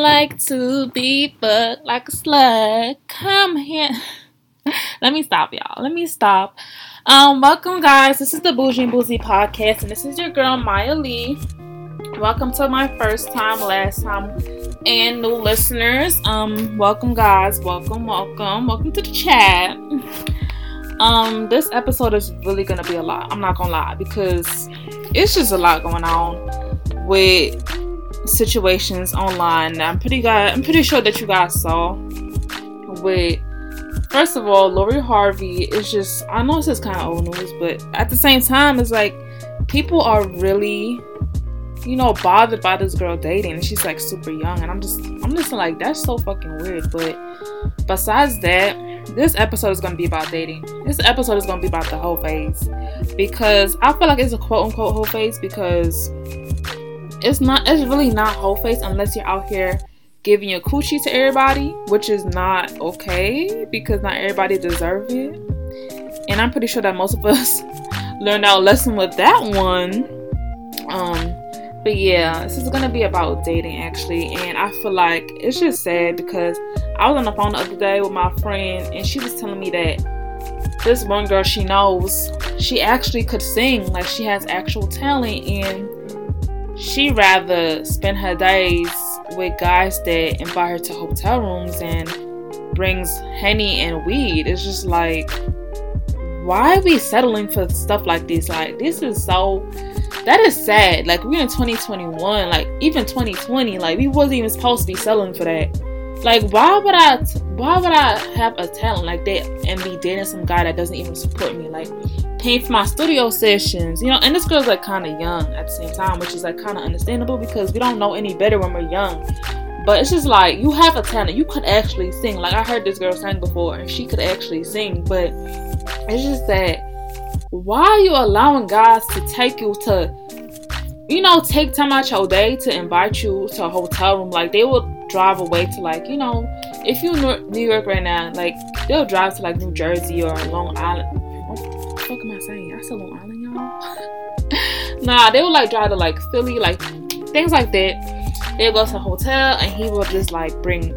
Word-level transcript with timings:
like 0.00 0.38
to 0.38 0.88
be 0.92 1.36
fucked 1.42 1.84
like 1.84 2.08
a 2.08 2.12
slug. 2.12 2.96
Come 3.06 3.56
here. 3.56 3.90
Let 5.02 5.12
me 5.12 5.22
stop, 5.22 5.52
y'all. 5.52 5.82
Let 5.82 5.92
me 5.92 6.06
stop. 6.06 6.56
Um, 7.04 7.42
welcome, 7.42 7.82
guys. 7.82 8.18
This 8.18 8.32
is 8.32 8.40
the 8.40 8.54
Bougie 8.54 8.84
and 8.84 8.90
Boozy 8.90 9.18
podcast, 9.18 9.82
and 9.82 9.90
this 9.90 10.06
is 10.06 10.18
your 10.18 10.30
girl 10.30 10.56
Maya 10.56 10.94
Lee. 10.94 11.38
Welcome 12.18 12.50
to 12.52 12.66
my 12.66 12.88
first 12.96 13.30
time, 13.34 13.60
last 13.60 14.02
time, 14.02 14.38
and 14.86 15.20
new 15.20 15.34
listeners. 15.34 16.18
Um, 16.24 16.78
welcome, 16.78 17.12
guys. 17.12 17.60
Welcome, 17.60 18.06
welcome, 18.06 18.68
welcome 18.68 18.92
to 18.92 19.02
the 19.02 19.12
chat. 19.12 19.76
Um, 21.00 21.48
this 21.48 21.66
episode 21.72 22.12
is 22.12 22.30
really 22.44 22.62
gonna 22.62 22.82
be 22.82 22.96
a 22.96 23.02
lot. 23.02 23.32
I'm 23.32 23.40
not 23.40 23.56
gonna 23.56 23.70
lie 23.70 23.94
because 23.94 24.68
it's 25.14 25.34
just 25.34 25.50
a 25.50 25.56
lot 25.56 25.82
going 25.82 26.04
on 26.04 26.76
with 27.06 27.79
situations 28.26 29.14
online. 29.14 29.80
I'm 29.80 29.98
pretty 29.98 30.20
guy. 30.20 30.48
I'm 30.48 30.62
pretty 30.62 30.82
sure 30.82 31.00
that 31.00 31.20
you 31.20 31.26
guys 31.26 31.60
saw. 31.60 31.94
With 33.02 33.40
first 34.10 34.36
of 34.36 34.46
all, 34.46 34.68
Lori 34.68 35.00
Harvey 35.00 35.64
is 35.64 35.90
just. 35.90 36.24
I 36.28 36.42
know 36.42 36.56
this 36.56 36.68
is 36.68 36.80
kind 36.80 36.96
of 36.96 37.06
old 37.06 37.24
news, 37.24 37.52
but 37.58 37.84
at 37.94 38.10
the 38.10 38.16
same 38.16 38.40
time, 38.40 38.78
it's 38.78 38.90
like 38.90 39.14
people 39.68 40.02
are 40.02 40.26
really, 40.28 41.00
you 41.84 41.96
know, 41.96 42.14
bothered 42.22 42.60
by 42.60 42.76
this 42.76 42.94
girl 42.94 43.16
dating. 43.16 43.52
And 43.52 43.64
she's 43.64 43.84
like 43.84 44.00
super 44.00 44.30
young, 44.30 44.62
and 44.62 44.70
I'm 44.70 44.80
just, 44.80 45.00
I'm 45.00 45.34
just 45.34 45.52
like 45.52 45.78
that's 45.78 46.02
so 46.02 46.18
fucking 46.18 46.58
weird. 46.58 46.90
But 46.90 47.16
besides 47.86 48.38
that, 48.40 48.76
this 49.14 49.34
episode 49.36 49.70
is 49.70 49.80
gonna 49.80 49.96
be 49.96 50.06
about 50.06 50.30
dating. 50.30 50.62
This 50.84 51.00
episode 51.00 51.36
is 51.36 51.46
gonna 51.46 51.62
be 51.62 51.68
about 51.68 51.88
the 51.88 51.98
hoe 51.98 52.16
phase 52.22 52.68
because 53.16 53.76
I 53.80 53.92
feel 53.92 54.08
like 54.08 54.18
it's 54.18 54.32
a 54.32 54.38
quote 54.38 54.66
unquote 54.66 54.94
hoe 54.94 55.04
phase 55.04 55.38
because 55.38 56.10
it's 57.22 57.40
not 57.40 57.68
it's 57.68 57.88
really 57.88 58.10
not 58.10 58.34
hoe 58.34 58.56
phase 58.56 58.80
unless 58.82 59.16
you're 59.16 59.26
out 59.26 59.46
here 59.46 59.78
giving 60.22 60.50
your 60.50 60.60
coochie 60.60 61.02
to 61.02 61.14
everybody, 61.14 61.70
which 61.88 62.10
is 62.10 62.24
not 62.24 62.78
okay 62.80 63.66
because 63.70 64.02
not 64.02 64.14
everybody 64.14 64.58
deserve 64.58 65.10
it. 65.10 65.36
And 66.28 66.40
I'm 66.40 66.50
pretty 66.50 66.66
sure 66.66 66.82
that 66.82 66.94
most 66.94 67.14
of 67.14 67.24
us 67.24 67.62
learned 68.20 68.44
our 68.44 68.60
lesson 68.60 68.96
with 68.96 69.16
that 69.16 69.42
one. 69.42 70.04
Um, 70.90 71.34
but 71.82 71.96
yeah, 71.96 72.44
this 72.44 72.58
is 72.58 72.68
gonna 72.68 72.90
be 72.90 73.02
about 73.04 73.44
dating 73.44 73.82
actually, 73.82 74.34
and 74.34 74.58
I 74.58 74.70
feel 74.82 74.92
like 74.92 75.24
it's 75.36 75.58
just 75.58 75.82
sad 75.82 76.16
because 76.16 76.58
I 76.98 77.10
was 77.10 77.18
on 77.18 77.24
the 77.24 77.32
phone 77.32 77.52
the 77.52 77.58
other 77.58 77.76
day 77.76 78.00
with 78.00 78.12
my 78.12 78.30
friend, 78.36 78.94
and 78.94 79.06
she 79.06 79.18
was 79.18 79.40
telling 79.40 79.58
me 79.58 79.70
that 79.70 80.78
this 80.84 81.04
one 81.04 81.26
girl 81.26 81.42
she 81.42 81.64
knows, 81.64 82.30
she 82.58 82.82
actually 82.82 83.24
could 83.24 83.40
sing, 83.40 83.90
like 83.92 84.06
she 84.06 84.24
has 84.24 84.44
actual 84.46 84.86
talent, 84.86 85.46
and 85.46 85.88
she 86.80 87.10
rather 87.10 87.84
spend 87.84 88.16
her 88.18 88.34
days 88.34 88.90
with 89.36 89.58
guys 89.60 90.02
that 90.04 90.40
invite 90.40 90.70
her 90.70 90.78
to 90.78 90.92
hotel 90.94 91.40
rooms 91.40 91.76
and 91.82 92.08
brings 92.74 93.16
henny 93.38 93.80
and 93.80 94.04
weed. 94.06 94.46
It's 94.46 94.64
just 94.64 94.86
like, 94.86 95.30
why 96.44 96.76
are 96.76 96.82
we 96.82 96.98
settling 96.98 97.48
for 97.48 97.68
stuff 97.68 98.06
like 98.06 98.26
this? 98.26 98.48
Like, 98.48 98.78
this 98.78 99.02
is 99.02 99.22
so. 99.22 99.68
That 100.24 100.40
is 100.40 100.56
sad. 100.56 101.06
Like, 101.06 101.24
we're 101.24 101.40
in 101.40 101.48
2021. 101.48 102.50
Like, 102.50 102.68
even 102.80 103.04
2020. 103.04 103.78
Like, 103.78 103.98
we 103.98 104.08
wasn't 104.08 104.34
even 104.34 104.50
supposed 104.50 104.82
to 104.82 104.86
be 104.86 104.94
selling 104.94 105.34
for 105.34 105.44
that. 105.44 105.78
Like, 106.24 106.50
why 106.50 106.78
would 106.78 106.94
I? 106.94 107.16
Why 107.56 107.78
would 107.78 107.92
I 107.92 108.18
have 108.36 108.54
a 108.58 108.66
talent 108.66 109.04
like 109.04 109.24
that 109.26 109.46
and 109.66 109.82
be 109.84 109.96
dating 109.98 110.24
some 110.24 110.44
guy 110.44 110.64
that 110.64 110.76
doesn't 110.76 110.96
even 110.96 111.14
support 111.14 111.56
me? 111.56 111.68
Like, 111.68 111.88
paying 112.40 112.64
for 112.64 112.72
my 112.72 112.86
studio 112.86 113.28
sessions, 113.28 114.00
you 114.00 114.08
know, 114.08 114.18
and 114.22 114.34
this 114.34 114.46
girl's 114.46 114.66
like 114.66 114.82
kind 114.82 115.06
of 115.06 115.20
young 115.20 115.52
at 115.54 115.66
the 115.66 115.72
same 115.72 115.92
time, 115.92 116.18
which 116.18 116.34
is 116.34 116.42
like 116.42 116.56
kind 116.56 116.78
of 116.78 116.84
understandable 116.84 117.36
because 117.36 117.72
we 117.72 117.78
don't 117.78 117.98
know 117.98 118.14
any 118.14 118.34
better 118.34 118.58
when 118.58 118.72
we're 118.72 118.90
young. 118.90 119.22
But 119.84 120.00
it's 120.00 120.10
just 120.10 120.26
like 120.26 120.58
you 120.58 120.70
have 120.72 120.96
a 120.96 121.02
talent, 121.02 121.36
you 121.36 121.44
could 121.44 121.64
actually 121.64 122.12
sing. 122.12 122.36
Like 122.36 122.54
I 122.54 122.64
heard 122.64 122.84
this 122.84 122.98
girl 122.98 123.12
sing 123.12 123.40
before, 123.40 123.76
and 123.76 123.90
she 123.90 124.06
could 124.06 124.20
actually 124.20 124.64
sing, 124.64 125.04
but 125.04 125.30
it's 126.08 126.22
just 126.22 126.46
that 126.46 126.80
why 127.50 127.82
are 127.82 127.98
you 127.98 128.12
allowing 128.12 128.66
guys 128.66 129.06
to 129.08 129.20
take 129.28 129.60
you 129.60 129.74
to, 129.84 130.14
you 131.08 131.20
know, 131.20 131.40
take 131.40 131.72
time 131.72 131.92
out 131.92 132.10
your 132.10 132.26
day 132.26 132.56
to 132.56 132.74
invite 132.74 133.22
you 133.22 133.48
to 133.52 133.64
a 133.64 133.68
hotel 133.68 134.18
room? 134.18 134.30
Like 134.30 134.52
they 134.52 134.64
will 134.64 134.88
drive 135.08 135.40
away 135.40 135.66
to 135.66 135.80
like, 135.80 136.08
you 136.08 136.16
know, 136.16 136.46
if 136.86 137.02
you're 137.02 137.36
in 137.36 137.50
New 137.50 137.68
York 137.68 137.86
right 137.86 138.02
now, 138.02 138.32
like 138.32 138.54
they'll 138.88 139.04
drive 139.04 139.36
to 139.36 139.42
like 139.42 139.56
New 139.56 139.72
Jersey 139.72 140.22
or 140.22 140.34
Long 140.46 140.76
Island 140.78 141.29
nah, 145.02 145.30
they 145.30 145.42
would 145.42 145.50
like 145.50 145.70
drive 145.70 145.90
to 145.90 145.96
like 145.96 146.20
Philly, 146.30 146.58
like 146.58 146.80
things 147.28 147.52
like 147.52 147.72
that. 147.72 148.54
They'll 148.58 148.72
go 148.72 148.84
to 148.84 148.96
a 148.96 148.98
hotel 148.98 149.58
and 149.58 149.72
he 149.72 149.84
will 149.84 150.04
just 150.04 150.32
like 150.32 150.54
bring 150.62 150.94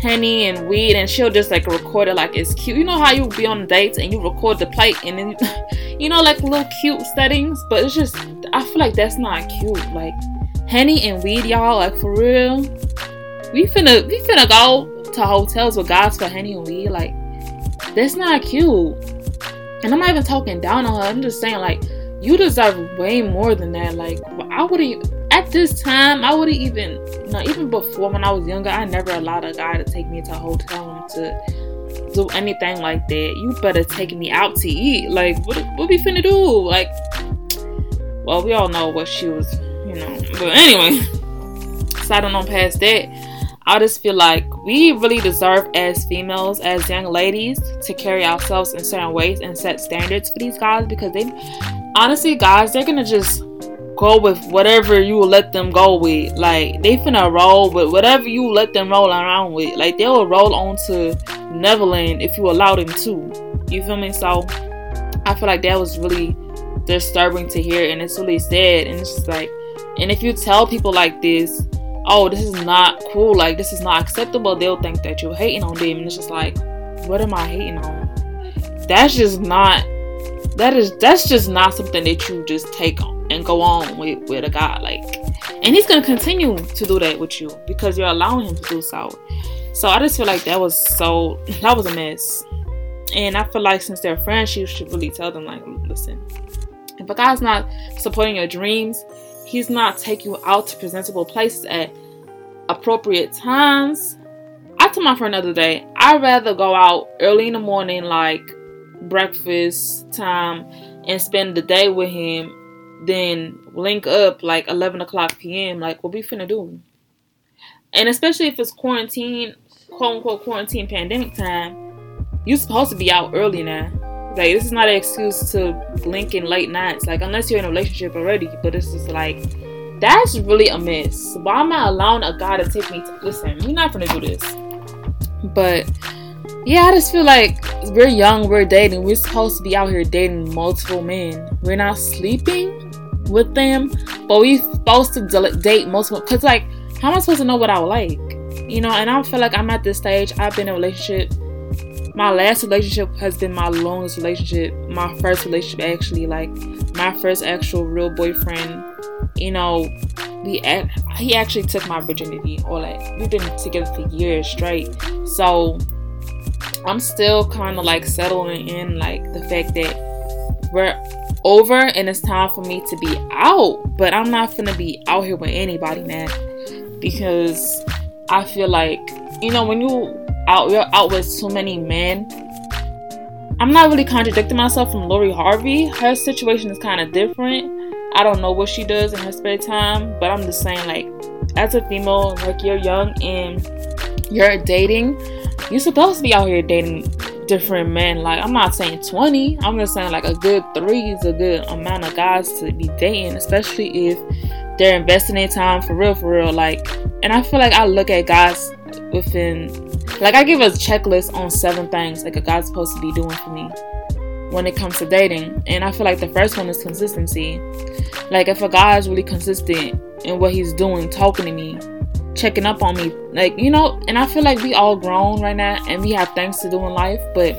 henny 0.00 0.44
and 0.44 0.68
weed 0.68 0.94
and 0.94 1.08
she'll 1.08 1.30
just 1.30 1.50
like 1.50 1.66
record 1.66 2.08
it 2.08 2.14
like 2.14 2.36
it's 2.36 2.54
cute. 2.54 2.76
You 2.76 2.84
know 2.84 2.98
how 2.98 3.12
you 3.12 3.28
be 3.28 3.46
on 3.46 3.66
dates 3.66 3.98
and 3.98 4.12
you 4.12 4.20
record 4.20 4.58
the 4.58 4.66
plate 4.66 4.96
and 5.04 5.18
then 5.18 5.36
you 6.00 6.08
know 6.08 6.22
like 6.22 6.42
little 6.42 6.68
cute 6.80 7.00
settings, 7.14 7.62
but 7.68 7.84
it's 7.84 7.94
just 7.94 8.16
I 8.52 8.62
feel 8.62 8.78
like 8.78 8.94
that's 8.94 9.18
not 9.18 9.48
cute. 9.48 9.92
Like 9.92 10.14
henny 10.68 11.02
and 11.02 11.22
weed, 11.22 11.44
y'all, 11.44 11.76
like 11.76 11.96
for 11.98 12.14
real. 12.16 12.60
We 13.52 13.66
finna 13.66 14.06
we 14.06 14.20
finna 14.22 14.48
go 14.48 15.02
to 15.12 15.22
hotels 15.22 15.76
with 15.76 15.88
guys 15.88 16.16
for 16.16 16.26
henny 16.26 16.54
and 16.54 16.66
weed, 16.66 16.90
like 16.90 17.14
that's 17.94 18.14
not 18.14 18.42
cute. 18.42 18.94
And 19.82 19.92
I'm 19.92 20.00
not 20.00 20.10
even 20.10 20.22
talking 20.22 20.60
down 20.60 20.84
on 20.84 21.00
her. 21.00 21.08
I'm 21.08 21.22
just 21.22 21.40
saying, 21.40 21.56
like, 21.56 21.80
you 22.20 22.36
deserve 22.36 22.98
way 22.98 23.22
more 23.22 23.54
than 23.54 23.72
that. 23.72 23.94
Like, 23.94 24.20
I 24.50 24.62
wouldn't, 24.64 25.12
at 25.30 25.50
this 25.50 25.82
time, 25.82 26.24
I 26.24 26.34
wouldn't 26.34 26.56
even, 26.56 26.92
you 27.06 27.26
know, 27.26 27.42
even 27.42 27.70
before 27.70 28.10
when 28.10 28.24
I 28.24 28.30
was 28.30 28.46
younger, 28.46 28.70
I 28.70 28.84
never 28.84 29.12
allowed 29.12 29.44
a 29.44 29.52
guy 29.52 29.76
to 29.76 29.84
take 29.84 30.08
me 30.08 30.22
to 30.22 30.32
a 30.32 30.36
hotel 30.36 30.86
room 30.86 31.08
to 31.10 32.10
do 32.14 32.26
anything 32.28 32.80
like 32.80 33.06
that. 33.08 33.34
You 33.36 33.56
better 33.60 33.84
take 33.84 34.16
me 34.16 34.30
out 34.30 34.56
to 34.56 34.68
eat. 34.68 35.10
Like, 35.10 35.44
what, 35.46 35.58
what 35.76 35.88
we 35.88 35.98
finna 35.98 36.22
do? 36.22 36.34
Like, 36.34 36.88
well, 38.24 38.42
we 38.42 38.52
all 38.52 38.68
know 38.68 38.88
what 38.88 39.08
she 39.08 39.28
was, 39.28 39.52
you 39.86 39.94
know. 39.94 40.18
But 40.32 40.56
anyway, 40.56 41.00
so 42.02 42.14
I 42.14 42.20
don't 42.20 42.32
know 42.32 42.44
past 42.44 42.80
that. 42.80 43.08
I 43.68 43.80
just 43.80 44.00
feel 44.00 44.14
like 44.14 44.44
we 44.64 44.92
really 44.92 45.18
deserve 45.18 45.68
as 45.74 46.04
females, 46.06 46.60
as 46.60 46.88
young 46.88 47.06
ladies, 47.06 47.58
to 47.82 47.94
carry 47.94 48.24
ourselves 48.24 48.74
in 48.74 48.84
certain 48.84 49.12
ways 49.12 49.40
and 49.40 49.58
set 49.58 49.80
standards 49.80 50.30
for 50.30 50.38
these 50.38 50.56
guys 50.56 50.86
because 50.86 51.12
they 51.12 51.24
honestly 51.96 52.34
guys 52.34 52.72
they're 52.72 52.84
gonna 52.84 53.04
just 53.04 53.42
go 53.96 54.18
with 54.18 54.38
whatever 54.50 55.00
you 55.00 55.18
let 55.18 55.52
them 55.52 55.70
go 55.70 55.96
with. 55.96 56.32
Like 56.36 56.82
they 56.82 56.98
finna 56.98 57.32
roll 57.32 57.72
with 57.72 57.90
whatever 57.90 58.28
you 58.28 58.52
let 58.52 58.74
them 58.74 58.90
roll 58.90 59.08
around 59.08 59.54
with. 59.54 59.74
Like 59.74 59.96
they 59.96 60.06
will 60.06 60.26
roll 60.26 60.54
on 60.54 60.76
to 60.86 61.16
Neverland 61.52 62.20
if 62.20 62.36
you 62.36 62.50
allow 62.50 62.76
them 62.76 62.88
to. 62.88 63.64
You 63.70 63.82
feel 63.82 63.96
me? 63.96 64.12
So 64.12 64.44
I 65.24 65.34
feel 65.34 65.46
like 65.46 65.62
that 65.62 65.80
was 65.80 65.98
really 65.98 66.36
disturbing 66.84 67.48
to 67.48 67.60
hear 67.60 67.90
and 67.90 68.00
it's 68.02 68.18
really 68.18 68.38
sad 68.38 68.86
and 68.86 69.00
it's 69.00 69.14
just 69.14 69.26
like 69.26 69.50
and 69.98 70.12
if 70.12 70.22
you 70.22 70.32
tell 70.32 70.66
people 70.66 70.92
like 70.92 71.20
this 71.22 71.66
oh, 72.06 72.28
this 72.28 72.40
is 72.40 72.52
not 72.64 73.02
cool, 73.12 73.34
like 73.34 73.56
this 73.56 73.72
is 73.72 73.80
not 73.80 74.00
acceptable, 74.00 74.54
they'll 74.54 74.80
think 74.80 75.02
that 75.02 75.20
you're 75.20 75.34
hating 75.34 75.64
on 75.64 75.74
them. 75.74 75.96
And 75.96 76.06
it's 76.06 76.14
just 76.14 76.30
like, 76.30 76.56
what 77.08 77.20
am 77.20 77.34
I 77.34 77.48
hating 77.48 77.78
on? 77.78 78.08
That's 78.86 79.16
just 79.16 79.40
not 79.40 79.84
that 80.56 80.76
is 80.76 80.96
that's 80.98 81.28
just 81.28 81.48
not 81.48 81.74
something 81.74 82.04
that 82.04 82.28
you 82.28 82.44
just 82.46 82.72
take 82.72 83.00
on 83.02 83.26
and 83.30 83.44
go 83.44 83.60
on 83.60 83.96
with 83.96 84.28
with 84.28 84.44
a 84.44 84.50
guy 84.50 84.78
like 84.80 85.02
and 85.62 85.74
he's 85.74 85.86
gonna 85.86 86.04
continue 86.04 86.56
to 86.56 86.84
do 86.84 86.98
that 86.98 87.18
with 87.18 87.40
you 87.40 87.50
because 87.66 87.96
you're 87.98 88.08
allowing 88.08 88.46
him 88.46 88.56
to 88.56 88.62
do 88.62 88.82
so 88.82 89.10
so 89.72 89.88
i 89.88 89.98
just 89.98 90.16
feel 90.16 90.26
like 90.26 90.42
that 90.44 90.58
was 90.58 90.76
so 90.96 91.38
that 91.60 91.76
was 91.76 91.86
a 91.86 91.94
mess 91.94 92.42
and 93.14 93.36
i 93.36 93.44
feel 93.44 93.62
like 93.62 93.82
since 93.82 94.00
they're 94.00 94.16
friends 94.18 94.56
you 94.56 94.66
should 94.66 94.90
really 94.90 95.10
tell 95.10 95.30
them 95.30 95.44
like 95.44 95.62
listen 95.86 96.20
if 96.98 97.08
a 97.10 97.14
guy's 97.14 97.42
not 97.42 97.68
supporting 97.98 98.36
your 98.36 98.46
dreams 98.46 99.04
he's 99.46 99.70
not 99.70 99.96
taking 99.98 100.32
you 100.32 100.38
out 100.44 100.66
to 100.66 100.76
presentable 100.76 101.24
places 101.24 101.64
at 101.66 101.90
appropriate 102.68 103.32
times. 103.32 104.18
I 104.78 104.88
told 104.88 105.04
my 105.04 105.16
friend 105.16 105.34
the 105.34 105.38
other 105.38 105.52
day, 105.52 105.86
I'd 105.96 106.20
rather 106.20 106.54
go 106.54 106.74
out 106.74 107.08
early 107.20 107.46
in 107.46 107.54
the 107.54 107.60
morning, 107.60 108.04
like 108.04 108.42
breakfast 109.02 110.12
time, 110.12 110.62
and 111.06 111.20
spend 111.20 111.56
the 111.56 111.62
day 111.62 111.88
with 111.88 112.10
him 112.10 112.52
then 113.04 113.58
link 113.74 114.06
up 114.06 114.42
like 114.42 114.68
11 114.68 115.00
o'clock 115.00 115.38
p.m. 115.38 115.80
Like, 115.80 116.02
what 116.02 116.12
we 116.12 116.22
finna 116.22 116.48
do? 116.48 116.80
And 117.92 118.08
especially 118.08 118.46
if 118.46 118.58
it's 118.58 118.72
quarantine, 118.72 119.54
quote 119.90 120.16
unquote 120.16 120.44
quarantine 120.44 120.86
pandemic 120.86 121.34
time, 121.34 122.26
you're 122.44 122.58
supposed 122.58 122.90
to 122.90 122.96
be 122.96 123.10
out 123.10 123.32
early 123.34 123.62
now. 123.62 123.90
Like 124.36 124.52
this 124.52 124.66
is 124.66 124.72
not 124.72 124.88
an 124.88 124.96
excuse 124.96 125.50
to 125.52 125.80
link 126.04 126.34
in 126.34 126.44
late 126.44 126.70
nights. 126.70 127.06
Like 127.06 127.22
unless 127.22 127.50
you're 127.50 127.58
in 127.58 127.64
a 127.64 127.68
relationship 127.68 128.14
already, 128.14 128.48
but 128.62 128.74
it's 128.74 128.92
just 128.92 129.08
like 129.08 129.42
that's 130.00 130.38
really 130.40 130.68
a 130.68 130.78
mess. 130.78 131.36
Why 131.36 131.62
am 131.62 131.72
I 131.72 131.88
allowing 131.88 132.22
a 132.22 132.36
guy 132.36 132.58
to 132.58 132.68
take 132.68 132.90
me? 132.90 133.00
To, 133.00 133.18
listen, 133.22 133.56
we're 133.64 133.72
not 133.72 133.92
gonna 133.92 134.06
do 134.06 134.20
this. 134.20 134.42
But 135.42 135.90
yeah, 136.66 136.82
I 136.82 136.94
just 136.94 137.12
feel 137.12 137.22
like 137.22 137.64
we're 137.90 138.08
young, 138.08 138.48
we're 138.48 138.64
dating, 138.64 139.04
we're 139.04 139.14
supposed 139.14 139.58
to 139.58 139.62
be 139.62 139.76
out 139.76 139.88
here 139.88 140.02
dating 140.02 140.52
multiple 140.52 141.00
men. 141.00 141.56
We're 141.62 141.76
not 141.76 141.96
sleeping 141.96 142.92
with 143.30 143.54
them, 143.54 143.92
but 144.26 144.40
we're 144.40 144.60
supposed 144.60 145.14
to 145.14 145.60
date 145.62 145.86
multiple. 145.86 146.20
Cause 146.20 146.42
like, 146.42 146.64
how 147.00 147.12
am 147.12 147.18
I 147.18 147.20
supposed 147.20 147.38
to 147.38 147.44
know 147.44 147.54
what 147.54 147.70
I 147.70 147.78
like? 147.78 148.18
You 148.68 148.80
know, 148.80 148.90
and 148.90 149.08
I 149.08 149.22
feel 149.22 149.38
like 149.38 149.56
I'm 149.56 149.70
at 149.70 149.84
this 149.84 149.98
stage. 149.98 150.36
I've 150.40 150.56
been 150.56 150.66
in 150.66 150.74
a 150.74 150.76
relationship. 150.76 151.32
My 152.16 152.32
last 152.32 152.64
relationship 152.64 153.14
has 153.18 153.38
been 153.38 153.52
my 153.52 153.68
longest 153.68 154.16
relationship. 154.16 154.74
My 154.88 155.16
first 155.18 155.44
relationship, 155.44 155.88
actually, 155.88 156.26
like 156.26 156.50
my 156.96 157.16
first 157.18 157.44
actual 157.44 157.84
real 157.84 158.10
boyfriend. 158.10 158.82
You 159.36 159.52
know, 159.52 159.88
we 160.42 160.60
he 161.14 161.36
actually 161.36 161.62
took 161.62 161.86
my 161.86 162.00
virginity. 162.00 162.58
Or 162.66 162.80
like 162.80 162.98
we've 163.20 163.30
been 163.30 163.56
together 163.56 163.86
for 163.94 164.08
years 164.08 164.48
straight. 164.48 164.88
So 165.26 165.78
I'm 166.86 167.00
still 167.00 167.48
kind 167.50 167.78
of 167.78 167.84
like 167.84 168.04
settling 168.04 168.68
in 168.68 168.98
like 168.98 169.22
the 169.32 169.40
fact 169.48 169.74
that 169.74 170.70
we're 170.72 170.94
over 171.44 171.74
and 171.74 172.08
it's 172.08 172.20
time 172.20 172.50
for 172.50 172.62
me 172.62 172.82
to 172.88 172.96
be 172.98 173.16
out. 173.32 173.96
But 173.96 174.14
I'm 174.14 174.30
not 174.30 174.56
gonna 174.56 174.74
be 174.74 175.02
out 175.08 175.24
here 175.24 175.36
with 175.36 175.50
anybody, 175.50 176.02
man, 176.02 176.28
because 177.00 177.82
I 178.28 178.44
feel 178.44 178.68
like 178.68 179.00
you 179.42 179.50
know 179.50 179.64
when 179.64 179.80
you 179.80 180.14
out 180.46 180.70
you're 180.70 180.86
out 180.94 181.10
with 181.10 181.26
so 181.26 181.48
many 181.48 181.78
men. 181.78 182.28
I'm 183.58 183.72
not 183.72 183.88
really 183.88 184.04
contradicting 184.04 184.56
myself 184.56 184.92
from 184.92 185.08
Lori 185.08 185.32
Harvey. 185.32 185.86
Her 185.86 186.14
situation 186.14 186.70
is 186.70 186.78
kind 186.78 187.00
of 187.00 187.12
different. 187.12 187.72
I 188.14 188.22
don't 188.22 188.42
know 188.42 188.52
what 188.52 188.68
she 188.68 188.84
does 188.84 189.14
in 189.14 189.18
her 189.20 189.32
spare 189.32 189.56
time, 189.56 190.14
but 190.20 190.30
I'm 190.30 190.42
just 190.42 190.60
saying 190.60 190.86
like 190.86 191.06
as 191.56 191.74
a 191.74 191.86
female, 191.88 192.34
like 192.46 192.62
you're 192.62 192.76
young 192.76 193.14
and 193.22 193.66
you're 194.30 194.58
dating, 194.58 195.18
you're 195.70 195.80
supposed 195.80 196.18
to 196.18 196.22
be 196.22 196.34
out 196.34 196.48
here 196.48 196.62
dating 196.62 197.10
different 197.46 197.90
men. 197.90 198.18
Like 198.18 198.42
I'm 198.42 198.52
not 198.52 198.74
saying 198.74 199.02
20. 199.02 199.58
I'm 199.62 199.78
just 199.78 199.94
saying 199.94 200.12
like 200.12 200.24
a 200.24 200.34
good 200.34 200.64
three 200.74 201.10
is 201.10 201.24
a 201.24 201.32
good 201.32 201.64
amount 201.64 202.04
of 202.04 202.14
guys 202.14 202.52
to 202.60 202.72
be 202.72 202.88
dating, 202.98 203.36
especially 203.36 204.08
if 204.08 204.18
they're 204.78 204.96
investing 204.96 205.36
their 205.36 205.48
time 205.48 205.82
for 205.82 205.94
real, 205.94 206.14
for 206.14 206.32
real. 206.32 206.52
Like, 206.52 206.86
and 207.22 207.32
I 207.32 207.42
feel 207.42 207.58
like 207.58 207.72
I 207.72 207.86
look 207.86 208.10
at 208.10 208.26
guys 208.26 208.70
within, 209.12 209.68
like 210.20 210.34
I 210.34 210.44
give 210.44 210.60
a 210.60 210.66
checklist 210.66 211.34
on 211.34 211.50
seven 211.50 211.88
things 211.88 212.24
like 212.24 212.36
a 212.36 212.40
guy's 212.40 212.66
supposed 212.66 212.94
to 212.94 213.00
be 213.00 213.12
doing 213.12 213.36
for 213.36 213.50
me 213.50 213.68
when 214.50 214.66
it 214.66 214.76
comes 214.76 214.98
to 214.98 215.06
dating. 215.06 215.62
And 215.66 215.84
I 215.84 215.92
feel 215.92 216.04
like 216.04 216.20
the 216.20 216.28
first 216.28 216.56
one 216.56 216.68
is 216.68 216.82
consistency. 216.82 217.58
Like 218.30 218.48
if 218.48 218.62
a 218.62 218.68
guy 218.68 218.98
is 218.98 219.08
really 219.08 219.22
consistent 219.22 220.00
in 220.24 220.38
what 220.38 220.52
he's 220.52 220.72
doing, 220.74 221.08
talking 221.10 221.46
to 221.46 221.52
me, 221.52 221.78
checking 222.36 222.66
up 222.66 222.82
on 222.82 222.96
me. 222.96 223.12
Like, 223.32 223.58
you 223.58 223.70
know, 223.70 224.00
and 224.08 224.18
I 224.18 224.26
feel 224.26 224.42
like 224.42 224.60
we 224.62 224.74
all 224.74 224.96
grown 224.96 225.40
right 225.40 225.56
now 225.56 225.84
and 225.88 226.02
we 226.02 226.12
have 226.12 226.28
things 226.34 226.58
to 226.60 226.70
do 226.70 226.84
in 226.86 226.92
life, 226.92 227.20
but 227.34 227.54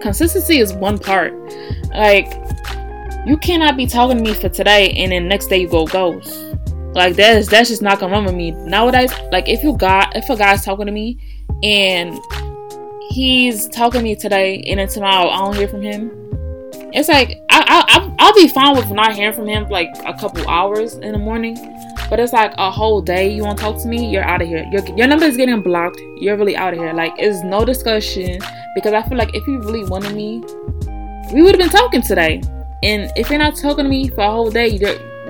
consistency 0.00 0.58
is 0.58 0.72
one 0.72 0.98
part. 0.98 1.34
Like, 1.90 2.32
you 3.26 3.36
cannot 3.36 3.76
be 3.76 3.86
talking 3.86 4.16
to 4.16 4.22
me 4.22 4.34
for 4.34 4.48
today 4.48 4.92
and 4.92 5.12
then 5.12 5.28
next 5.28 5.46
day 5.48 5.58
you 5.58 5.68
go 5.68 5.86
ghost. 5.86 6.50
Like 6.92 7.14
that's 7.14 7.48
that's 7.48 7.68
just 7.68 7.82
not 7.82 8.00
gonna 8.00 8.12
run 8.12 8.24
with 8.24 8.34
me. 8.34 8.50
Nowadays, 8.50 9.12
like 9.30 9.48
if 9.48 9.62
you 9.62 9.76
got 9.76 10.16
if 10.16 10.28
a 10.28 10.36
guy's 10.36 10.64
talking 10.64 10.86
to 10.86 10.92
me 10.92 11.18
and 11.62 12.18
he's 13.10 13.68
talking 13.68 14.00
to 14.00 14.04
me 14.04 14.16
today 14.16 14.60
and 14.66 14.80
then 14.80 14.88
tomorrow 14.88 15.28
I 15.28 15.38
don't 15.38 15.56
hear 15.56 15.68
from 15.68 15.82
him, 15.82 16.10
it's 16.92 17.08
like 17.08 17.42
I, 17.50 17.84
I 17.88 18.14
I'll 18.18 18.34
be 18.34 18.48
fine 18.48 18.76
with 18.76 18.90
not 18.90 19.14
hearing 19.14 19.34
from 19.34 19.46
him 19.46 19.68
like 19.68 19.90
a 20.06 20.14
couple 20.14 20.48
hours 20.48 20.94
in 20.94 21.12
the 21.12 21.18
morning. 21.18 21.56
But 22.10 22.18
it's 22.18 22.32
like 22.32 22.52
a 22.58 22.70
whole 22.70 23.00
day 23.00 23.32
you 23.32 23.44
want 23.44 23.58
to 23.58 23.64
talk 23.64 23.80
to 23.82 23.88
me, 23.88 24.10
you're 24.10 24.24
out 24.24 24.42
of 24.42 24.48
here. 24.48 24.68
Your, 24.72 24.84
your 24.96 25.06
number 25.06 25.26
is 25.26 25.36
getting 25.36 25.62
blocked. 25.62 26.00
You're 26.18 26.36
really 26.36 26.56
out 26.56 26.72
of 26.72 26.80
here. 26.80 26.92
Like, 26.92 27.12
it's 27.18 27.44
no 27.44 27.64
discussion 27.64 28.40
because 28.74 28.92
I 28.92 29.02
feel 29.02 29.16
like 29.16 29.32
if 29.34 29.46
you 29.46 29.60
really 29.60 29.84
wanted 29.84 30.14
me, 30.14 30.42
we 31.32 31.42
would 31.42 31.54
have 31.54 31.58
been 31.60 31.68
talking 31.68 32.02
today. 32.02 32.42
And 32.82 33.12
if 33.16 33.30
you're 33.30 33.38
not 33.38 33.56
talking 33.56 33.84
to 33.84 33.88
me 33.88 34.08
for 34.08 34.22
a 34.22 34.30
whole 34.30 34.50
day, 34.50 34.76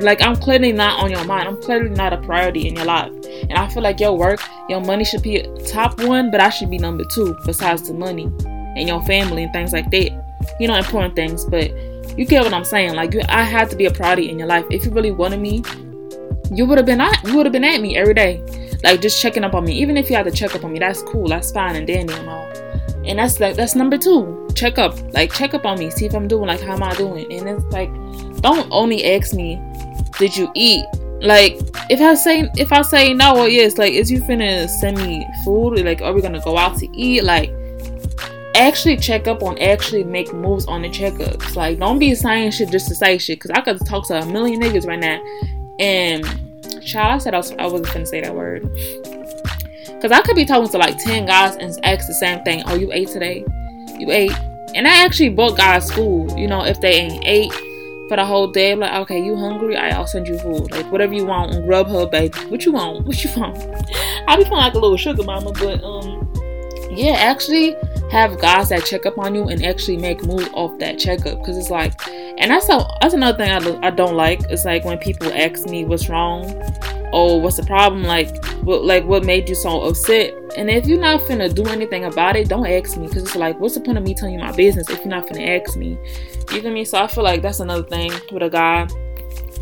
like 0.00 0.22
I'm 0.22 0.36
clearly 0.36 0.72
not 0.72 1.02
on 1.02 1.10
your 1.10 1.24
mind. 1.24 1.48
I'm 1.48 1.60
clearly 1.60 1.90
not 1.90 2.14
a 2.14 2.18
priority 2.18 2.66
in 2.66 2.76
your 2.76 2.86
life. 2.86 3.12
And 3.42 3.52
I 3.52 3.68
feel 3.68 3.82
like 3.82 4.00
your 4.00 4.16
work, 4.16 4.40
your 4.70 4.80
money 4.80 5.04
should 5.04 5.22
be 5.22 5.46
top 5.66 6.02
one, 6.02 6.30
but 6.30 6.40
I 6.40 6.48
should 6.48 6.70
be 6.70 6.78
number 6.78 7.04
two 7.12 7.36
besides 7.44 7.88
the 7.88 7.94
money 7.94 8.24
and 8.46 8.88
your 8.88 9.02
family 9.02 9.42
and 9.42 9.52
things 9.52 9.72
like 9.74 9.90
that. 9.90 10.29
You 10.58 10.68
know, 10.68 10.74
important 10.74 11.14
things. 11.16 11.44
But 11.44 11.72
you 12.16 12.24
get 12.24 12.42
what 12.42 12.52
I'm 12.52 12.64
saying. 12.64 12.94
Like 12.94 13.14
you, 13.14 13.22
I 13.28 13.42
had 13.42 13.70
to 13.70 13.76
be 13.76 13.86
a 13.86 13.90
priority 13.90 14.30
in 14.30 14.38
your 14.38 14.48
life. 14.48 14.64
If 14.70 14.84
you 14.84 14.90
really 14.90 15.10
wanted 15.10 15.40
me, 15.40 15.62
you 16.52 16.66
would 16.66 16.78
have 16.78 16.86
been 16.86 17.00
at 17.00 17.22
you 17.24 17.36
would 17.36 17.46
have 17.46 17.52
been 17.52 17.64
at 17.64 17.80
me 17.80 17.96
every 17.96 18.14
day, 18.14 18.42
like 18.82 19.00
just 19.00 19.22
checking 19.22 19.44
up 19.44 19.54
on 19.54 19.64
me. 19.64 19.72
Even 19.80 19.96
if 19.96 20.10
you 20.10 20.16
had 20.16 20.24
to 20.24 20.30
check 20.30 20.54
up 20.54 20.64
on 20.64 20.72
me, 20.72 20.78
that's 20.78 21.02
cool, 21.02 21.28
that's 21.28 21.52
fine 21.52 21.76
and 21.76 21.86
dandy 21.86 22.12
and 22.12 22.28
all. 22.28 22.46
And 23.04 23.18
that's 23.18 23.40
like 23.40 23.56
that's 23.56 23.74
number 23.74 23.96
two. 23.96 24.48
Check 24.54 24.78
up, 24.78 24.98
like 25.14 25.32
check 25.32 25.54
up 25.54 25.64
on 25.64 25.78
me, 25.78 25.90
see 25.90 26.06
if 26.06 26.14
I'm 26.14 26.28
doing 26.28 26.46
like 26.46 26.60
how 26.60 26.74
am 26.74 26.82
I 26.82 26.94
doing. 26.94 27.32
And 27.32 27.48
it's 27.48 27.64
like, 27.66 27.90
don't 28.42 28.68
only 28.70 29.14
ask 29.14 29.32
me, 29.32 29.60
did 30.18 30.36
you 30.36 30.50
eat? 30.54 30.84
Like 31.20 31.58
if 31.88 32.00
I 32.00 32.14
say 32.14 32.50
if 32.56 32.72
I 32.72 32.82
say 32.82 33.14
no 33.14 33.38
or 33.38 33.48
yes, 33.48 33.78
like 33.78 33.92
is 33.92 34.10
you 34.10 34.20
finna 34.20 34.68
send 34.68 34.98
me 34.98 35.26
food? 35.44 35.78
Like 35.84 36.02
are 36.02 36.12
we 36.12 36.20
gonna 36.20 36.40
go 36.40 36.56
out 36.56 36.78
to 36.78 36.88
eat? 36.96 37.22
Like 37.22 37.50
actually 38.54 38.96
check 38.96 39.26
up 39.26 39.42
on 39.42 39.58
actually 39.58 40.04
make 40.04 40.32
moves 40.32 40.66
on 40.66 40.82
the 40.82 40.88
checkups. 40.88 41.56
Like 41.56 41.78
don't 41.78 41.98
be 41.98 42.14
saying 42.14 42.52
shit 42.52 42.70
just 42.70 42.88
to 42.88 42.94
say 42.94 43.18
shit. 43.18 43.40
Cause 43.40 43.50
I 43.50 43.60
could 43.60 43.84
talk 43.86 44.06
to 44.08 44.20
a 44.20 44.26
million 44.26 44.60
niggas 44.60 44.86
right 44.86 44.98
now 44.98 45.22
and 45.78 46.24
child, 46.84 47.14
I 47.14 47.18
said 47.18 47.34
I, 47.34 47.38
was, 47.38 47.52
I 47.52 47.66
wasn't 47.66 47.92
gonna 47.92 48.06
say 48.06 48.20
that 48.20 48.34
word. 48.34 48.62
Cause 50.00 50.12
I 50.12 50.22
could 50.22 50.36
be 50.36 50.44
talking 50.44 50.68
to 50.70 50.78
like 50.78 50.98
10 50.98 51.26
guys 51.26 51.56
and 51.56 51.78
ask 51.84 52.06
the 52.06 52.14
same 52.14 52.42
thing. 52.42 52.62
Oh, 52.66 52.74
you 52.74 52.90
ate 52.92 53.08
today? 53.08 53.44
You 53.98 54.10
ate? 54.10 54.32
And 54.74 54.86
I 54.86 55.04
actually 55.04 55.30
bought 55.30 55.56
guys 55.56 55.90
food. 55.90 56.32
You 56.38 56.46
know, 56.46 56.64
if 56.64 56.80
they 56.80 56.92
ain't 56.92 57.24
ate 57.26 57.52
for 58.08 58.16
the 58.16 58.24
whole 58.24 58.50
day, 58.50 58.72
I'm 58.72 58.80
like, 58.80 58.92
okay, 59.02 59.22
you 59.22 59.36
hungry? 59.36 59.76
I'll 59.76 60.06
send 60.06 60.26
you 60.26 60.38
food. 60.38 60.70
Like 60.70 60.90
whatever 60.90 61.12
you 61.12 61.26
want 61.26 61.54
on 61.54 61.62
Grubhub, 61.62 62.10
baby. 62.10 62.38
What 62.48 62.64
you 62.64 62.72
want? 62.72 63.06
What 63.06 63.22
you 63.22 63.30
want? 63.36 63.58
I 64.26 64.36
be 64.36 64.44
feeling 64.44 64.58
like 64.58 64.74
a 64.74 64.78
little 64.78 64.96
sugar 64.96 65.22
mama, 65.22 65.52
but 65.52 65.82
um, 65.84 66.32
yeah, 66.90 67.12
actually 67.12 67.76
have 68.10 68.40
guys 68.40 68.68
that 68.70 68.84
check 68.84 69.06
up 69.06 69.18
on 69.18 69.34
you 69.34 69.48
and 69.48 69.64
actually 69.64 69.96
make 69.96 70.24
moves 70.24 70.48
off 70.52 70.78
that 70.78 70.98
checkup. 70.98 71.38
Because 71.38 71.56
it's 71.56 71.70
like 71.70 71.94
and 72.08 72.50
that's 72.50 72.68
a, 72.68 72.86
that's 73.00 73.14
another 73.14 73.36
thing 73.36 73.50
I, 73.50 73.86
I 73.86 73.90
don't 73.90 74.14
like. 74.14 74.40
It's 74.50 74.64
like 74.64 74.84
when 74.84 74.98
people 74.98 75.32
ask 75.32 75.66
me 75.66 75.84
what's 75.84 76.08
wrong 76.08 76.44
or 77.12 77.40
what's 77.40 77.56
the 77.56 77.64
problem 77.64 78.04
like 78.04 78.44
what 78.62 78.84
like 78.84 79.04
what 79.04 79.24
made 79.24 79.48
you 79.48 79.54
so 79.54 79.82
upset? 79.82 80.34
And 80.56 80.70
if 80.70 80.86
you're 80.86 81.00
not 81.00 81.20
finna 81.22 81.52
do 81.52 81.66
anything 81.66 82.04
about 82.04 82.36
it 82.36 82.48
don't 82.48 82.66
ask 82.66 82.96
me. 82.96 83.06
Because 83.06 83.22
it's 83.22 83.36
like 83.36 83.58
what's 83.60 83.74
the 83.74 83.80
point 83.80 83.98
of 83.98 84.04
me 84.04 84.14
telling 84.14 84.34
you 84.34 84.40
my 84.40 84.52
business 84.52 84.90
if 84.90 84.98
you're 85.00 85.08
not 85.08 85.26
finna 85.26 85.60
ask 85.60 85.76
me? 85.76 85.98
You 86.52 86.62
get 86.62 86.72
me? 86.72 86.84
So 86.84 86.98
i 86.98 87.06
feel 87.06 87.24
like 87.24 87.42
that's 87.42 87.60
another 87.60 87.84
thing 87.84 88.12
with 88.32 88.42
a 88.42 88.50
guy. 88.50 88.88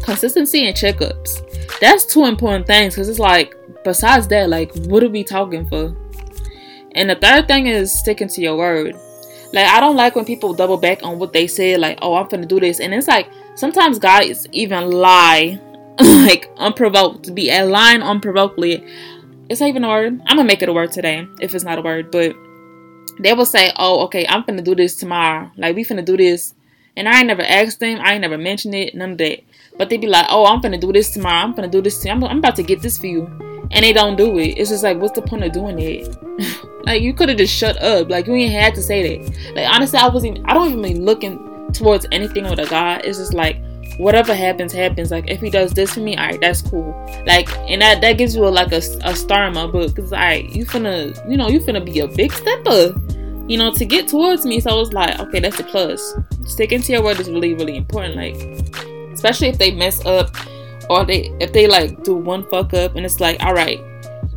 Consistency 0.03 0.67
and 0.67 0.77
checkups. 0.77 1.81
That's 1.81 2.07
two 2.07 2.25
important 2.25 2.67
things 2.67 2.95
because 2.95 3.09
it's 3.09 3.19
like 3.19 3.57
besides 3.85 4.29
that 4.29 4.49
like 4.49 4.75
what 4.87 5.03
are 5.03 5.09
we 5.09 5.23
talking 5.23 5.69
for 5.69 5.95
and 6.99 7.09
the 7.09 7.15
third 7.15 7.47
thing 7.47 7.69
is 7.69 7.97
sticking 7.97 8.27
to 8.29 8.41
your 8.41 8.57
word. 8.57 8.97
Like 9.53 9.67
I 9.67 9.79
don't 9.79 9.97
like 9.97 10.17
when 10.17 10.25
people 10.25 10.53
double 10.53 10.77
back 10.77 11.03
on 11.05 11.21
what 11.21 11.33
they 11.33 11.47
said, 11.47 11.79
like, 11.79 11.99
oh, 12.03 12.17
I'm 12.17 12.27
gonna 12.29 12.45
do 12.45 12.59
this. 12.59 12.81
And 12.81 12.93
it's 12.93 13.07
like 13.07 13.31
sometimes 13.55 14.01
guys 14.01 14.47
even 14.51 14.91
lie 14.91 15.61
like 16.01 16.51
unprovoked 16.57 17.25
to 17.25 17.33
be 17.33 17.51
a 17.51 17.65
lying 17.65 18.03
unprovokedly. 18.03 18.85
It's 19.49 19.61
not 19.61 19.69
even 19.69 19.85
a 19.85 19.89
word. 19.89 20.21
I'm 20.27 20.37
gonna 20.37 20.45
make 20.45 20.61
it 20.61 20.69
a 20.69 20.73
word 20.73 20.91
today 20.91 21.27
if 21.41 21.55
it's 21.55 21.65
not 21.65 21.79
a 21.79 21.83
word, 21.83 22.11
but 22.11 22.35
they 23.21 23.33
will 23.33 23.47
say, 23.47 23.71
Oh, 23.77 24.05
okay, 24.07 24.27
I'm 24.27 24.43
gonna 24.43 24.61
do 24.61 24.75
this 24.75 24.97
tomorrow. 24.97 25.53
Like 25.57 25.77
we 25.77 25.85
finna 25.85 26.05
do 26.05 26.17
this. 26.17 26.55
And 26.97 27.09
I 27.09 27.19
ain't 27.19 27.29
never 27.29 27.43
asked 27.43 27.79
them, 27.79 28.01
I 28.01 28.15
ain't 28.15 28.23
never 28.23 28.37
mentioned 28.37 28.75
it, 28.75 28.97
none 28.97 29.13
of 29.13 29.19
that. 29.19 29.39
But 29.79 29.89
they 29.89 29.99
be 29.99 30.09
like, 30.09 30.27
Oh, 30.31 30.47
I'm 30.47 30.61
gonna 30.61 30.79
do 30.79 30.93
this 30.93 31.11
tomorrow, 31.11 31.45
I'm 31.45 31.55
gonna 31.55 31.69
do 31.69 31.81
this 31.81 32.03
to 32.03 32.11
I'm, 32.11 32.25
I'm 32.25 32.39
about 32.39 32.57
to 32.57 32.65
get 32.65 32.83
this 32.83 32.99
for 32.99 33.07
you. 33.07 33.58
And 33.71 33.85
they 33.85 33.93
don't 33.93 34.17
do 34.17 34.39
it. 34.39 34.59
It's 34.59 34.71
just 34.71 34.83
like, 34.83 34.99
what's 34.99 35.15
the 35.15 35.23
point 35.23 35.45
of 35.45 35.53
doing 35.53 35.79
it? 35.79 36.17
Like 36.89 37.03
you 37.03 37.13
could 37.13 37.29
have 37.29 37.37
just 37.37 37.55
shut 37.55 37.77
up. 37.83 38.09
Like 38.09 38.27
you 38.27 38.35
ain't 38.35 38.53
had 38.53 38.75
to 38.75 38.83
say 38.83 39.19
that. 39.19 39.55
Like 39.55 39.69
honestly, 39.69 39.99
I 39.99 40.09
wasn't. 40.09 40.41
I 40.47 40.55
don't 40.55 40.69
even 40.69 40.81
be 40.81 40.95
looking 40.95 41.71
towards 41.73 42.07
anything 42.13 42.45
with 42.49 42.59
a 42.59 42.67
guy. 42.67 42.97
It's 43.05 43.19
just 43.19 43.35
like 43.35 43.61
whatever 43.99 44.35
happens, 44.35 44.73
happens. 44.73 45.11
Like 45.11 45.29
if 45.29 45.41
he 45.41 45.51
does 45.51 45.73
this 45.73 45.93
for 45.93 46.01
me, 46.01 46.17
alright, 46.17 46.41
that's 46.41 46.63
cool. 46.63 46.93
Like 47.27 47.55
and 47.69 47.83
that 47.83 48.01
that 48.01 48.15
gives 48.15 48.35
you 48.35 48.47
a, 48.47 48.49
like 48.49 48.73
a, 48.73 48.81
a 49.05 49.15
star 49.15 49.49
in 49.49 49.55
my 49.55 49.67
book. 49.67 49.95
Cause 49.97 50.15
alright, 50.15 50.49
you 50.51 50.65
finna, 50.65 51.31
you 51.31 51.37
know, 51.37 51.49
you 51.49 51.61
finna 51.61 51.85
be 51.85 52.01
a 52.01 52.09
big 52.09 52.33
stepper. 52.33 52.95
You 53.49 53.59
know, 53.59 53.73
to 53.73 53.85
get 53.85 54.09
towards 54.09 54.47
me. 54.47 54.61
So 54.61 54.71
I 54.71 54.75
was 54.75 54.93
like, 54.93 55.19
okay, 55.21 55.41
that's 55.41 55.59
a 55.59 55.65
plus. 55.65 56.15
Sticking 56.47 56.81
to 56.83 56.93
your 56.93 57.03
word 57.03 57.19
is 57.21 57.29
really, 57.31 57.55
really 57.55 57.77
important. 57.77 58.17
Like, 58.17 58.35
especially 59.13 59.49
if 59.49 59.59
they 59.59 59.73
mess 59.73 60.05
up 60.07 60.35
or 60.91 61.05
they 61.05 61.33
if 61.41 61.53
they 61.53 61.67
like 61.67 62.03
do 62.05 62.15
one 62.15 62.49
fuck 62.49 62.75
up 62.75 62.97
and 62.97 63.05
it's 63.05 63.21
like, 63.21 63.43
all 63.43 63.55
right, 63.55 63.81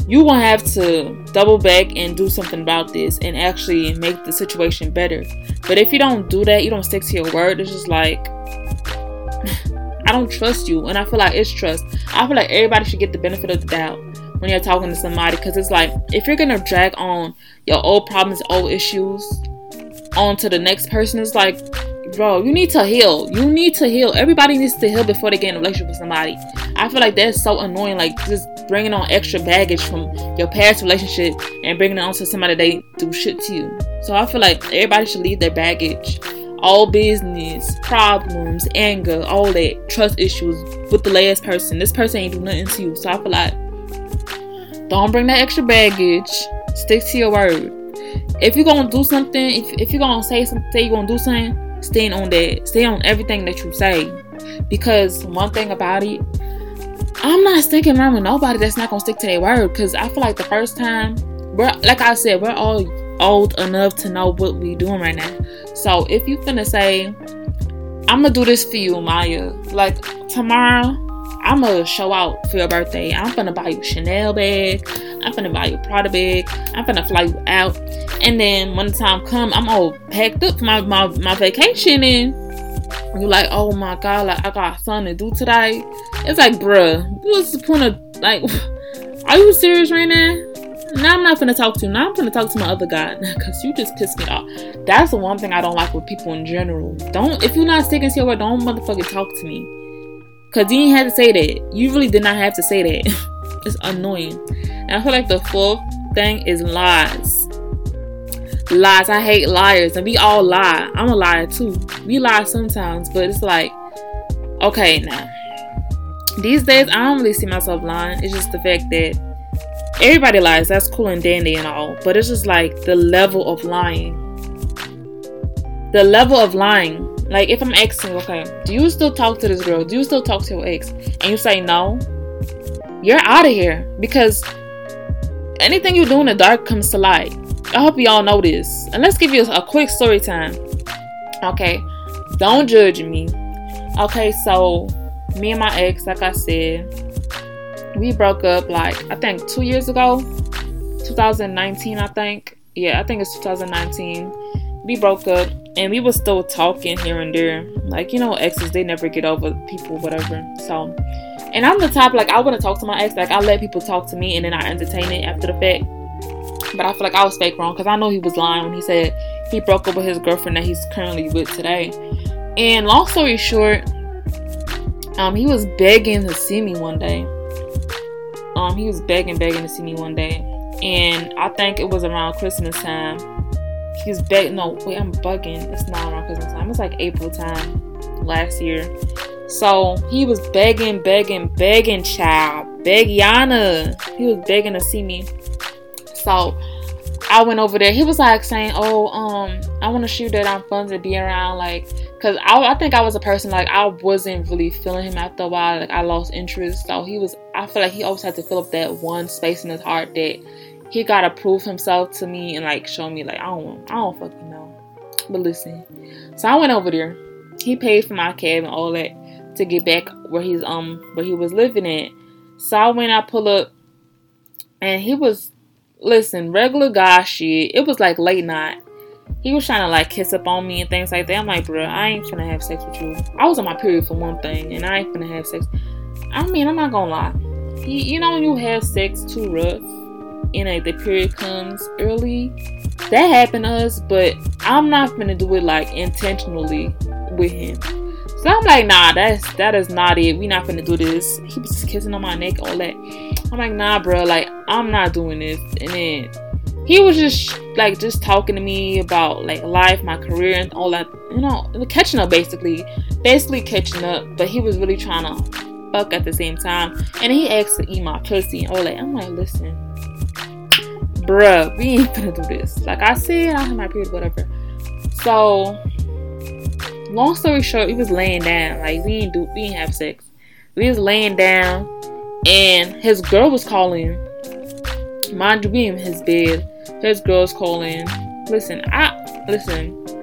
you 0.07 0.23
will 0.23 0.33
have 0.33 0.63
to 0.73 1.15
double 1.31 1.57
back 1.57 1.95
and 1.95 2.17
do 2.17 2.29
something 2.29 2.61
about 2.61 2.91
this 2.93 3.17
and 3.19 3.37
actually 3.37 3.93
make 3.95 4.23
the 4.25 4.31
situation 4.31 4.91
better. 4.91 5.23
But 5.67 5.77
if 5.77 5.93
you 5.93 5.99
don't 5.99 6.29
do 6.29 6.43
that, 6.45 6.63
you 6.63 6.69
don't 6.69 6.83
stick 6.83 7.03
to 7.03 7.13
your 7.13 7.31
word, 7.31 7.59
it's 7.59 7.71
just 7.71 7.87
like 7.87 8.27
I 10.07 10.11
don't 10.11 10.31
trust 10.31 10.67
you. 10.67 10.87
And 10.87 10.97
I 10.97 11.05
feel 11.05 11.19
like 11.19 11.35
it's 11.35 11.51
trust. 11.51 11.85
I 12.13 12.27
feel 12.27 12.35
like 12.35 12.49
everybody 12.49 12.85
should 12.85 12.99
get 12.99 13.11
the 13.11 13.17
benefit 13.17 13.49
of 13.51 13.61
the 13.61 13.67
doubt 13.67 13.99
when 14.39 14.49
you're 14.49 14.59
talking 14.59 14.89
to 14.89 14.95
somebody 14.95 15.37
because 15.37 15.55
it's 15.55 15.69
like 15.69 15.91
if 16.09 16.25
you're 16.27 16.35
gonna 16.35 16.61
drag 16.65 16.93
on 16.97 17.33
your 17.67 17.83
old 17.85 18.07
problems, 18.07 18.41
old 18.49 18.71
issues 18.71 19.23
onto 20.17 20.49
the 20.49 20.59
next 20.59 20.89
person, 20.89 21.19
it's 21.19 21.35
like 21.35 21.59
bro, 22.15 22.43
you 22.43 22.51
need 22.51 22.69
to 22.71 22.85
heal. 22.85 23.29
You 23.31 23.49
need 23.51 23.75
to 23.75 23.87
heal. 23.87 24.13
Everybody 24.15 24.57
needs 24.57 24.75
to 24.77 24.89
heal 24.89 25.03
before 25.03 25.31
they 25.31 25.37
get 25.37 25.49
in 25.49 25.55
a 25.55 25.59
relationship 25.59 25.87
with 25.87 25.97
somebody. 25.97 26.37
I 26.75 26.89
feel 26.89 26.99
like 26.99 27.15
that's 27.15 27.41
so 27.41 27.59
annoying. 27.59 27.97
Like 27.97 28.15
just 28.25 28.47
bringing 28.67 28.93
on 28.93 29.09
extra 29.09 29.39
baggage 29.39 29.81
from 29.83 30.13
your 30.37 30.47
past 30.47 30.81
relationship 30.81 31.33
and 31.63 31.77
bringing 31.77 31.97
it 31.97 32.01
on 32.01 32.13
to 32.13 32.25
somebody 32.25 32.55
they 32.55 32.83
do 32.97 33.11
shit 33.13 33.39
to 33.41 33.55
you. 33.55 33.79
So 34.03 34.15
I 34.15 34.25
feel 34.25 34.41
like 34.41 34.63
everybody 34.65 35.05
should 35.05 35.21
leave 35.21 35.39
their 35.39 35.51
baggage, 35.51 36.19
all 36.59 36.89
business, 36.89 37.77
problems, 37.83 38.67
anger, 38.75 39.23
all 39.25 39.51
that, 39.51 39.89
trust 39.89 40.19
issues 40.19 40.55
with 40.91 41.03
the 41.03 41.11
last 41.11 41.43
person. 41.43 41.79
This 41.79 41.91
person 41.91 42.21
ain't 42.21 42.33
do 42.33 42.39
nothing 42.39 42.67
to 42.67 42.81
you. 42.81 42.95
So 42.95 43.09
I 43.09 43.17
feel 43.17 43.31
like 43.31 43.53
don't 44.89 45.11
bring 45.11 45.27
that 45.27 45.39
extra 45.39 45.63
baggage. 45.63 46.29
Stick 46.75 47.03
to 47.11 47.17
your 47.17 47.31
word. 47.31 47.71
If 48.41 48.55
you're 48.55 48.65
gonna 48.65 48.89
do 48.89 49.03
something, 49.03 49.49
if, 49.51 49.73
if 49.73 49.91
you're 49.91 49.99
gonna 49.99 50.23
say 50.23 50.45
something, 50.45 50.69
say 50.71 50.81
you're 50.81 50.95
gonna 50.95 51.07
do 51.07 51.17
something 51.17 51.70
staying 51.81 52.13
on 52.13 52.29
that, 52.29 52.67
stay 52.67 52.85
on 52.85 53.01
everything 53.05 53.45
that 53.45 53.63
you 53.63 53.73
say. 53.73 54.11
Because 54.69 55.25
one 55.25 55.51
thing 55.51 55.71
about 55.71 56.03
it, 56.03 56.21
I'm 57.23 57.43
not 57.43 57.63
sticking 57.63 57.99
around 57.99 58.13
with 58.13 58.23
nobody 58.23 58.57
that's 58.57 58.77
not 58.77 58.89
gonna 58.89 58.99
stick 58.99 59.17
to 59.19 59.27
their 59.27 59.41
word. 59.41 59.75
Cause 59.75 59.93
I 59.93 60.07
feel 60.09 60.21
like 60.21 60.37
the 60.37 60.43
first 60.43 60.77
time, 60.77 61.15
we're 61.55 61.71
like 61.83 62.01
I 62.01 62.13
said, 62.13 62.41
we're 62.41 62.51
all 62.51 62.87
old 63.21 63.59
enough 63.59 63.95
to 63.97 64.09
know 64.09 64.33
what 64.33 64.55
we 64.55 64.75
doing 64.75 64.99
right 64.99 65.15
now. 65.15 65.37
So 65.75 66.05
if 66.09 66.27
you 66.27 66.37
finna 66.39 66.65
say, 66.65 67.07
I'm 68.07 68.21
gonna 68.21 68.31
do 68.31 68.43
this 68.45 68.65
for 68.65 68.77
you, 68.77 68.99
Maya, 68.99 69.51
like 69.71 70.01
tomorrow, 70.27 70.97
I'm 71.43 71.61
gonna 71.61 71.85
show 71.85 72.13
out 72.13 72.49
for 72.49 72.57
your 72.57 72.67
birthday. 72.67 73.13
I'm 73.13 73.33
gonna 73.35 73.51
buy 73.51 73.69
you 73.69 73.83
Chanel 73.83 74.33
bag. 74.33 74.87
I'm 75.23 75.31
gonna 75.31 75.49
buy 75.49 75.65
you 75.65 75.77
Prada 75.79 76.09
bag. 76.09 76.47
I'm 76.73 76.85
gonna 76.85 77.05
fly 77.07 77.23
you 77.23 77.43
out. 77.47 77.77
And 78.21 78.39
then 78.39 78.75
when 78.75 78.87
the 78.87 78.93
time 78.93 79.25
come, 79.25 79.51
I'm 79.53 79.67
all 79.67 79.97
packed 80.09 80.43
up 80.43 80.59
for 80.59 80.65
my, 80.65 80.81
my, 80.81 81.07
my 81.07 81.35
vacation 81.35 82.03
and 82.03 82.33
you're 83.19 83.29
like, 83.29 83.47
oh 83.51 83.71
my 83.71 83.95
god, 83.95 84.27
like 84.27 84.45
I 84.45 84.51
got 84.51 84.81
something 84.81 85.17
to 85.17 85.29
do 85.29 85.35
today. 85.35 85.83
It's 86.25 86.37
like, 86.37 86.53
bruh, 86.53 87.07
what's 87.21 87.51
the 87.51 87.59
point 87.59 87.83
of 87.83 87.99
like 88.21 88.43
are 89.25 89.37
you 89.37 89.53
serious 89.53 89.91
right 89.91 90.07
now? 90.07 90.47
Now 90.95 91.15
I'm 91.15 91.23
not 91.23 91.39
gonna 91.39 91.53
talk 91.53 91.75
to 91.75 91.85
you. 91.85 91.91
Now 91.91 92.09
I'm 92.09 92.13
gonna 92.13 92.31
talk 92.31 92.51
to 92.51 92.59
my 92.59 92.67
other 92.67 92.85
guy 92.85 93.15
because 93.19 93.63
you 93.63 93.73
just 93.73 93.95
pissed 93.95 94.17
me 94.19 94.25
off. 94.25 94.47
That's 94.85 95.11
the 95.11 95.17
one 95.17 95.37
thing 95.37 95.53
I 95.53 95.61
don't 95.61 95.75
like 95.75 95.93
with 95.93 96.05
people 96.05 96.33
in 96.33 96.45
general. 96.45 96.93
Don't 97.11 97.41
if 97.43 97.55
you're 97.55 97.65
not 97.65 97.85
sticking 97.85 98.09
to 98.09 98.15
your 98.15 98.25
word, 98.25 98.39
don't 98.39 98.61
motherfucking 98.61 99.09
talk 99.11 99.27
to 99.39 99.43
me. 99.45 99.80
Cause 100.51 100.69
you 100.69 100.79
didn't 100.79 100.97
have 100.97 101.07
to 101.07 101.15
say 101.15 101.31
that. 101.31 101.73
You 101.73 101.91
really 101.93 102.09
did 102.09 102.23
not 102.23 102.35
have 102.35 102.53
to 102.55 102.63
say 102.63 102.83
that. 102.83 103.61
it's 103.65 103.77
annoying. 103.83 104.37
And 104.69 104.91
I 104.91 105.01
feel 105.01 105.13
like 105.13 105.29
the 105.29 105.39
fourth 105.45 105.79
thing 106.13 106.45
is 106.45 106.61
lies. 106.61 107.47
Lies. 108.69 109.07
I 109.07 109.21
hate 109.21 109.47
liars. 109.47 109.95
And 109.95 110.03
we 110.03 110.17
all 110.17 110.43
lie. 110.43 110.91
I'm 110.93 111.07
a 111.07 111.15
liar 111.15 111.47
too. 111.47 111.77
We 112.05 112.19
lie 112.19 112.43
sometimes, 112.43 113.09
but 113.09 113.29
it's 113.29 113.41
like, 113.41 113.71
okay, 114.61 114.99
now. 114.99 115.29
These 116.41 116.63
days, 116.63 116.89
I 116.89 116.95
don't 116.95 117.19
really 117.19 117.33
see 117.33 117.45
myself 117.45 117.81
lying. 117.81 118.21
It's 118.21 118.33
just 118.33 118.51
the 118.51 118.59
fact 118.59 118.89
that 118.89 119.17
everybody 120.01 120.41
lies. 120.41 120.67
That's 120.67 120.89
cool 120.89 121.07
and 121.07 121.23
dandy 121.23 121.55
and 121.55 121.65
all. 121.65 121.95
But 122.03 122.17
it's 122.17 122.27
just 122.27 122.45
like 122.45 122.75
the 122.81 122.95
level 122.95 123.53
of 123.53 123.63
lying. 123.63 124.17
The 125.93 126.03
level 126.03 126.35
of 126.35 126.55
lying 126.55 127.10
like 127.31 127.47
if 127.47 127.61
I'm 127.61 127.73
asking, 127.73 128.11
okay, 128.17 128.43
do 128.65 128.73
you 128.73 128.89
still 128.89 129.13
talk 129.13 129.39
to 129.39 129.47
this 129.47 129.63
girl? 129.63 129.85
Do 129.85 129.95
you 129.95 130.03
still 130.03 130.21
talk 130.21 130.43
to 130.43 130.55
your 130.55 130.67
ex? 130.67 130.89
And 130.89 131.23
you 131.23 131.37
say 131.37 131.61
no, 131.61 131.97
you're 133.01 133.21
out 133.23 133.45
of 133.45 133.51
here 133.51 133.87
because 134.01 134.43
anything 135.61 135.95
you 135.95 136.05
do 136.05 136.19
in 136.19 136.25
the 136.25 136.35
dark 136.35 136.65
comes 136.65 136.89
to 136.89 136.97
light. 136.97 137.33
I 137.73 137.81
hope 137.81 137.97
you 137.97 138.09
all 138.09 138.21
know 138.21 138.41
this. 138.41 138.89
And 138.91 139.01
let's 139.01 139.17
give 139.17 139.33
you 139.33 139.43
a 139.43 139.65
quick 139.65 139.89
story 139.89 140.19
time. 140.19 140.53
Okay, 141.41 141.81
don't 142.37 142.67
judge 142.67 143.01
me. 143.01 143.29
Okay, 143.97 144.33
so 144.43 144.89
me 145.37 145.51
and 145.51 145.59
my 145.61 145.73
ex, 145.79 146.05
like 146.05 146.21
I 146.21 146.33
said, 146.33 146.85
we 147.95 148.11
broke 148.11 148.43
up 148.43 148.67
like 148.67 149.09
I 149.09 149.15
think 149.15 149.47
two 149.47 149.61
years 149.61 149.87
ago, 149.87 150.19
2019. 151.05 151.97
I 151.97 152.07
think, 152.07 152.59
yeah, 152.75 152.99
I 152.99 153.03
think 153.03 153.21
it's 153.21 153.33
2019. 153.39 154.83
We 154.83 154.97
broke 154.99 155.27
up 155.27 155.47
and 155.77 155.89
we 155.91 155.99
were 155.99 156.11
still 156.11 156.43
talking 156.43 156.97
here 156.99 157.21
and 157.21 157.33
there. 157.33 157.63
Like, 157.85 158.11
you 158.11 158.19
know, 158.19 158.33
exes, 158.33 158.71
they 158.71 158.83
never 158.83 159.07
get 159.07 159.23
over 159.23 159.51
people, 159.69 159.97
whatever. 159.99 160.45
So, 160.67 160.93
and 161.53 161.65
I'm 161.65 161.79
the 161.79 161.87
type, 161.87 162.13
like, 162.13 162.29
I 162.29 162.39
want 162.41 162.55
to 162.55 162.61
talk 162.61 162.79
to 162.81 162.85
my 162.85 162.99
ex. 162.99 163.15
Like, 163.15 163.31
I 163.31 163.39
let 163.39 163.59
people 163.59 163.81
talk 163.81 164.07
to 164.09 164.17
me 164.17 164.35
and 164.35 164.45
then 164.45 164.53
I 164.53 164.69
entertain 164.69 165.11
it 165.11 165.23
after 165.23 165.47
the 165.47 165.53
fact. 165.53 165.85
But 166.75 166.85
I 166.85 166.93
feel 166.93 167.03
like 167.03 167.15
I 167.15 167.23
was 167.23 167.37
fake 167.37 167.57
wrong 167.57 167.73
because 167.73 167.87
I 167.87 167.95
know 167.95 168.09
he 168.09 168.19
was 168.19 168.35
lying 168.37 168.63
when 168.63 168.73
he 168.73 168.81
said 168.81 169.13
he 169.49 169.59
broke 169.59 169.87
up 169.87 169.95
with 169.95 170.05
his 170.05 170.19
girlfriend 170.19 170.57
that 170.57 170.63
he's 170.63 170.83
currently 170.93 171.29
with 171.29 171.49
today. 171.55 171.91
And 172.57 172.85
long 172.85 173.07
story 173.07 173.37
short, 173.37 173.89
um, 175.17 175.35
he 175.35 175.45
was 175.45 175.65
begging 175.77 176.21
to 176.27 176.33
see 176.33 176.61
me 176.61 176.75
one 176.75 176.99
day. 176.99 177.25
Um, 178.55 178.75
he 178.75 178.87
was 178.87 179.01
begging, 179.01 179.37
begging 179.37 179.63
to 179.63 179.69
see 179.69 179.83
me 179.83 179.95
one 179.95 180.15
day. 180.15 180.45
And 180.81 181.33
I 181.37 181.49
think 181.49 181.79
it 181.79 181.89
was 181.89 182.03
around 182.03 182.33
Christmas 182.35 182.75
time 182.81 183.40
he's 184.03 184.21
begging. 184.21 184.55
No, 184.55 184.77
wait, 184.85 184.97
I'm 184.97 185.11
bugging. 185.11 185.71
It's 185.71 185.87
not 185.87 186.11
around 186.11 186.27
Christmas 186.27 186.53
time. 186.53 186.69
It's 186.69 186.79
like 186.79 186.95
April 186.99 187.29
time 187.29 188.25
last 188.25 188.61
year. 188.61 188.83
So 189.47 189.97
he 190.09 190.25
was 190.25 190.39
begging, 190.49 191.01
begging, 191.01 191.49
begging, 191.49 192.03
child, 192.03 192.83
beg 192.83 193.07
Yana. 193.07 194.01
He 194.17 194.27
was 194.27 194.45
begging 194.47 194.73
to 194.73 194.79
see 194.79 195.03
me. 195.03 195.27
So 196.13 196.57
I 197.29 197.43
went 197.43 197.59
over 197.59 197.77
there. 197.77 197.91
He 197.91 198.03
was 198.03 198.19
like 198.19 198.43
saying, 198.43 198.71
"Oh, 198.75 199.07
um, 199.07 199.59
I 199.81 199.89
want 199.89 200.03
to 200.03 200.07
shoot 200.07 200.31
that 200.31 200.47
I'm 200.47 200.63
fun 200.63 200.87
to 200.87 200.99
be 200.99 201.17
around." 201.17 201.57
Like, 201.57 201.87
cause 202.21 202.37
I, 202.43 202.63
I 202.63 202.75
think 202.75 202.93
I 202.93 203.01
was 203.01 203.15
a 203.15 203.19
person 203.19 203.51
like 203.51 203.67
I 203.69 203.85
wasn't 203.85 204.49
really 204.49 204.69
feeling 204.69 205.05
him 205.05 205.17
after 205.17 205.43
a 205.43 205.47
while. 205.47 205.79
Like 205.79 205.89
I 205.89 206.01
lost 206.01 206.33
interest. 206.33 206.87
So 206.87 207.03
he 207.03 207.19
was. 207.19 207.35
I 207.55 207.67
feel 207.67 207.81
like 207.81 207.91
he 207.91 208.03
always 208.03 208.21
had 208.21 208.35
to 208.35 208.43
fill 208.43 208.59
up 208.59 208.71
that 208.71 208.93
one 208.95 209.27
space 209.27 209.63
in 209.63 209.69
his 209.69 209.81
heart 209.81 210.13
that 210.15 210.39
he 210.91 211.03
gotta 211.03 211.29
prove 211.29 211.63
himself 211.63 212.11
to 212.11 212.27
me 212.27 212.55
and 212.55 212.65
like 212.65 212.87
show 212.87 213.09
me 213.09 213.23
like 213.23 213.39
I 213.39 213.45
don't 213.45 213.89
I 213.89 213.95
don't 213.95 214.19
fucking 214.19 214.49
know. 214.49 214.77
But 215.29 215.39
listen. 215.39 215.85
So 216.37 216.49
I 216.49 216.55
went 216.55 216.71
over 216.71 216.91
there. 216.91 217.15
He 217.61 217.75
paid 217.75 218.05
for 218.05 218.13
my 218.13 218.33
cab 218.33 218.65
and 218.65 218.73
all 218.73 218.91
that 218.91 219.55
to 219.55 219.65
get 219.65 219.85
back 219.85 220.09
where 220.29 220.41
he's 220.41 220.61
um 220.63 221.01
where 221.15 221.25
he 221.25 221.33
was 221.33 221.53
living 221.53 221.87
at. 221.87 222.11
So 222.57 222.77
I 222.77 222.89
went 222.89 223.11
I 223.11 223.21
pull 223.21 223.47
up 223.47 223.71
and 224.81 225.01
he 225.01 225.15
was 225.15 225.51
listen, 226.01 226.51
regular 226.51 226.89
guy 226.89 227.23
shit. 227.23 227.71
It 227.73 227.87
was 227.87 227.99
like 227.99 228.19
late 228.19 228.43
night. 228.43 228.83
He 229.41 229.53
was 229.53 229.65
trying 229.65 229.81
to 229.81 229.87
like 229.87 230.09
kiss 230.09 230.33
up 230.33 230.45
on 230.45 230.67
me 230.67 230.81
and 230.81 230.89
things 230.89 231.11
like 231.11 231.27
that. 231.27 231.35
I'm 231.35 231.45
like, 231.45 231.65
bro, 231.65 231.83
I 231.83 232.09
ain't 232.09 232.29
gonna 232.29 232.45
have 232.45 232.61
sex 232.61 232.83
with 232.83 233.01
you. 233.01 233.15
I 233.39 233.47
was 233.47 233.57
on 233.59 233.65
my 233.65 233.75
period 233.75 234.07
for 234.07 234.15
one 234.15 234.39
thing, 234.41 234.73
and 234.73 234.85
I 234.85 234.99
ain't 234.99 235.13
gonna 235.13 235.27
have 235.27 235.47
sex. 235.47 235.65
I 236.33 236.45
mean, 236.47 236.67
I'm 236.67 236.75
not 236.75 236.91
gonna 236.91 237.09
lie. 237.09 237.33
You, 237.87 237.97
you 237.97 238.19
know 238.19 238.33
when 238.33 238.43
you 238.43 238.55
have 238.57 238.83
sex 238.83 239.23
too 239.23 239.49
rough, 239.49 239.81
you 240.53 240.63
know 240.63 240.79
the 240.79 240.93
period 240.93 241.35
comes 241.35 241.87
early 241.99 242.49
that 243.09 243.27
happened 243.27 243.65
to 243.65 243.71
us 243.71 243.99
but 244.01 244.35
i'm 244.61 244.89
not 244.89 245.09
gonna 245.11 245.35
do 245.35 245.53
it 245.55 245.63
like 245.63 245.91
intentionally 245.93 246.95
with 247.31 247.51
him. 247.51 247.79
So 248.41 248.49
i'm 248.49 248.63
like 248.63 248.85
nah 248.85 249.13
that's 249.13 249.53
that 249.55 249.75
is 249.75 249.89
not 249.89 250.17
it. 250.17 250.37
We 250.37 250.47
not 250.47 250.67
gonna 250.67 250.81
do 250.81 250.97
this. 250.97 251.39
He 251.45 251.59
was 251.59 251.69
just 251.69 251.87
kissing 251.87 252.13
on 252.13 252.21
my 252.21 252.35
neck 252.35 252.59
all 252.59 252.77
that. 252.77 252.95
I'm 253.51 253.57
like 253.57 253.73
nah 253.73 253.99
bro 253.99 254.23
like 254.23 254.49
i'm 254.67 254.91
not 254.91 255.13
doing 255.13 255.39
this. 255.39 255.59
And 255.79 255.89
then 255.89 256.31
he 256.85 257.01
was 257.01 257.15
just 257.17 257.59
like 257.77 257.99
just 257.99 258.23
talking 258.23 258.55
to 258.55 258.61
me 258.61 258.99
about 258.99 259.45
like 259.45 259.63
life 259.63 260.03
my 260.03 260.17
career 260.17 260.57
and 260.59 260.73
all 260.73 260.89
that 260.91 261.07
you 261.31 261.41
know 261.41 261.69
catching 261.89 262.19
up 262.19 262.29
basically. 262.29 262.83
Basically 263.23 263.61
catching 263.61 264.03
up 264.03 264.25
but 264.37 264.47
he 264.47 264.59
was 264.59 264.77
really 264.77 264.97
trying 264.97 265.23
to 265.25 265.91
fuck 265.91 266.13
at 266.13 266.23
the 266.23 266.33
same 266.33 266.57
time. 266.57 266.97
And 267.21 267.31
he 267.31 267.49
asked 267.49 267.77
to 267.77 267.89
eat 267.89 268.01
my 268.01 268.19
pussy 268.19 268.63
and 268.63 268.75
all 268.75 268.83
that. 268.83 268.97
I'm 268.97 269.13
like 269.13 269.29
listen 269.29 269.90
bruh, 271.31 271.77
we 271.77 271.85
ain't 271.97 272.13
gonna 272.13 272.31
do 272.31 272.41
this. 272.43 272.79
Like 272.85 273.01
I 273.01 273.13
said, 273.13 273.55
I 273.55 273.63
have 273.63 273.75
my 273.75 273.87
period, 273.87 274.11
whatever. 274.11 274.47
So, 275.23 275.81
long 277.11 277.35
story 277.35 277.61
short, 277.61 277.87
we 277.87 277.93
was 277.93 278.11
laying 278.11 278.41
down. 278.41 278.79
Like 278.79 279.05
we 279.05 279.13
ain't 279.13 279.33
do, 279.33 279.47
we 279.55 279.61
ain't 279.61 279.75
have 279.75 279.95
sex. 279.95 280.25
We 280.75 280.89
was 280.89 280.99
laying 280.99 281.35
down, 281.37 281.87
and 282.45 282.95
his 282.95 283.21
girl 283.21 283.49
was 283.49 283.63
calling. 283.63 284.17
Mind 285.33 285.63
you, 285.63 285.71
we 285.71 285.85
in 285.85 285.97
his 285.97 286.21
bed. 286.23 286.67
His 287.01 287.21
girl's 287.21 287.53
calling. 287.53 288.05
Listen, 288.49 288.81
I 288.87 289.45
listen. 289.47 290.20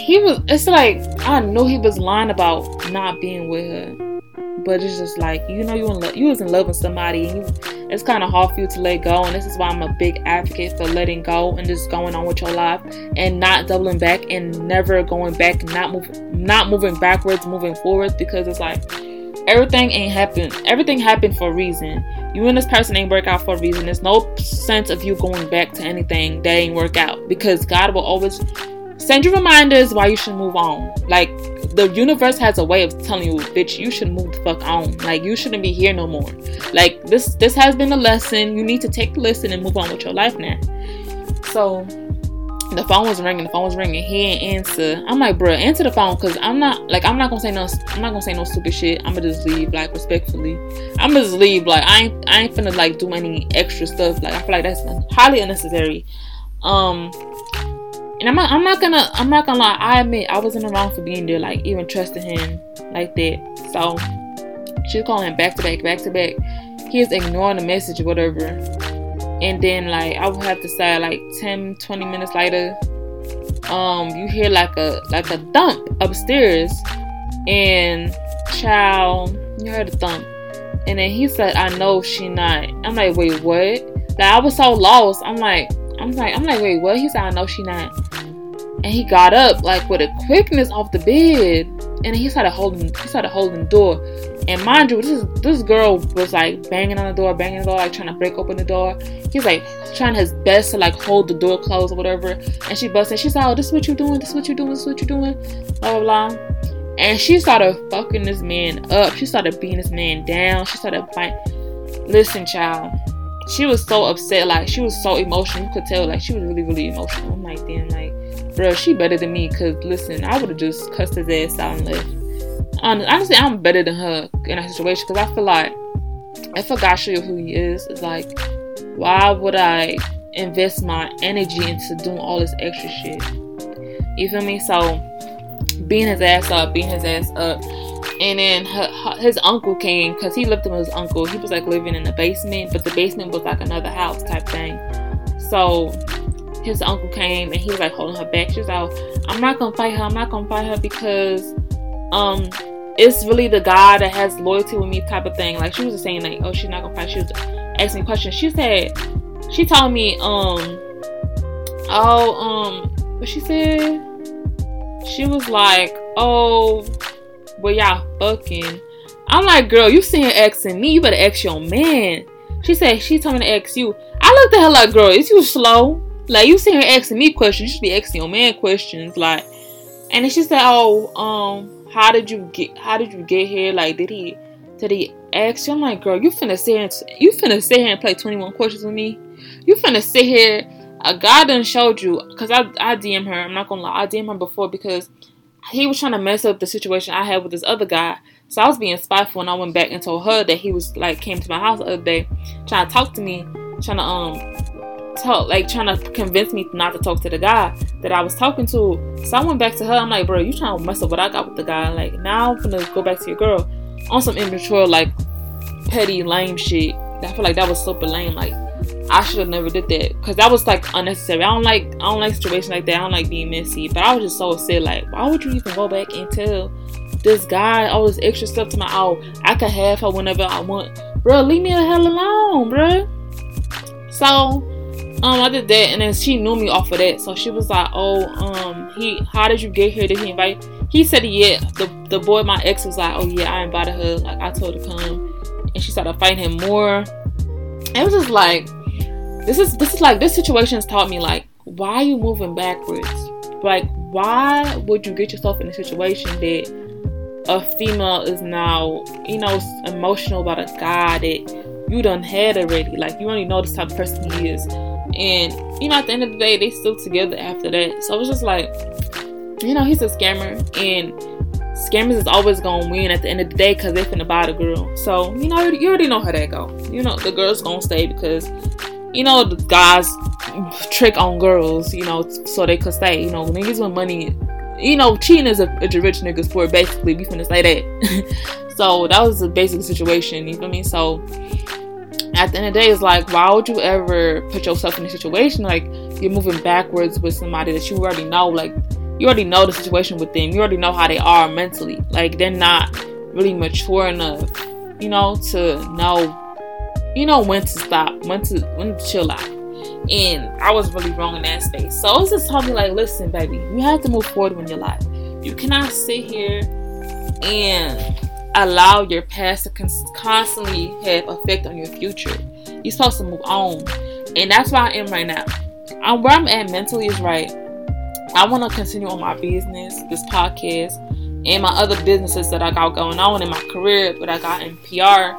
He 0.00 0.18
was. 0.18 0.40
It's 0.48 0.66
like 0.66 0.98
I 1.20 1.40
know 1.40 1.66
he 1.66 1.78
was 1.78 1.98
lying 1.98 2.30
about 2.30 2.90
not 2.90 3.20
being 3.20 3.48
with 3.48 3.70
her. 3.70 4.10
But 4.64 4.82
it's 4.82 4.98
just 4.98 5.18
like 5.18 5.42
you 5.48 5.64
know 5.64 5.74
you 5.74 5.86
in 5.86 6.00
love, 6.00 6.16
you 6.16 6.26
was 6.26 6.40
in 6.40 6.48
love 6.48 6.66
with 6.66 6.76
somebody 6.76 7.28
and 7.28 7.46
you, 7.46 7.88
it's 7.90 8.02
kind 8.02 8.22
of 8.22 8.30
hard 8.30 8.54
for 8.54 8.60
you 8.60 8.68
to 8.68 8.80
let 8.80 8.98
go. 8.98 9.24
And 9.24 9.34
this 9.34 9.46
is 9.46 9.56
why 9.56 9.68
i'm 9.68 9.82
a 9.82 9.94
big 9.98 10.22
advocate 10.26 10.76
for 10.76 10.84
letting 10.84 11.22
go 11.22 11.56
and 11.56 11.66
just 11.66 11.90
going 11.90 12.14
on 12.14 12.26
with 12.26 12.40
your 12.40 12.52
life 12.52 12.80
and 13.16 13.40
not 13.40 13.66
doubling 13.66 13.98
back 13.98 14.30
and 14.30 14.58
never 14.66 15.02
going 15.02 15.34
back 15.34 15.62
not 15.64 15.92
moving 15.92 16.44
not 16.44 16.68
moving 16.68 16.94
backwards 16.98 17.46
moving 17.46 17.74
forwards 17.76 18.14
because 18.14 18.46
it's 18.46 18.60
like 18.60 18.82
everything 19.48 19.90
ain't 19.90 20.12
happened 20.12 20.54
everything 20.66 20.98
happened 20.98 21.36
for 21.36 21.50
a 21.50 21.54
reason. 21.54 22.04
You 22.34 22.46
and 22.46 22.56
this 22.56 22.66
person 22.66 22.96
ain't 22.96 23.10
work 23.10 23.26
out 23.26 23.42
for 23.42 23.54
a 23.54 23.58
reason. 23.58 23.86
There's 23.86 24.02
no 24.02 24.34
sense 24.36 24.90
of 24.90 25.02
you 25.02 25.14
going 25.16 25.48
back 25.48 25.72
to 25.74 25.82
anything 25.82 26.42
that 26.42 26.50
ain't 26.50 26.74
work 26.74 26.96
out 26.96 27.28
because 27.28 27.64
god 27.64 27.94
will 27.94 28.02
always 28.02 28.40
send 29.10 29.24
you 29.24 29.34
reminders 29.34 29.92
why 29.92 30.06
you 30.06 30.16
should 30.16 30.36
move 30.36 30.54
on. 30.54 30.88
Like 31.08 31.36
the 31.74 31.90
universe 31.92 32.38
has 32.38 32.58
a 32.58 32.64
way 32.64 32.84
of 32.84 32.96
telling 33.02 33.26
you, 33.26 33.38
bitch, 33.56 33.76
you 33.76 33.90
should 33.90 34.12
move 34.12 34.30
the 34.30 34.40
fuck 34.44 34.64
on. 34.64 34.96
Like 34.98 35.24
you 35.24 35.34
shouldn't 35.34 35.64
be 35.64 35.72
here 35.72 35.92
no 35.92 36.06
more. 36.06 36.30
Like 36.72 37.02
this 37.06 37.34
this 37.34 37.56
has 37.56 37.74
been 37.74 37.92
a 37.92 37.96
lesson. 37.96 38.56
You 38.56 38.62
need 38.62 38.80
to 38.82 38.88
take 38.88 39.14
the 39.14 39.20
lesson 39.20 39.50
and 39.50 39.64
move 39.64 39.76
on 39.76 39.90
with 39.90 40.04
your 40.04 40.12
life 40.12 40.38
now. 40.38 40.60
So 41.52 41.84
the 42.76 42.84
phone 42.88 43.08
was 43.08 43.20
ringing. 43.20 43.42
The 43.46 43.50
phone 43.50 43.64
was 43.64 43.74
ringing. 43.74 44.04
He 44.04 44.18
ain't 44.26 44.56
answer. 44.56 45.02
I'm 45.08 45.18
like, 45.18 45.38
bro, 45.38 45.54
answer 45.54 45.82
the 45.82 45.90
phone, 45.90 46.16
cause 46.16 46.38
I'm 46.40 46.60
not 46.60 46.88
like 46.88 47.04
I'm 47.04 47.18
not 47.18 47.30
gonna 47.30 47.40
say 47.40 47.50
no. 47.50 47.66
I'm 47.88 48.00
not 48.00 48.10
gonna 48.10 48.22
say 48.22 48.34
no 48.34 48.44
stupid 48.44 48.72
shit. 48.72 49.02
I'm 49.04 49.14
gonna 49.14 49.22
just 49.22 49.44
leave, 49.44 49.72
like 49.72 49.92
respectfully. 49.92 50.54
I'm 51.00 51.12
gonna 51.14 51.24
just 51.24 51.34
leave. 51.34 51.66
Like 51.66 51.82
I 51.84 52.02
ain't 52.02 52.30
I 52.30 52.42
ain't 52.42 52.54
finna 52.54 52.72
like 52.76 53.00
do 53.00 53.12
any 53.12 53.48
extra 53.56 53.88
stuff. 53.88 54.22
Like 54.22 54.34
I 54.34 54.42
feel 54.42 54.52
like 54.52 54.62
that's 54.62 54.82
highly 55.12 55.40
unnecessary. 55.40 56.06
Um, 56.62 57.10
and 58.20 58.28
I'm 58.28 58.34
not 58.34 58.52
I'm 58.52 58.64
not 58.64 58.80
gonna 58.80 59.10
I'm 59.14 59.30
not 59.30 59.46
gonna 59.46 59.58
lie. 59.58 59.76
I 59.78 60.00
admit 60.00 60.28
I 60.30 60.38
was 60.38 60.54
in 60.54 60.62
the 60.62 60.68
wrong 60.68 60.94
for 60.94 61.02
being 61.02 61.26
there. 61.26 61.38
Like 61.38 61.64
even 61.64 61.88
trusting 61.88 62.22
him 62.22 62.60
like 62.92 63.14
that. 63.16 63.40
So 63.72 63.96
she's 64.90 65.02
calling 65.04 65.28
him 65.28 65.36
back 65.36 65.56
to 65.56 65.62
back, 65.62 65.82
back 65.82 65.98
to 66.02 66.10
back. 66.10 66.34
He's 66.90 67.12
ignoring 67.12 67.58
the 67.58 67.64
message 67.64 68.00
whatever 68.00 68.58
and 69.42 69.62
then 69.62 69.88
like 69.88 70.16
I 70.16 70.28
would 70.28 70.44
have 70.44 70.60
to 70.60 70.68
say 70.68 70.98
like 70.98 71.20
10 71.40 71.76
20 71.76 72.04
minutes 72.04 72.34
later 72.34 72.76
um 73.70 74.08
you 74.10 74.28
hear 74.28 74.50
like 74.50 74.76
a 74.76 75.00
like 75.10 75.30
a 75.30 75.38
thump 75.52 75.96
upstairs 76.00 76.72
and 77.46 78.14
child 78.54 79.38
you 79.58 79.70
heard 79.70 79.88
a 79.88 79.96
thump 79.96 80.24
and 80.86 80.98
then 80.98 81.10
he 81.10 81.26
said 81.28 81.56
I 81.56 81.76
know 81.78 82.02
she 82.02 82.28
not 82.28 82.68
I'm 82.84 82.94
like 82.94 83.16
wait 83.16 83.42
what 83.42 83.82
like 84.18 84.20
I 84.20 84.40
was 84.40 84.56
so 84.56 84.72
lost 84.72 85.22
I'm 85.24 85.36
like 85.36 85.70
I'm 86.00 86.12
like 86.12 86.36
I'm 86.36 86.44
like 86.44 86.60
wait 86.60 86.80
what 86.80 86.96
he 86.96 87.08
said 87.08 87.22
I 87.22 87.30
know 87.30 87.46
she 87.46 87.62
not 87.62 87.96
and 88.82 88.86
he 88.86 89.04
got 89.04 89.34
up 89.34 89.62
like 89.62 89.88
with 89.88 90.00
a 90.00 90.08
quickness 90.26 90.70
off 90.70 90.90
the 90.90 90.98
bed 91.00 91.66
and 92.04 92.16
he 92.16 92.30
started 92.30 92.50
holding 92.50 92.92
he 92.94 93.08
started 93.08 93.28
holding 93.28 93.60
the 93.60 93.68
door 93.68 94.02
and 94.48 94.64
mind 94.64 94.90
you, 94.90 95.02
this 95.02 95.24
this 95.42 95.62
girl 95.62 95.98
was 95.98 96.32
like 96.32 96.68
banging 96.70 96.98
on 96.98 97.06
the 97.06 97.12
door, 97.12 97.34
banging 97.34 97.60
the 97.60 97.66
door, 97.66 97.76
like 97.76 97.92
trying 97.92 98.08
to 98.08 98.14
break 98.14 98.34
open 98.34 98.56
the 98.56 98.64
door. 98.64 98.98
He's 99.30 99.44
like 99.44 99.62
trying 99.94 100.14
his 100.14 100.32
best 100.44 100.72
to 100.72 100.78
like 100.78 100.94
hold 100.94 101.28
the 101.28 101.34
door 101.34 101.60
closed 101.60 101.92
or 101.92 101.96
whatever. 101.96 102.30
And 102.68 102.76
she 102.76 102.88
busted. 102.88 103.18
She's 103.18 103.36
like, 103.36 103.46
"Oh, 103.46 103.54
this 103.54 103.66
is 103.66 103.72
what 103.72 103.86
you're 103.86 103.96
doing. 103.96 104.18
This 104.18 104.30
is 104.30 104.34
what 104.34 104.48
you're 104.48 104.56
doing. 104.56 104.70
This 104.70 104.80
is 104.80 104.86
what 104.86 105.00
you're 105.00 105.06
doing." 105.06 105.34
Blah 105.80 106.00
blah 106.00 106.28
blah. 106.28 106.36
And 106.98 107.18
she 107.18 107.38
started 107.38 107.78
fucking 107.90 108.24
this 108.24 108.42
man 108.42 108.90
up. 108.90 109.14
She 109.14 109.26
started 109.26 109.60
beating 109.60 109.76
this 109.76 109.90
man 109.90 110.24
down. 110.24 110.66
She 110.66 110.78
started 110.78 111.06
fighting. 111.14 111.38
Listen, 112.06 112.44
child. 112.44 112.92
She 113.48 113.66
was 113.66 113.84
so 113.84 114.04
upset. 114.04 114.46
Like 114.46 114.68
she 114.68 114.80
was 114.80 115.00
so 115.02 115.16
emotional. 115.16 115.64
You 115.64 115.70
could 115.72 115.86
tell. 115.86 116.06
Like 116.06 116.20
she 116.20 116.32
was 116.32 116.42
really, 116.42 116.62
really 116.62 116.88
emotional. 116.88 117.32
I'm 117.32 117.42
like, 117.42 117.66
damn. 117.66 117.88
Like, 117.88 118.54
bro, 118.54 118.74
she 118.74 118.94
better 118.94 119.16
than 119.16 119.32
me. 119.32 119.48
Cause 119.48 119.76
listen, 119.82 120.24
I 120.24 120.38
would 120.38 120.50
have 120.50 120.58
just 120.58 120.92
cussed 120.92 121.14
his 121.14 121.28
ass 121.28 121.58
out 121.58 121.78
and 121.78 121.86
left 121.86 122.20
honestly, 122.82 123.36
I'm 123.36 123.60
better 123.62 123.82
than 123.82 123.94
her 123.94 124.28
in 124.46 124.58
a 124.58 124.68
situation 124.68 125.04
because 125.08 125.28
I 125.28 125.34
feel 125.34 125.44
like 125.44 125.72
if 126.56 126.70
a 126.70 126.76
guy 126.76 126.94
show 126.94 127.12
you 127.12 127.20
who 127.20 127.36
he 127.36 127.54
is, 127.54 127.86
it's 127.86 128.02
like, 128.02 128.38
why 128.96 129.30
would 129.30 129.54
I 129.54 129.96
invest 130.32 130.84
my 130.84 131.10
energy 131.22 131.68
into 131.68 131.96
doing 132.02 132.18
all 132.18 132.40
this 132.40 132.54
extra 132.58 132.90
shit? 132.90 133.22
You 134.16 134.28
feel 134.28 134.42
me? 134.42 134.58
So, 134.58 134.78
being 135.86 136.06
his 136.06 136.20
ass 136.20 136.50
up, 136.50 136.72
being 136.72 136.88
his 136.88 137.04
ass 137.04 137.30
up. 137.36 137.62
And 138.20 138.38
then 138.38 138.66
her, 138.66 139.16
his 139.18 139.38
uncle 139.42 139.74
came 139.74 140.14
because 140.14 140.34
he 140.34 140.44
lived 140.44 140.66
with 140.66 140.78
his 140.78 140.90
uncle. 140.90 141.24
He 141.24 141.38
was 141.38 141.50
like 141.50 141.64
living 141.66 141.94
in 141.94 142.02
the 142.02 142.12
basement, 142.12 142.72
but 142.72 142.84
the 142.84 142.90
basement 142.90 143.32
was 143.32 143.42
like 143.42 143.60
another 143.60 143.88
house 143.88 144.22
type 144.22 144.46
thing. 144.48 144.78
So 145.48 145.90
his 146.62 146.82
uncle 146.82 147.08
came 147.08 147.52
and 147.52 147.60
he 147.60 147.70
was 147.70 147.80
like 147.80 147.92
holding 147.92 148.16
her 148.16 148.30
back. 148.30 148.50
She 148.50 148.60
was 148.60 148.68
like, 148.68 148.90
I'm 149.28 149.40
not 149.40 149.58
gonna 149.58 149.74
fight 149.76 149.96
her. 149.96 150.02
I'm 150.02 150.14
not 150.14 150.30
gonna 150.30 150.48
fight 150.48 150.66
her 150.66 150.76
because 150.76 151.54
um 152.12 152.50
it's 152.98 153.24
really 153.24 153.48
the 153.48 153.60
guy 153.60 153.96
that 153.96 154.12
has 154.12 154.38
loyalty 154.38 154.76
with 154.76 154.88
me 154.88 155.00
type 155.08 155.24
of 155.24 155.34
thing. 155.36 155.56
Like 155.56 155.74
she 155.74 155.84
was 155.84 155.94
just 155.94 156.04
saying 156.04 156.22
like, 156.22 156.40
oh, 156.42 156.52
she's 156.52 156.68
not 156.68 156.82
gonna 156.82 156.94
fight. 156.94 157.10
She 157.10 157.20
was 157.20 157.32
asking 157.78 158.04
questions. 158.04 158.34
She 158.34 158.50
said, 158.50 158.92
she 159.50 159.64
told 159.64 159.92
me, 159.92 160.18
um, 160.20 160.78
oh, 161.88 162.34
um, 162.34 163.18
what 163.18 163.28
she 163.28 163.40
said? 163.40 164.09
She 165.06 165.26
was 165.26 165.48
like, 165.48 165.94
oh, 166.16 166.86
well, 167.58 167.74
y'all 167.74 168.06
fucking. 168.18 168.80
I'm 169.28 169.44
like, 169.44 169.68
girl, 169.68 169.88
you 169.88 170.02
sitting 170.02 170.26
here 170.26 170.46
asking 170.46 170.80
me, 170.80 170.92
you 170.92 171.00
better 171.00 171.16
ask 171.16 171.44
your 171.44 171.60
man. 171.60 172.26
She 172.62 172.74
said 172.74 173.00
she 173.00 173.18
told 173.18 173.38
me 173.38 173.40
to 173.40 173.64
ask 173.64 173.76
you. 173.76 173.94
I 174.20 174.32
looked 174.32 174.54
at 174.54 174.62
her 174.62 174.70
like, 174.70 174.92
girl, 174.92 175.08
is 175.08 175.30
you 175.30 175.42
slow? 175.42 176.02
Like 176.28 176.46
you 176.46 176.58
sitting 176.58 176.80
here 176.80 176.98
asking 176.98 177.18
me 177.18 177.32
questions, 177.32 177.70
you 177.70 177.74
should 177.74 177.82
be 177.82 177.94
asking 177.94 178.20
your 178.20 178.28
man 178.28 178.54
questions. 178.54 179.16
Like, 179.16 179.44
and 180.10 180.24
then 180.24 180.30
she 180.30 180.42
said, 180.42 180.60
oh, 180.62 181.14
um 181.16 181.80
how 181.90 182.12
did 182.12 182.30
you 182.30 182.48
get 182.52 182.76
how 182.78 182.98
did 182.98 183.12
you 183.12 183.22
get 183.22 183.48
here? 183.48 183.72
Like 183.72 183.96
did 183.96 184.10
he 184.10 184.36
did 184.78 184.90
he 184.90 185.12
ask 185.32 185.66
you? 185.66 185.74
I'm 185.74 185.80
like, 185.80 186.02
girl, 186.02 186.20
you 186.20 186.30
finna 186.30 186.58
sit 186.58 186.72
here 186.72 186.82
and, 186.82 187.20
you 187.20 187.32
finna 187.32 187.62
sit 187.62 187.78
here 187.78 187.88
and 187.88 188.00
play 188.00 188.14
21 188.14 188.52
questions 188.52 188.84
with 188.84 188.94
me? 188.94 189.18
You 189.66 189.76
finna 189.76 190.02
sit 190.02 190.24
here 190.24 190.62
a 191.02 191.16
guy 191.16 191.44
done 191.44 191.62
showed 191.62 192.02
you 192.02 192.22
because 192.28 192.50
I 192.50 192.60
I 192.78 192.96
DM 192.96 193.26
her, 193.26 193.32
I'm 193.32 193.54
not 193.54 193.68
gonna 193.68 193.82
lie, 193.82 194.02
I 194.02 194.06
DM 194.06 194.26
her 194.28 194.38
before 194.38 194.68
because 194.68 195.10
he 195.70 195.86
was 195.86 195.98
trying 195.98 196.12
to 196.12 196.18
mess 196.18 196.44
up 196.44 196.60
the 196.60 196.66
situation 196.66 197.14
I 197.14 197.24
had 197.24 197.42
with 197.42 197.52
this 197.52 197.64
other 197.66 197.86
guy. 197.86 198.18
So 198.48 198.62
I 198.62 198.66
was 198.66 198.78
being 198.78 198.96
spiteful 198.96 199.40
and 199.40 199.50
I 199.50 199.54
went 199.54 199.74
back 199.74 199.90
and 199.90 200.02
told 200.02 200.24
her 200.24 200.42
that 200.44 200.56
he 200.56 200.72
was 200.72 200.96
like 200.96 201.20
came 201.20 201.38
to 201.38 201.48
my 201.48 201.58
house 201.58 201.78
the 201.78 201.84
other 201.84 202.02
day 202.02 202.28
trying 202.66 202.86
to 202.86 202.92
talk 202.92 203.14
to 203.14 203.20
me, 203.20 203.42
trying 203.82 203.98
to 203.98 204.02
um 204.02 205.14
talk, 205.16 205.48
like 205.48 205.68
trying 205.68 205.96
to 205.96 206.10
convince 206.10 206.52
me 206.52 206.68
not 206.72 206.92
to 206.92 206.98
talk 206.98 207.20
to 207.22 207.30
the 207.30 207.38
guy 207.38 207.76
that 208.02 208.12
I 208.12 208.20
was 208.22 208.34
talking 208.34 208.66
to. 208.66 209.16
So 209.24 209.36
I 209.36 209.44
went 209.44 209.58
back 209.58 209.76
to 209.76 209.86
her. 209.86 209.92
I'm 209.92 210.08
like, 210.08 210.26
bro, 210.26 210.40
you 210.40 210.52
trying 210.52 210.78
to 210.78 210.84
mess 210.84 211.02
up 211.02 211.10
what 211.10 211.20
I 211.20 211.28
got 211.28 211.48
with 211.48 211.56
the 211.56 211.64
guy? 211.64 211.90
Like 211.90 212.14
now 212.14 212.52
I'm 212.52 212.60
gonna 212.60 212.84
go 212.94 213.02
back 213.02 213.20
to 213.20 213.26
your 213.26 213.36
girl 213.36 213.70
on 214.10 214.22
some 214.22 214.36
immature, 214.36 214.86
like 214.86 215.08
petty, 215.86 216.22
lame 216.22 216.56
shit. 216.56 216.94
I 216.94 217.32
feel 217.32 217.44
like 217.44 217.56
that 217.56 217.68
was 217.68 217.82
super 217.84 218.06
lame. 218.06 218.34
Like 218.34 218.52
I 219.10 219.22
should 219.24 219.40
have 219.40 219.48
never 219.48 219.68
did 219.68 219.88
that 219.88 220.14
because 220.20 220.36
that 220.36 220.50
was 220.50 220.66
like 220.66 220.84
unnecessary. 220.94 221.42
I 221.42 221.46
don't 221.52 221.62
like 221.62 221.86
I 221.94 221.98
don't 221.98 222.20
like 222.20 222.34
situations 222.34 222.70
like 222.70 222.86
that. 222.86 222.94
I 222.94 222.98
don't 222.98 223.12
like 223.12 223.28
being 223.28 223.50
messy. 223.50 223.88
But 223.88 223.98
I 223.98 224.14
was 224.14 224.24
just 224.24 224.38
so 224.38 224.50
upset. 224.52 224.82
Like 224.82 225.10
why 225.12 225.28
would 225.28 225.44
you 225.44 225.52
even 225.52 225.74
go 225.74 225.88
back 225.88 226.12
and 226.12 226.30
tell 226.30 226.68
this 227.22 227.44
guy 227.44 227.88
all 227.88 228.06
this 228.06 228.18
extra 228.22 228.46
stuff 228.46 228.68
to 228.70 228.78
my 228.78 228.88
oh 228.90 229.22
I 229.44 229.54
could 229.56 229.70
have 229.70 230.00
her 230.00 230.10
whenever 230.10 230.44
I 230.44 230.60
want, 230.60 231.00
bro. 231.22 231.42
Leave 231.42 231.62
me 231.62 231.70
the 231.70 231.84
hell 231.84 232.06
alone, 232.06 232.70
bro. 232.70 233.08
So 234.10 234.66
um, 235.22 235.42
I 235.42 235.50
did 235.50 235.68
that, 235.68 235.88
and 235.92 236.00
then 236.00 236.14
she 236.14 236.38
knew 236.38 236.56
me 236.56 236.68
off 236.68 236.90
of 236.92 236.98
that. 236.98 237.20
So 237.20 237.34
she 237.34 237.50
was 237.50 237.68
like, 237.68 237.88
"Oh, 237.92 238.24
um, 238.36 238.90
he, 238.96 239.20
how 239.32 239.48
did 239.48 239.60
you 239.60 239.68
get 239.68 239.92
here? 239.92 240.06
Did 240.06 240.18
he 240.18 240.30
invite?" 240.30 240.66
He 240.88 241.04
said, 241.04 241.24
"Yeah." 241.24 241.58
The 241.74 241.90
the 242.08 242.18
boy, 242.18 242.42
my 242.42 242.60
ex, 242.64 242.86
was 242.86 242.96
like, 242.96 243.14
"Oh 243.16 243.26
yeah, 243.26 243.52
I 243.52 243.64
invited 243.64 243.94
her. 243.96 244.16
Like 244.18 244.40
I 244.40 244.50
told 244.50 244.74
her 244.76 244.80
to 244.80 244.88
come," 244.88 245.42
and 245.74 245.82
she 245.84 245.92
started 245.92 246.14
fighting 246.18 246.38
him 246.38 246.56
more. 246.66 247.04
It 247.94 248.04
was 248.04 248.14
just 248.14 248.30
like, 248.30 248.68
this 249.46 249.58
is 249.58 249.76
this 249.76 249.94
is 249.94 250.00
like 250.00 250.20
this 250.20 250.34
situation 250.34 250.76
has 250.76 250.86
taught 250.86 251.08
me 251.10 251.18
like, 251.18 251.46
why 251.64 251.96
are 251.96 252.02
you 252.02 252.18
moving 252.18 252.54
backwards? 252.54 253.08
Like, 253.62 253.88
why 253.94 254.76
would 254.86 255.06
you 255.06 255.12
get 255.12 255.32
yourself 255.32 255.60
in 255.60 255.68
a 255.68 255.72
situation 255.72 256.30
that 256.40 257.44
a 257.48 257.60
female 257.76 258.22
is 258.22 258.42
now, 258.42 259.04
you 259.26 259.38
know, 259.38 259.60
emotional 259.86 260.40
about 260.40 260.58
a 260.58 260.66
guy 260.78 261.18
that 261.18 261.86
you 261.88 262.02
done 262.02 262.22
had 262.22 262.56
already? 262.56 262.96
Like, 262.96 263.20
you 263.20 263.26
already 263.26 263.44
know 263.44 263.62
this 263.62 263.74
type 263.74 263.90
of 263.90 263.96
person 263.96 264.30
he 264.32 264.48
is 264.48 264.66
and, 265.14 265.52
you 265.82 265.88
know, 265.88 265.96
at 265.96 266.06
the 266.06 266.12
end 266.12 266.22
of 266.22 266.32
the 266.32 266.38
day, 266.38 266.56
they 266.56 266.70
still 266.70 266.96
together 266.96 267.36
after 267.36 267.70
that. 267.70 268.02
So 268.04 268.14
it 268.14 268.18
was 268.18 268.28
just 268.28 268.42
like, 268.42 268.72
you 269.62 269.74
know, 269.74 269.84
he's 269.84 270.02
a 270.02 270.06
scammer. 270.06 270.56
And 270.78 271.12
scammers 271.76 272.14
is 272.14 272.26
always 272.26 272.60
to 272.60 272.88
win 272.90 273.10
at 273.10 273.22
the 273.22 273.28
end 273.28 273.40
of 273.40 273.50
the 273.50 273.56
day 273.56 273.74
because 273.74 273.92
they're 273.92 274.04
finna 274.04 274.26
buy 274.26 274.46
the 274.46 274.52
girl. 274.52 274.96
So, 274.96 275.34
you 275.34 275.48
know, 275.48 275.68
you 275.68 275.88
already 275.88 276.06
know 276.06 276.20
how 276.20 276.32
that 276.32 276.50
go. 276.50 276.76
You 276.90 277.02
know, 277.02 277.16
the 277.16 277.32
girl's 277.32 277.62
to 277.62 277.82
stay 277.82 278.06
because, 278.06 278.48
you 279.12 279.24
know, 279.24 279.44
the 279.44 279.56
guys 279.64 280.08
trick 280.90 281.16
on 281.16 281.38
girls, 281.38 281.92
you 281.94 282.04
know, 282.04 282.28
so 282.46 282.66
they 282.66 282.76
could 282.76 282.94
stay. 282.94 283.22
You 283.24 283.30
know, 283.30 283.44
niggas 283.46 283.80
with 283.80 283.92
money 283.92 284.36
you 284.80 284.96
know, 284.96 285.16
cheating 285.16 285.46
is 285.46 285.60
a, 285.60 285.66
a 285.66 286.00
rich 286.00 286.20
niggas 286.20 286.46
sport. 286.46 286.72
Basically, 286.72 287.14
we 287.14 287.24
finna 287.24 287.46
say 287.46 287.62
that. 287.62 288.72
so 288.76 289.06
that 289.08 289.22
was 289.22 289.40
the 289.40 289.48
basic 289.48 289.82
situation. 289.82 290.48
You 290.48 290.54
feel 290.56 290.68
me? 290.68 290.82
So 290.82 291.22
at 292.34 292.52
the 292.52 292.58
end 292.58 292.68
of 292.68 292.74
the 292.74 292.80
day, 292.80 292.90
it's 292.90 293.02
like, 293.02 293.30
why 293.32 293.52
would 293.52 293.68
you 293.68 293.80
ever 293.80 294.40
put 294.50 294.66
yourself 294.66 294.98
in 294.98 295.04
a 295.04 295.10
situation 295.10 295.64
like 295.64 295.84
you're 296.20 296.30
moving 296.30 296.60
backwards 296.62 297.18
with 297.20 297.34
somebody 297.34 297.72
that 297.72 297.90
you 297.90 297.98
already 297.98 298.24
know? 298.24 298.48
Like, 298.48 298.74
you 299.18 299.26
already 299.26 299.44
know 299.44 299.66
the 299.66 299.72
situation 299.72 300.16
with 300.18 300.32
them. 300.32 300.50
You 300.50 300.60
already 300.60 300.78
know 300.78 300.92
how 300.92 301.08
they 301.08 301.18
are 301.18 301.48
mentally. 301.48 302.02
Like, 302.10 302.38
they're 302.38 302.50
not 302.50 302.96
really 303.34 303.52
mature 303.52 304.08
enough, 304.08 304.50
you 304.98 305.08
know, 305.08 305.36
to 305.50 305.76
know, 305.94 306.49
you 307.14 307.26
know, 307.26 307.42
when 307.42 307.62
to 307.62 307.68
stop, 307.68 308.24
when 308.24 308.42
to 308.42 308.60
when 308.76 308.96
to 308.96 309.06
chill 309.06 309.30
out. 309.30 309.48
And 310.10 310.48
I 310.60 310.70
was 310.70 310.92
really 310.92 311.10
wrong 311.12 311.36
in 311.36 311.42
that 311.42 311.62
space. 311.62 312.00
So 312.00 312.08
it 312.08 312.20
was 312.20 312.30
just 312.30 312.48
telling 312.48 312.66
me, 312.66 312.72
like, 312.72 312.92
listen, 312.92 313.30
baby, 313.30 313.56
you 313.56 313.80
have 313.82 314.00
to 314.02 314.08
move 314.08 314.26
forward 314.26 314.58
in 314.58 314.66
your 314.66 314.78
life. 314.78 315.02
You 315.42 315.54
cannot 315.54 315.90
sit 315.90 316.24
here 316.24 316.60
and 317.42 318.16
allow 318.54 319.02
your 319.02 319.22
past 319.22 319.64
to 319.64 319.88
constantly 320.16 320.88
have 321.04 321.28
effect 321.28 321.66
on 321.66 321.76
your 321.76 321.86
future. 321.86 322.36
You're 322.82 322.92
supposed 322.92 323.18
to 323.18 323.24
move 323.24 323.40
on, 323.44 323.84
and 324.36 324.50
that's 324.50 324.72
where 324.72 324.82
I 324.82 324.92
am 324.92 325.06
right 325.06 325.26
now. 325.26 325.44
I'm 326.02 326.22
where 326.22 326.32
I'm 326.32 326.48
at 326.48 326.70
mentally 326.70 327.06
is 327.06 327.20
right. 327.20 327.50
I 328.34 328.46
want 328.46 328.68
to 328.68 328.74
continue 328.74 329.08
on 329.08 329.20
my 329.20 329.34
business, 329.34 330.02
this 330.08 330.22
podcast, 330.26 330.94
and 331.46 331.62
my 331.62 331.70
other 331.70 332.02
businesses 332.04 332.50
that 332.50 332.62
I 332.62 332.70
got 332.70 332.90
going 332.90 333.18
on 333.18 333.42
in 333.42 333.48
my 333.48 333.60
career, 333.72 334.12
that 334.20 334.28
I 334.28 334.38
got 334.38 334.62
in 334.62 334.76
PR, 334.78 335.34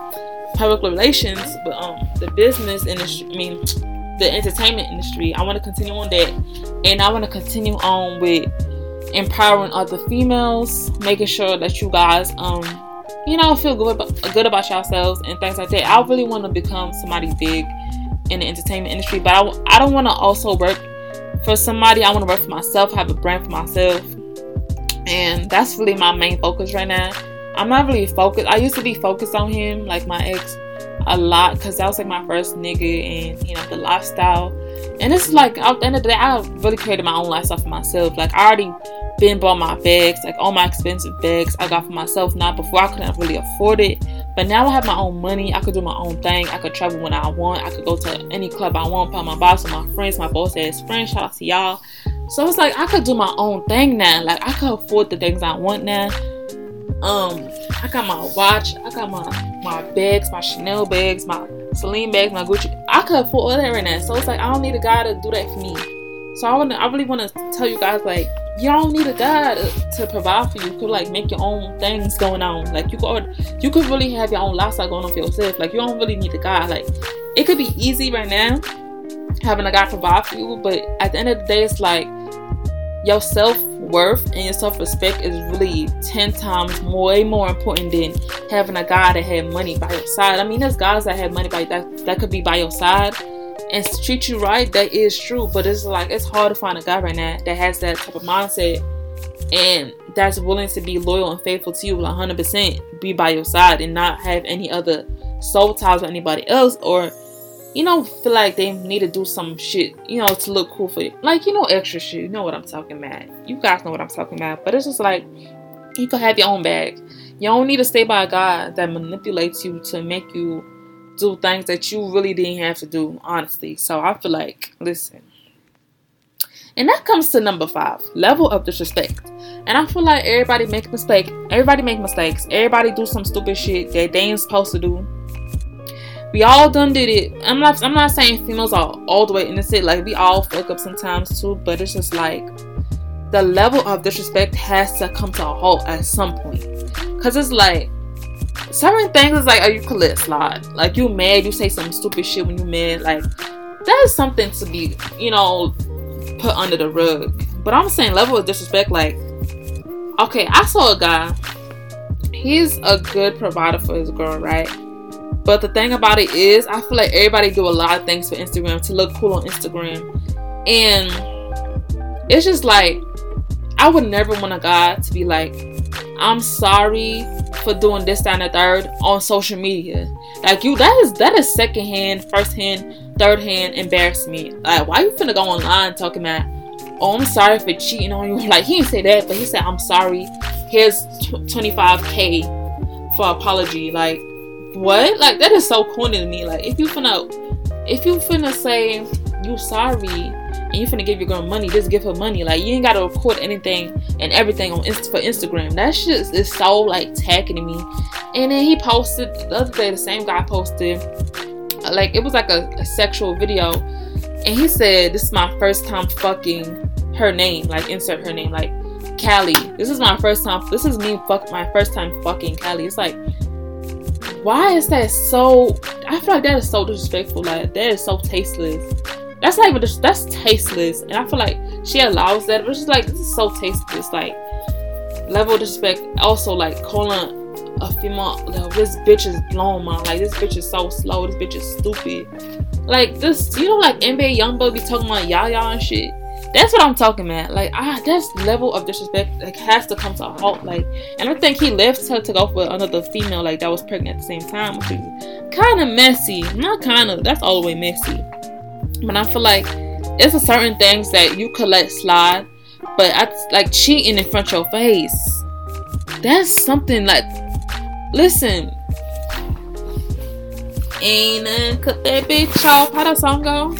public 0.56 0.82
relations, 0.82 1.40
but 1.66 1.74
um, 1.74 2.08
the 2.20 2.30
business 2.32 2.86
industry, 2.86 3.28
I 3.32 3.38
mean, 3.38 3.66
the 4.20 4.32
entertainment 4.32 4.88
industry. 4.90 5.34
I 5.34 5.42
want 5.44 5.58
to 5.58 5.64
continue 5.64 5.94
on 5.94 6.10
that, 6.10 6.30
and 6.86 7.02
I 7.02 7.12
want 7.12 7.26
to 7.26 7.32
continue 7.32 7.74
on 7.76 8.22
with 8.22 8.52
empowering 9.14 9.72
other 9.74 9.98
females, 10.08 10.98
making 11.00 11.28
sure 11.28 11.58
that 11.58 11.82
you 11.82 11.90
guys, 11.90 12.32
um, 12.38 12.64
you 13.28 13.38
know, 13.38 13.56
feel 13.56 13.76
good 13.76 13.96
about, 13.96 14.34
good 14.34 14.46
about 14.46 14.70
yourselves 14.70 15.22
and 15.26 15.40
things 15.40 15.58
like 15.58 15.70
that. 15.70 15.86
I 15.86 16.06
really 16.08 16.24
want 16.24 16.44
to 16.46 16.50
become 16.50 16.94
somebody 16.94 17.32
big 17.40 17.66
in 18.30 18.40
the 18.40 18.48
entertainment 18.48 18.92
industry, 18.92 19.20
but 19.20 19.34
I, 19.34 19.76
I 19.76 19.80
don't 19.80 19.94
want 19.94 20.08
to 20.08 20.14
also 20.14 20.56
work 20.56 20.80
for 21.44 21.56
somebody. 21.56 22.04
I 22.04 22.12
want 22.12 22.22
to 22.22 22.28
work 22.28 22.40
for 22.40 22.50
myself, 22.50 22.94
have 22.94 23.10
a 23.10 23.14
brand 23.14 23.46
for 23.46 23.52
myself, 23.52 24.02
and 25.08 25.50
that's 25.50 25.78
really 25.78 25.96
my 25.96 26.16
main 26.16 26.40
focus 26.40 26.74
right 26.74 26.88
now. 26.88 27.12
I'm 27.62 27.70
not 27.70 27.86
really 27.86 28.08
focused. 28.08 28.48
I 28.48 28.56
used 28.56 28.74
to 28.74 28.82
be 28.82 28.96
focused 28.96 29.36
on 29.36 29.52
him, 29.52 29.86
like 29.86 30.08
my 30.08 30.18
ex, 30.26 30.58
a 31.06 31.16
lot, 31.16 31.54
because 31.54 31.78
that 31.78 31.86
was 31.86 32.00
like 32.00 32.08
my 32.08 32.26
first 32.26 32.56
nigga, 32.56 33.04
and 33.04 33.48
you 33.48 33.54
know 33.54 33.64
the 33.68 33.78
lifestyle. 33.78 34.48
And 35.00 35.14
it's 35.14 35.32
like 35.32 35.60
at 35.60 35.80
the 35.80 35.86
end 35.86 35.96
of 35.96 36.02
the 36.02 36.10
day, 36.10 36.16
I 36.16 36.40
really 36.40 36.76
created 36.76 37.06
my 37.06 37.14
own 37.14 37.28
lifestyle 37.28 37.60
for 37.60 37.70
myself. 37.70 38.18
Like 38.18 38.34
I 38.34 38.48
already 38.48 38.74
been 39.20 39.40
bought 39.40 39.60
my 39.60 39.80
bags, 39.82 40.20
like 40.24 40.36
all 40.40 40.52
my 40.52 40.66
expensive 40.66 41.14
bags 41.22 41.56
I 41.60 41.68
got 41.68 41.86
for 41.86 41.92
myself. 41.92 42.34
Now 42.34 42.52
before 42.52 42.82
I 42.82 42.88
couldn't 42.88 43.16
really 43.20 43.36
afford 43.36 43.80
it, 43.80 44.04
but 44.36 44.48
now 44.48 44.66
I 44.66 44.72
have 44.72 44.88
my 44.88 44.98
own 44.98 45.22
money. 45.22 45.54
I 45.54 45.60
could 45.60 45.76
do 45.76 45.82
my 45.82 45.96
own 45.96 46.20
thing. 46.24 46.48
I 46.48 46.58
could 46.58 46.74
travel 46.74 47.00
when 47.00 47.14
I 47.14 47.28
want. 47.28 47.64
I 47.64 47.70
could 47.70 47.86
go 47.86 47.96
to 47.96 48.28
any 48.32 48.50
club 48.50 48.76
I 48.76 48.88
want. 48.88 49.12
Put 49.12 49.24
my 49.24 49.36
boss 49.36 49.64
with 49.64 49.72
my 49.72 49.88
friends, 49.94 50.18
my 50.18 50.28
boss 50.28 50.58
ass 50.58 50.82
friends. 50.82 51.12
Shout 51.12 51.24
out 51.24 51.34
to 51.34 51.46
y'all. 51.46 51.80
So 52.30 52.48
it's 52.48 52.58
like 52.58 52.76
I 52.76 52.88
could 52.88 53.04
do 53.04 53.14
my 53.14 53.32
own 53.38 53.64
thing 53.66 53.98
now. 53.98 54.24
Like 54.24 54.40
I 54.42 54.54
could 54.54 54.72
afford 54.72 55.12
the 55.12 55.18
things 55.18 55.44
I 55.44 55.56
want 55.56 55.84
now. 55.84 56.10
Um, 57.04 57.50
I 57.82 57.90
got 57.92 58.06
my 58.06 58.32
watch. 58.36 58.76
I 58.76 58.90
got 58.92 59.10
my 59.10 59.24
my 59.64 59.82
bags, 59.92 60.32
my 60.32 60.40
Chanel 60.40 60.86
bags, 60.86 61.26
my 61.26 61.48
Celine 61.74 62.12
bags, 62.12 62.32
my 62.32 62.44
Gucci. 62.44 62.84
I 62.90 63.02
could 63.02 63.26
afford 63.26 63.54
all 63.54 63.58
that 63.58 63.74
right 63.74 63.84
now. 63.84 64.00
So 64.00 64.16
it's 64.16 64.28
like 64.28 64.40
I 64.40 64.52
don't 64.52 64.62
need 64.62 64.76
a 64.76 64.80
guy 64.80 65.04
to 65.04 65.20
do 65.22 65.32
that 65.32 65.46
for 65.54 65.60
me. 65.60 65.76
So 66.36 66.48
I 66.48 66.56
wanna, 66.56 66.76
I 66.76 66.86
really 66.88 67.06
want 67.06 67.22
to 67.22 67.52
tell 67.58 67.68
you 67.68 67.80
guys 67.80 68.02
like 68.06 68.28
you 68.58 68.70
don't 68.70 68.94
need 68.94 69.08
a 69.08 69.14
guy 69.14 69.56
to, 69.56 69.92
to, 69.98 70.08
provide 70.08 70.52
for 70.52 70.60
you. 70.60 70.72
You 70.72 70.80
could 70.80 70.90
like 70.90 71.10
make 71.12 71.30
your 71.30 71.42
own 71.42 71.78
things 71.80 72.18
going 72.18 72.42
on. 72.42 72.72
Like 72.72 72.92
you 72.92 72.98
could 72.98 73.36
you 73.62 73.70
could 73.70 73.86
really 73.88 74.12
have 74.14 74.32
your 74.32 74.42
own 74.42 74.56
lifestyle 74.56 74.88
going 74.88 75.06
on 75.06 75.12
for 75.12 75.20
yourself. 75.20 75.60
Like 75.60 75.74
you 75.74 75.80
don't 75.80 75.98
really 75.98 76.16
need 76.16 76.34
a 76.34 76.38
guy. 76.38 76.66
Like 76.68 76.88
it 77.36 77.46
could 77.46 77.58
be 77.58 77.70
easy 77.78 78.12
right 78.12 78.30
now 78.30 78.62
having 79.42 79.66
a 79.66 79.72
guy 79.72 79.86
provide 79.86 80.26
for 80.26 80.36
you, 80.36 80.60
but 80.62 80.84
at 81.00 81.12
the 81.12 81.18
end 81.18 81.30
of 81.30 81.40
the 81.40 81.46
day, 81.46 81.64
it's 81.64 81.80
like 81.80 82.06
your 83.06 83.22
self 83.22 83.60
worth 83.64 84.26
and 84.34 84.44
your 84.44 84.54
self 84.54 84.80
respect 84.80 85.22
is 85.22 85.36
really 85.52 85.88
ten 86.02 86.32
times 86.32 86.82
more, 86.82 87.06
way 87.08 87.24
more 87.24 87.50
important 87.50 87.92
than 87.92 88.14
having 88.50 88.76
a 88.78 88.84
guy 88.84 89.14
that 89.14 89.24
had 89.24 89.52
money 89.52 89.78
by 89.78 89.92
your 89.92 90.08
side. 90.08 90.40
I 90.40 90.44
mean, 90.44 90.60
there's 90.60 90.78
guys 90.78 91.06
that 91.06 91.18
have 91.18 91.34
money 91.34 91.50
by 91.50 91.66
that 91.66 92.06
that 92.06 92.20
could 92.20 92.30
be 92.30 92.42
by 92.42 92.58
your 92.58 92.72
side 92.72 93.16
and 93.72 93.86
treat 94.04 94.28
you 94.28 94.40
right, 94.40 94.72
that 94.74 94.94
is 94.94 95.18
true. 95.18 95.50
But 95.52 95.66
it's 95.66 95.86
like 95.86 96.10
it's 96.10 96.26
hard 96.26 96.54
to 96.54 96.56
find 96.56 96.78
a 96.78 96.82
guy 96.82 97.00
right 97.00 97.16
now 97.16 97.38
that 97.46 97.58
has 97.58 97.80
that 97.80 97.98
type 97.98 98.16
of 98.16 98.24
mindset 98.24 98.84
and 99.52 99.94
that's 100.16 100.40
willing 100.40 100.68
to 100.70 100.82
be 100.82 101.00
loyal 101.00 101.32
and 101.32 101.42
faithful 101.42 101.74
to 101.74 101.88
you 101.88 101.96
100%, 101.96 103.02
be 103.02 103.14
by 103.14 103.30
your 103.30 103.46
side 103.46 103.82
and 103.82 103.94
not 103.94 104.20
have 104.22 104.44
any 104.46 104.70
other 104.70 105.06
soul 105.42 105.74
ties 105.74 106.02
with 106.02 106.10
anybody 106.10 106.48
else 106.48 106.78
or 106.82 107.12
you 107.74 107.84
know 107.84 108.04
feel 108.04 108.34
like 108.34 108.56
they 108.56 108.72
need 108.72 109.00
to 109.00 109.08
do 109.08 109.24
some 109.24 109.58
shit 109.58 109.96
you 110.10 110.20
know 110.20 110.34
to 110.34 110.52
look 110.52 110.70
cool 110.72 110.88
for 110.88 111.02
you 111.02 111.14
like 111.22 111.46
you 111.46 111.54
know 111.54 111.64
extra 111.66 112.00
shit 112.00 112.22
you 112.22 112.30
know 112.30 112.44
what 112.44 112.54
i'm 112.54 112.64
talking 112.64 112.98
about 112.98 113.24
you 113.48 113.56
guys 113.58 113.84
know 113.86 113.92
what 113.92 114.02
i'm 114.02 114.08
talking 114.08 114.38
about 114.38 114.64
but 114.66 114.74
it's 114.76 114.86
just 114.86 115.00
like 115.00 115.26
you 115.98 116.08
can 116.08 116.20
have 116.20 116.38
your 116.38 116.48
own 116.48 116.62
bag 116.62 116.98
you 117.40 117.48
don't 117.50 117.66
need 117.66 117.78
to 117.78 117.84
stay 117.84 118.04
by 118.04 118.24
a 118.24 118.28
guy 118.30 118.70
that 118.70 118.92
manipulates 118.92 119.66
you 119.66 119.80
to 119.80 120.04
make 120.04 120.36
you 120.36 120.64
do 121.18 121.38
things 121.38 121.66
that 121.66 121.92
you 121.92 122.14
really 122.14 122.34
didn't 122.34 122.58
have 122.60 122.78
to 122.78 122.86
do, 122.86 123.20
honestly. 123.24 123.76
So 123.76 124.00
I 124.00 124.18
feel 124.20 124.32
like, 124.32 124.76
listen. 124.80 125.22
And 126.78 126.88
that 126.88 127.04
comes 127.06 127.30
to 127.30 127.40
number 127.40 127.68
five, 127.68 128.02
level 128.16 128.50
of 128.50 128.64
disrespect. 128.64 129.28
And 129.68 129.72
I 129.72 129.86
feel 129.86 130.04
like 130.04 130.24
everybody 130.24 130.66
make 130.68 130.88
a 130.88 130.90
mistake. 130.90 131.32
Everybody 131.50 131.82
make 131.82 132.00
mistakes. 132.00 132.48
Everybody 132.50 132.92
do 132.92 133.06
some 133.06 133.26
stupid 133.26 133.58
shit 133.58 133.92
that 133.92 134.14
they 134.14 134.20
ain't 134.20 134.40
supposed 134.40 134.72
to 134.72 134.80
do. 134.80 135.06
We 136.34 136.44
all 136.44 136.70
done 136.70 136.94
did 136.94 137.10
it. 137.10 137.34
I'm 137.44 137.60
not 137.60 137.84
I'm 137.84 137.94
not 137.94 138.12
saying 138.12 138.46
females 138.46 138.74
are 138.74 138.94
all 139.06 139.26
the 139.26 139.34
way 139.34 139.48
innocent. 139.48 139.84
Like 139.84 140.06
we 140.06 140.16
all 140.16 140.44
fuck 140.44 140.70
up 140.70 140.80
sometimes 140.80 141.42
too, 141.42 141.56
but 141.56 141.82
it's 141.82 141.94
just 141.94 142.14
like 142.14 142.46
the 143.32 143.42
level 143.42 143.86
of 143.88 144.04
disrespect 144.04 144.56
has 144.56 144.98
to 145.00 145.10
come 145.10 145.32
to 145.34 145.48
a 145.48 145.54
halt 145.54 145.84
at 145.88 146.06
some 146.06 146.38
point. 146.38 146.64
Cause 147.22 147.36
it's 147.36 147.52
like 147.52 147.90
certain 148.72 149.12
things 149.12 149.40
is 149.40 149.46
like, 149.46 149.62
are 149.62 149.72
you 149.72 149.82
could 149.82 149.98
let 149.98 150.18
slide. 150.18 150.66
Like 150.68 150.98
you 150.98 151.10
mad, 151.10 151.46
you 151.46 151.52
say 151.52 151.70
some 151.70 151.92
stupid 151.92 152.26
shit 152.26 152.46
when 152.46 152.58
you 152.58 152.66
mad. 152.66 153.02
Like 153.02 153.24
that's 153.86 154.16
something 154.16 154.52
to 154.52 154.66
be, 154.66 154.96
you 155.20 155.32
know, 155.32 155.76
put 156.40 156.56
under 156.56 156.78
the 156.78 156.90
rug. 156.90 157.44
But 157.64 157.74
I'm 157.74 157.90
saying 157.90 158.14
level 158.14 158.38
of 158.38 158.46
disrespect. 158.46 158.90
Like, 158.90 159.16
okay, 160.20 160.48
I 160.50 160.66
saw 160.66 160.94
a 160.94 161.00
guy. 161.00 161.36
He's 162.34 162.78
a 162.84 163.00
good 163.00 163.38
provider 163.38 163.80
for 163.80 163.96
his 163.96 164.12
girl, 164.12 164.40
right? 164.40 164.70
But 165.44 165.62
the 165.62 165.70
thing 165.70 165.94
about 165.94 166.20
it 166.20 166.30
is, 166.32 166.68
I 166.68 166.82
feel 166.82 166.98
like 166.98 167.14
everybody 167.14 167.52
do 167.52 167.68
a 167.68 167.70
lot 167.70 168.00
of 168.00 168.06
things 168.06 168.30
for 168.30 168.36
Instagram 168.36 168.82
to 168.88 168.94
look 168.94 169.14
cool 169.16 169.34
on 169.34 169.44
Instagram, 169.44 170.00
and 170.68 171.10
it's 172.32 172.46
just 172.46 172.64
like 172.64 173.00
I 173.78 173.90
would 173.90 174.08
never 174.08 174.40
want 174.40 174.54
a 174.54 174.60
guy 174.60 174.96
to 174.96 175.14
be 175.14 175.26
like, 175.26 175.54
"I'm 176.20 176.40
sorry 176.40 177.26
for 177.64 177.74
doing 177.74 178.06
this, 178.06 178.22
that, 178.22 178.40
and 178.40 178.42
the 178.42 178.50
third 178.50 178.90
on 179.02 179.22
social 179.22 179.60
media. 179.60 180.08
Like 180.44 180.64
you, 180.64 180.76
that 180.78 181.02
is 181.04 181.14
that 181.14 181.38
is 181.38 181.54
second 181.54 181.86
hand, 181.86 182.30
first 182.30 182.54
hand, 182.54 183.18
third 183.18 183.40
hand 183.40 183.76
embarrassment. 183.76 184.62
Like 184.64 184.88
why 184.88 185.02
you 185.02 185.12
finna 185.12 185.34
go 185.34 185.42
online 185.42 185.96
talking 185.96 186.22
about? 186.22 186.46
Oh, 187.00 187.18
I'm 187.18 187.26
sorry 187.26 187.60
for 187.60 187.74
cheating 187.74 188.12
on 188.12 188.28
you. 188.28 188.36
Like 188.50 188.64
he 188.64 188.78
didn't 188.78 188.90
say 188.90 189.02
that, 189.04 189.28
but 189.28 189.36
he 189.36 189.46
said 189.46 189.62
I'm 189.64 189.80
sorry. 189.80 190.28
Here's 190.70 191.02
25k 191.32 193.16
for 193.18 193.30
apology. 193.30 193.92
Like 193.92 194.20
what? 194.76 195.20
Like 195.20 195.40
that 195.40 195.52
is 195.52 195.68
so 195.68 195.84
corny 195.84 196.20
to 196.20 196.26
me. 196.26 196.46
Like 196.46 196.66
if 196.66 196.80
you 196.80 196.88
finna, 196.88 197.28
if 197.88 198.06
you 198.06 198.16
finna 198.16 198.54
say 198.54 199.06
you 199.44 199.58
sorry 199.58 200.08
and 200.08 200.76
you 200.76 200.88
finna 200.88 201.06
give 201.06 201.20
your 201.20 201.28
girl 201.28 201.42
money, 201.42 201.70
just 201.70 201.90
give 201.90 202.04
her 202.04 202.14
money. 202.16 202.44
Like 202.44 202.62
you 202.62 202.74
ain't 202.76 202.86
gotta 202.86 203.02
record 203.02 203.38
anything 203.40 203.92
and 204.20 204.32
everything 204.32 204.72
on 204.72 204.84
for 204.84 205.20
Instagram. 205.20 205.74
That 205.76 205.96
shit 205.96 206.34
is 206.34 206.54
so 206.54 206.82
like 206.82 207.14
tacky 207.16 207.54
to 207.54 207.62
me. 207.62 207.84
And 208.36 208.52
then 208.52 208.64
he 208.64 208.78
posted 208.80 209.34
the 209.36 209.52
other 209.52 209.72
day, 209.72 209.92
the 209.92 209.98
same 209.98 210.26
guy 210.26 210.42
posted 210.44 211.02
like 211.90 212.16
it 212.16 212.24
was 212.24 212.34
like 212.34 212.50
a, 212.50 212.70
a 212.78 212.86
sexual 212.86 213.36
video, 213.36 213.74
and 213.74 214.48
he 214.48 214.68
said, 214.68 215.14
"This 215.14 215.24
is 215.24 215.32
my 215.32 215.58
first 215.60 215.88
time 215.88 216.08
fucking 216.08 217.16
her 217.16 217.32
name." 217.32 217.68
Like 217.68 217.90
insert 217.90 218.26
her 218.26 218.34
name, 218.34 218.52
like 218.52 218.72
Callie. 219.20 219.54
This 219.78 219.90
is 219.90 220.00
my 220.00 220.18
first 220.18 220.44
time. 220.44 220.68
This 220.70 220.86
is 220.86 220.98
me 220.98 221.20
fuck 221.28 221.52
my 221.52 221.70
first 221.72 221.94
time 221.94 222.22
fucking 222.24 222.58
Callie. 222.58 222.86
It's 222.86 222.98
like 222.98 223.16
why 224.44 224.74
is 224.74 224.88
that 224.88 225.10
so 225.12 225.80
I 226.08 226.20
feel 226.20 226.36
like 226.36 226.44
that 226.44 226.58
is 226.58 226.70
so 226.70 226.86
disrespectful. 226.86 227.44
Like 227.44 227.74
that 227.74 227.92
is 227.92 228.04
so 228.04 228.18
tasteless. 228.18 228.94
That's 229.42 229.58
not 229.58 229.70
even 229.70 229.82
that's 230.02 230.26
tasteless, 230.26 231.02
and 231.02 231.14
I 231.14 231.26
feel 231.28 231.40
like 231.40 231.58
she 231.84 232.00
allows 232.00 232.46
that, 232.48 232.66
but 232.66 232.76
she's 232.76 232.88
like 232.88 233.06
this 233.06 233.20
is 233.20 233.36
so 233.36 233.50
tasteless. 233.56 234.12
Like 234.14 234.36
level 235.30 235.54
of 235.54 235.60
disrespect. 235.60 236.02
Also, 236.20 236.54
like 236.54 236.82
calling 236.84 237.40
a 237.82 237.94
female, 237.94 238.44
like, 238.48 238.74
this 238.74 238.96
bitch 238.98 239.26
is 239.26 239.42
blown, 239.50 239.86
man. 239.86 240.04
Like 240.04 240.20
this 240.20 240.34
bitch 240.36 240.58
is 240.58 240.70
so 240.70 240.90
slow. 240.90 241.28
This 241.28 241.36
bitch 241.36 241.56
is 241.56 241.78
stupid. 241.78 242.28
Like 242.86 243.20
this, 243.20 243.56
you 243.58 243.66
know, 243.66 243.78
like 243.78 244.00
NBA 244.00 244.38
YoungBoy 244.38 244.74
be 244.74 244.80
talking 244.80 245.08
about 245.08 245.28
y'all 245.28 245.50
y'all 245.50 245.72
and 245.72 245.82
shit. 245.82 246.12
That's 246.54 246.74
what 246.74 246.82
I'm 246.82 246.96
talking 246.96 247.26
about. 247.26 247.52
Like, 247.52 247.72
ah, 247.74 248.02
that's 248.06 248.28
level 248.36 248.74
of 248.74 248.86
disrespect. 248.86 249.40
Like, 249.40 249.56
has 249.56 249.88
to 249.88 249.96
come 249.96 250.16
to 250.16 250.26
a 250.26 250.40
halt. 250.40 250.64
Like, 250.64 250.86
and 251.18 251.30
I 251.30 251.34
think 251.36 251.60
he 251.60 251.72
left 251.72 252.08
her 252.10 252.20
to 252.20 252.34
go 252.34 252.52
with 252.52 252.70
another 252.70 253.02
female, 253.02 253.44
like 253.44 253.60
that 253.62 253.72
was 253.72 253.82
pregnant 253.84 254.18
at 254.18 254.22
the 254.22 254.28
same 254.28 254.42
time, 254.42 254.80
kind 255.52 255.82
of 255.82 255.88
messy. 255.96 256.42
Not 256.54 256.82
kind 256.82 257.10
of. 257.10 257.24
That's 257.24 257.42
all 257.42 257.62
the 257.62 257.68
way 257.68 257.76
messy. 257.76 258.20
But 259.06 259.16
I 259.16 259.24
feel 259.24 259.42
like 259.42 259.66
it's 260.20 260.34
a 260.34 260.40
certain 260.40 260.78
things 260.78 261.12
that 261.12 261.38
you 261.38 261.52
could 261.54 261.70
let 261.70 261.90
slide, 261.90 262.46
but 262.98 263.12
I, 263.16 263.32
like 263.52 263.72
cheating 263.72 264.18
in 264.18 264.30
front 264.30 264.54
of 264.54 264.54
your 264.54 264.72
face, 264.72 265.44
that's 266.22 266.64
something 266.66 267.06
like. 267.06 267.24
Listen, 268.14 268.70
ain't 271.02 271.82
cut 271.82 272.04
that 272.04 272.26
bitch 272.26 272.66
off. 272.66 272.92
How 272.92 273.06
that 273.06 273.18
song 273.18 273.42
go? 273.42 273.74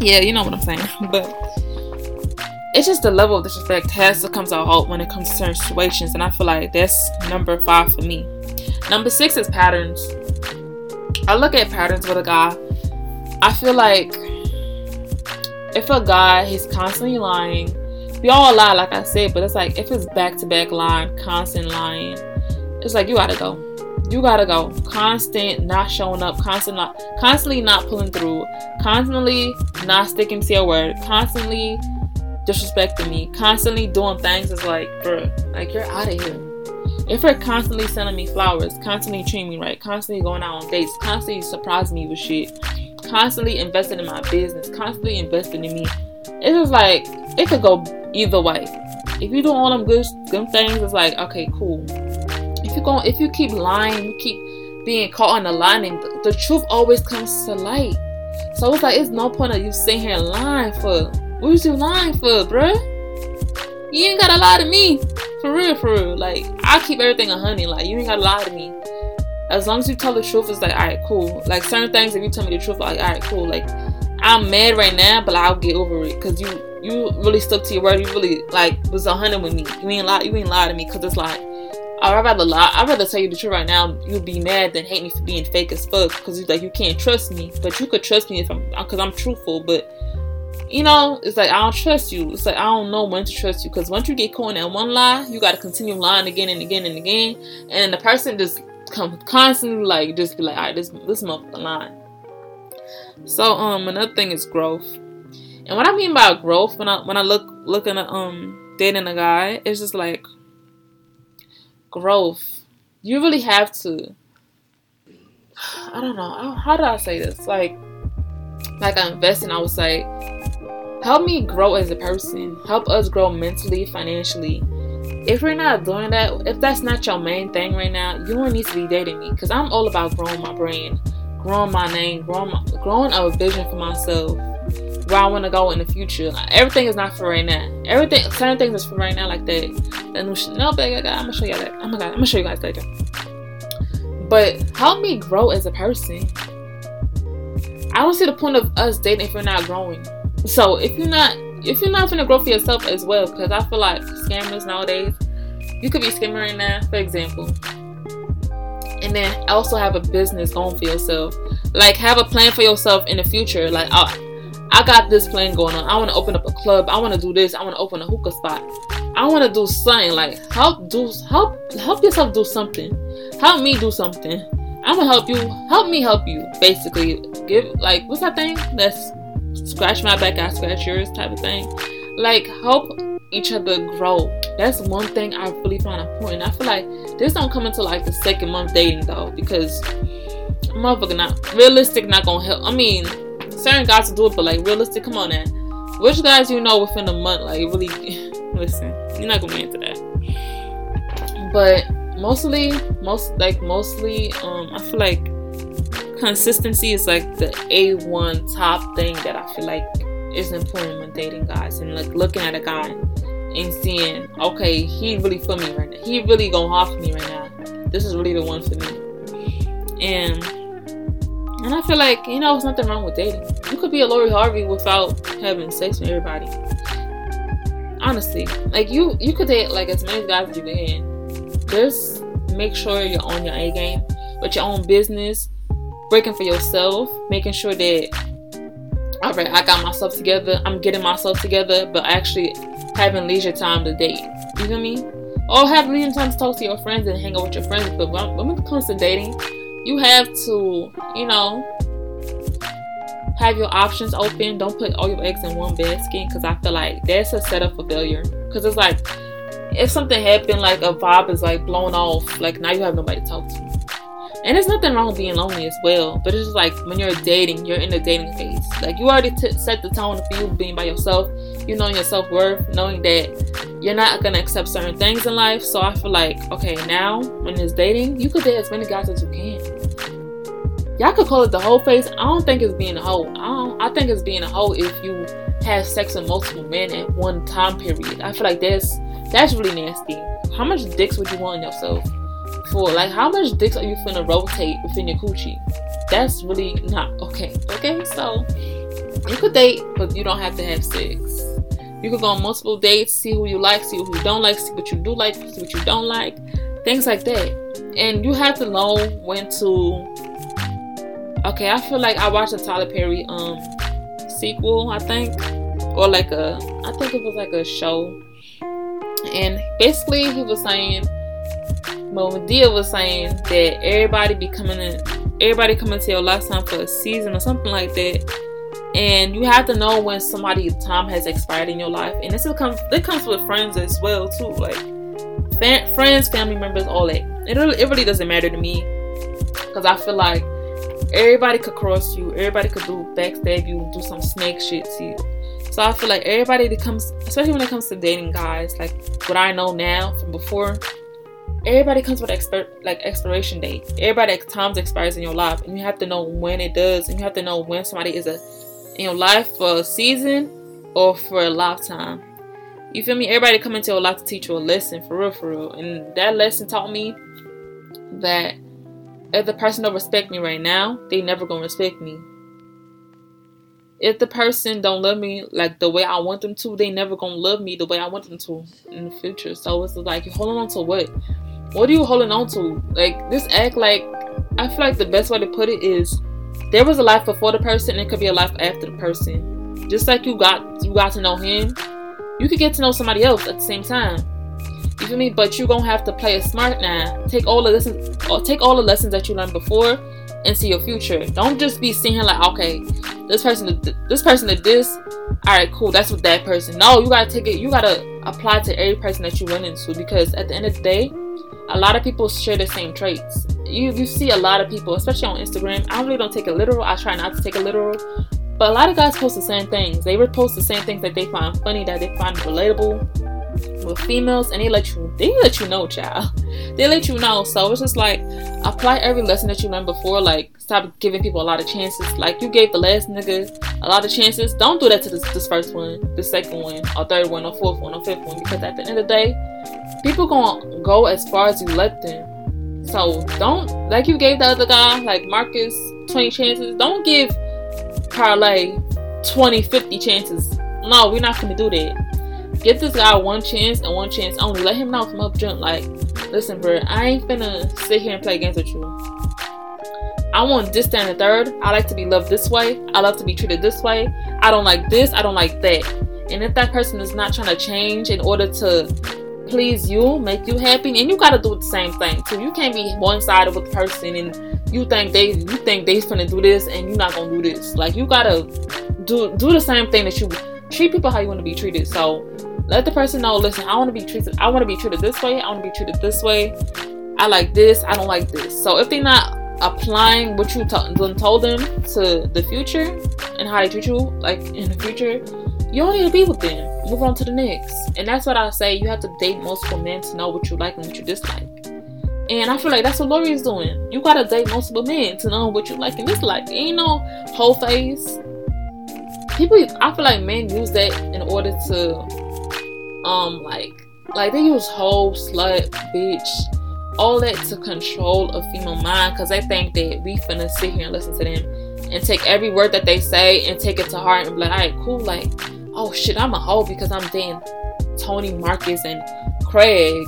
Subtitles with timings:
[0.00, 0.80] Yeah, you know what I'm saying.
[1.12, 1.43] But
[2.74, 5.30] it's just the level of disrespect has to come to a halt when it comes
[5.30, 8.26] to certain situations, and I feel like that's number five for me.
[8.90, 10.06] Number six is patterns.
[11.26, 12.54] I look at patterns with a guy
[13.44, 14.10] I feel like
[15.76, 17.76] if a guy he's constantly lying,
[18.22, 21.14] we all lie, like I said, but it's like if it's back to back lying,
[21.18, 22.16] constant lying,
[22.80, 23.60] it's like you gotta go.
[24.08, 24.70] You gotta go.
[24.86, 28.46] Constant not showing up, constant not, constantly not pulling through,
[28.80, 29.52] constantly
[29.84, 31.78] not sticking to your word, constantly
[32.46, 34.50] disrespecting me, constantly doing things.
[34.50, 36.40] is like, bro, like you're out of here.
[37.06, 40.96] If you're constantly sending me flowers, constantly treating me right, constantly going out on dates,
[41.02, 42.58] constantly surprising me with shit,
[43.02, 45.86] constantly investing in my business, constantly investing in me,
[46.26, 47.04] it's like
[47.38, 48.64] it could go either way.
[49.20, 51.84] If you do all them good good things, it's like okay, cool.
[52.64, 54.38] If you go, if you keep lying, you keep
[54.86, 57.94] being caught on the line, and the, the truth always comes to light.
[58.56, 61.12] So it's like it's no point of you sitting here lying for.
[61.44, 62.74] What is you lying for, bruh?
[63.92, 64.96] You ain't gotta lie to me.
[65.42, 66.16] For real, for real.
[66.16, 67.66] Like, I keep everything a honey.
[67.66, 68.72] Like, you ain't gotta lie to me.
[69.50, 71.42] As long as you tell the truth, it's like, alright, cool.
[71.44, 73.46] Like, certain things, if you tell me the truth, like, alright, cool.
[73.46, 73.68] Like,
[74.20, 76.18] I'm mad right now, but I'll get over it.
[76.18, 76.48] Cause you,
[76.82, 78.00] you really stuck to your word.
[78.00, 79.66] You really, like, was a honey with me.
[79.82, 80.86] You ain't lie, you ain't lie to me.
[80.90, 82.70] Cause it's like, oh, I'd rather lie.
[82.72, 84.00] I'd rather tell you the truth right now.
[84.06, 86.10] You'll be mad than hate me for being fake as fuck.
[86.24, 88.98] Cause you like you can't trust me, but you could trust me if I'm, cause
[88.98, 89.62] I'm truthful.
[89.62, 89.90] But
[90.74, 92.32] you know, it's like I don't trust you.
[92.32, 94.54] It's like I don't know when to trust you because once you get caught in
[94.56, 97.36] that one lie, you got to continue lying again and again and again,
[97.70, 98.60] and the person just
[98.90, 101.94] come constantly like just be like, all right, this this motherfucker lying.
[103.24, 107.16] So um, another thing is growth, and what I mean by growth when I when
[107.16, 110.26] I look looking at um dating a guy, it's just like
[111.92, 112.62] growth.
[113.02, 114.12] You really have to.
[115.92, 116.50] I don't know.
[116.56, 117.46] How do I say this?
[117.46, 117.78] Like,
[118.80, 120.04] like I invest in, I would say
[121.04, 124.62] help me grow as a person, help us grow mentally, financially.
[125.28, 128.52] If we're not doing that, if that's not your main thing right now, you don't
[128.52, 130.98] need to be dating me because I'm all about growing my brand,
[131.42, 134.38] growing my name, growing, my, growing a vision for myself,
[135.10, 136.30] where I want to go in the future.
[136.30, 137.68] Like, everything is not for right now.
[137.84, 140.12] Everything, certain things is for right now, like that.
[140.14, 141.18] That new Chanel bag I got.
[141.18, 141.72] I'm gonna show you that.
[141.82, 142.80] Oh my god, I'm gonna show you guys later.
[144.30, 146.26] But help me grow as a person.
[147.92, 150.02] I don't see the point of us dating if we're not growing.
[150.44, 153.64] So if you're not if you're not gonna grow for yourself as well, because I
[153.64, 155.14] feel like scammers nowadays,
[155.80, 157.46] you could be scamming now, for example,
[159.02, 161.34] and then also have a business going for yourself.
[161.72, 163.70] Like have a plan for yourself in the future.
[163.70, 164.14] Like oh,
[164.70, 165.84] I got this plan going on.
[165.84, 166.88] I want to open up a club.
[166.88, 167.54] I want to do this.
[167.54, 168.62] I want to open a hookah spot.
[169.16, 170.12] I want to do something.
[170.12, 172.92] Like help do help help yourself do something.
[173.40, 174.42] Help me do something.
[174.84, 175.36] I'm gonna help you.
[175.68, 176.46] Help me help you.
[176.60, 178.56] Basically, give like what's that thing?
[178.76, 179.10] That's
[179.54, 181.68] scratch my back, I scratch yours type of thing.
[182.16, 184.28] Like help each other grow.
[184.58, 186.42] That's one thing I really find important.
[186.42, 189.80] I feel like this don't come into like the second month dating though, because
[190.72, 192.64] motherfucker not realistic not gonna help.
[192.64, 193.04] I mean,
[193.50, 195.44] certain guys will do it, but like realistic, come on now.
[195.98, 197.88] Which guys you know within a month, like really
[198.54, 198.88] listen,
[199.18, 201.50] you're not gonna be into that.
[201.52, 201.84] But
[202.18, 205.33] mostly, most like mostly, um, I feel like
[206.18, 209.84] consistency is like the A1 top thing that I feel like
[210.34, 215.16] is important when dating guys and like looking at a guy and seeing, okay, he
[215.16, 215.98] really for me right now.
[215.98, 217.86] He really gonna offer me right now.
[217.86, 219.00] This is really the one for me.
[220.00, 220.42] And
[221.64, 223.46] and I feel like, you know, there's nothing wrong with dating.
[223.70, 226.46] You could be a Lori Harvey without having sex with everybody.
[228.00, 228.46] Honestly.
[228.66, 231.68] Like you you could date like as many guys as you can.
[231.68, 232.22] Just
[232.54, 234.02] make sure you're on your A game
[234.42, 235.48] with your own business
[236.10, 238.08] breaking for yourself, making sure that
[239.24, 242.54] all right, I got myself together, I'm getting myself together, but actually
[242.94, 244.20] having leisure time to date.
[244.58, 245.02] You feel me?
[245.48, 247.88] Or have leisure time to talk to your friends and hang out with your friends.
[247.96, 249.38] But when, it comes to dating,
[249.86, 251.64] you have to, you know,
[253.38, 254.58] have your options open.
[254.58, 257.76] Don't put all your eggs in one basket because I feel like that's a setup
[257.76, 258.22] for failure.
[258.22, 258.98] Because it's like
[259.72, 263.20] if something happened, like a vibe is like blown off, like now you have nobody
[263.20, 263.73] to talk to.
[264.44, 266.20] And there's nothing wrong with being lonely as well.
[266.22, 268.60] But it's just like when you're dating, you're in the dating phase.
[268.82, 271.30] Like you already t- set the tone for you being by yourself.
[271.66, 275.62] You know your self worth, knowing that you're not gonna accept certain things in life.
[275.62, 279.08] So I feel like, okay, now when it's dating, you could date as many guys
[279.08, 280.98] as you can.
[280.98, 282.08] Y'all could call it the hoe phase.
[282.08, 283.26] I don't think it's being a hoe.
[283.30, 283.82] I don't.
[283.82, 285.24] I think it's being a hoe if you
[285.62, 288.20] have sex with multiple men at one time period.
[288.20, 288.98] I feel like that's
[289.32, 290.20] that's really nasty.
[290.54, 292.04] How much dicks would you want in yourself?
[292.70, 292.90] For?
[292.90, 295.56] Like, how much dicks are you finna rotate within your coochie?
[296.10, 297.54] That's really not okay.
[297.70, 298.44] Okay, so
[299.28, 301.18] you could date, but you don't have to have sex.
[302.02, 304.58] You could go on multiple dates, see who you like, see who you don't like,
[304.58, 306.36] see what you do like, see what you don't like,
[306.84, 307.92] things like that.
[307.96, 310.14] And you have to know when to.
[311.46, 313.58] Okay, I feel like I watched a Tyler Perry um
[314.28, 314.90] sequel.
[314.90, 315.34] I think
[315.96, 318.22] or like a I think it was like a show,
[319.32, 321.04] and basically he was saying,
[322.14, 325.00] well, Madea was saying that everybody be coming in,
[325.40, 328.24] everybody coming to your last time for a season or something like that.
[328.94, 332.46] And you have to know when somebody's time has expired in your life, and this
[332.56, 334.76] comes it comes with friends as well too, like
[335.94, 337.22] friends, family members, all that.
[337.48, 338.82] It really, it really doesn't matter to me
[339.52, 340.44] because I feel like
[341.12, 345.16] everybody could cross you, everybody could do backstab you, do some snake shit to you.
[345.72, 348.92] So I feel like everybody that comes, especially when it comes to dating guys, like
[349.26, 350.78] what I know now from before,
[351.66, 353.92] everybody comes with expert like expiration date.
[353.98, 357.18] Everybody times expires in your life, and you have to know when it does, and
[357.18, 358.38] you have to know when somebody is a
[358.96, 360.50] in your life for a season
[360.94, 362.22] or for a lifetime.
[362.92, 363.28] You feel me?
[363.28, 366.14] Everybody come into your life to teach you a lesson for real, for real, and
[366.14, 367.14] that lesson taught me
[368.20, 368.54] that
[369.32, 372.18] if the person don't respect me right now, they never gonna respect me.
[374.00, 377.16] If the person don't love me like the way I want them to, they never
[377.16, 379.54] gonna love me the way I want them to in the future.
[379.54, 381.10] So it's like you holding on to what?
[381.72, 382.82] What are you holding on to?
[382.92, 384.04] Like this act like
[384.58, 386.20] I feel like the best way to put it is
[386.70, 388.96] there was a life before the person and it could be a life after the
[388.98, 389.88] person.
[389.88, 391.74] Just like you got you got to know him,
[392.38, 394.18] you could get to know somebody else at the same time.
[395.00, 395.30] You feel me?
[395.30, 397.24] But you're gonna have to play it smart now.
[397.26, 399.98] Take all the lessons, or take all the lessons that you learned before,
[400.44, 401.24] into your future.
[401.26, 402.80] Don't just be here like, okay,
[403.28, 404.96] this person, this person did this.
[405.46, 405.90] All right, cool.
[405.90, 406.78] That's what that person.
[406.78, 407.58] No, you gotta take it.
[407.58, 410.74] You gotta apply to every person that you run into because at the end of
[410.74, 411.12] the day,
[411.68, 413.46] a lot of people share the same traits.
[413.64, 415.86] You you see a lot of people, especially on Instagram.
[415.90, 416.82] I really don't take it literal.
[416.82, 417.96] I try not to take it literal.
[418.56, 420.04] But a lot of guys post the same things.
[420.04, 423.33] They repost the same things that they find funny, that they find relatable
[423.84, 426.30] with females and they let you they let you know child.
[426.76, 427.44] They let you know.
[427.44, 428.20] So it's just like
[428.64, 432.12] apply every lesson that you learned before like stop giving people a lot of chances.
[432.14, 434.54] Like you gave the last nigga a lot of chances.
[434.54, 437.54] Don't do that to this, this first one the second one or third one or
[437.56, 438.38] fourth one or fifth one.
[438.42, 439.34] Because at the end of the day
[440.02, 442.86] people gonna go as far as you let them.
[442.86, 445.74] So don't like you gave the other guy like marcus
[446.08, 446.76] 20 chances.
[446.76, 447.30] Don't give
[448.10, 448.76] parlay
[449.32, 450.58] 20 50 chances.
[450.82, 452.13] No we're not gonna do that
[452.64, 454.62] Give this guy one chance and one chance only.
[454.62, 455.60] Let him know from up jump.
[455.60, 455.84] Like,
[456.30, 458.82] listen, bro, I ain't finna sit here and play games with you.
[460.32, 461.52] I want this, down the third.
[461.62, 462.82] I like to be loved this way.
[462.94, 464.08] I love to be treated this way.
[464.40, 465.12] I don't like this.
[465.12, 465.86] I don't like that.
[466.30, 468.86] And if that person is not trying to change in order to
[469.46, 472.40] please you, make you happy, and you gotta do the same thing too.
[472.40, 476.06] You can't be one sided with the person and you think they you think they's
[476.06, 477.76] gonna do this and you're not gonna do this.
[477.76, 478.42] Like you gotta
[479.04, 480.28] do do the same thing that you
[480.70, 481.86] treat people how you want to be treated.
[481.86, 482.28] So
[482.66, 485.00] let the person know, listen, I want to be treated, I want to be treated
[485.00, 486.54] this way, I want to be treated this way.
[487.18, 488.60] I like this, I don't like this.
[488.62, 492.98] So if they're not applying what you t- told them to the future
[493.38, 495.22] and how they treat you, like in the future,
[495.72, 496.70] you don't need to be with them.
[496.88, 497.74] Move on to the next.
[497.96, 498.74] And that's what I say.
[498.74, 501.48] You have to date multiple men to know what you like and what you dislike.
[502.30, 503.92] And I feel like that's what Lori is doing.
[503.92, 506.48] You gotta date multiple men to know what you like and dislike.
[506.48, 506.98] Ain't no
[507.34, 508.18] hoe phase.
[509.36, 511.96] People, I feel like men use that in order to
[513.04, 516.28] um like like they use whole slut bitch
[516.98, 520.84] all that to control a female mind because they think that we finna sit here
[520.84, 523.98] and listen to them and take every word that they say and take it to
[523.98, 525.30] heart and be like, all right, cool, like,
[525.74, 527.40] oh shit, I'm a hoe because I'm dating
[527.98, 529.02] Tony Marcus and
[529.44, 530.06] Craig.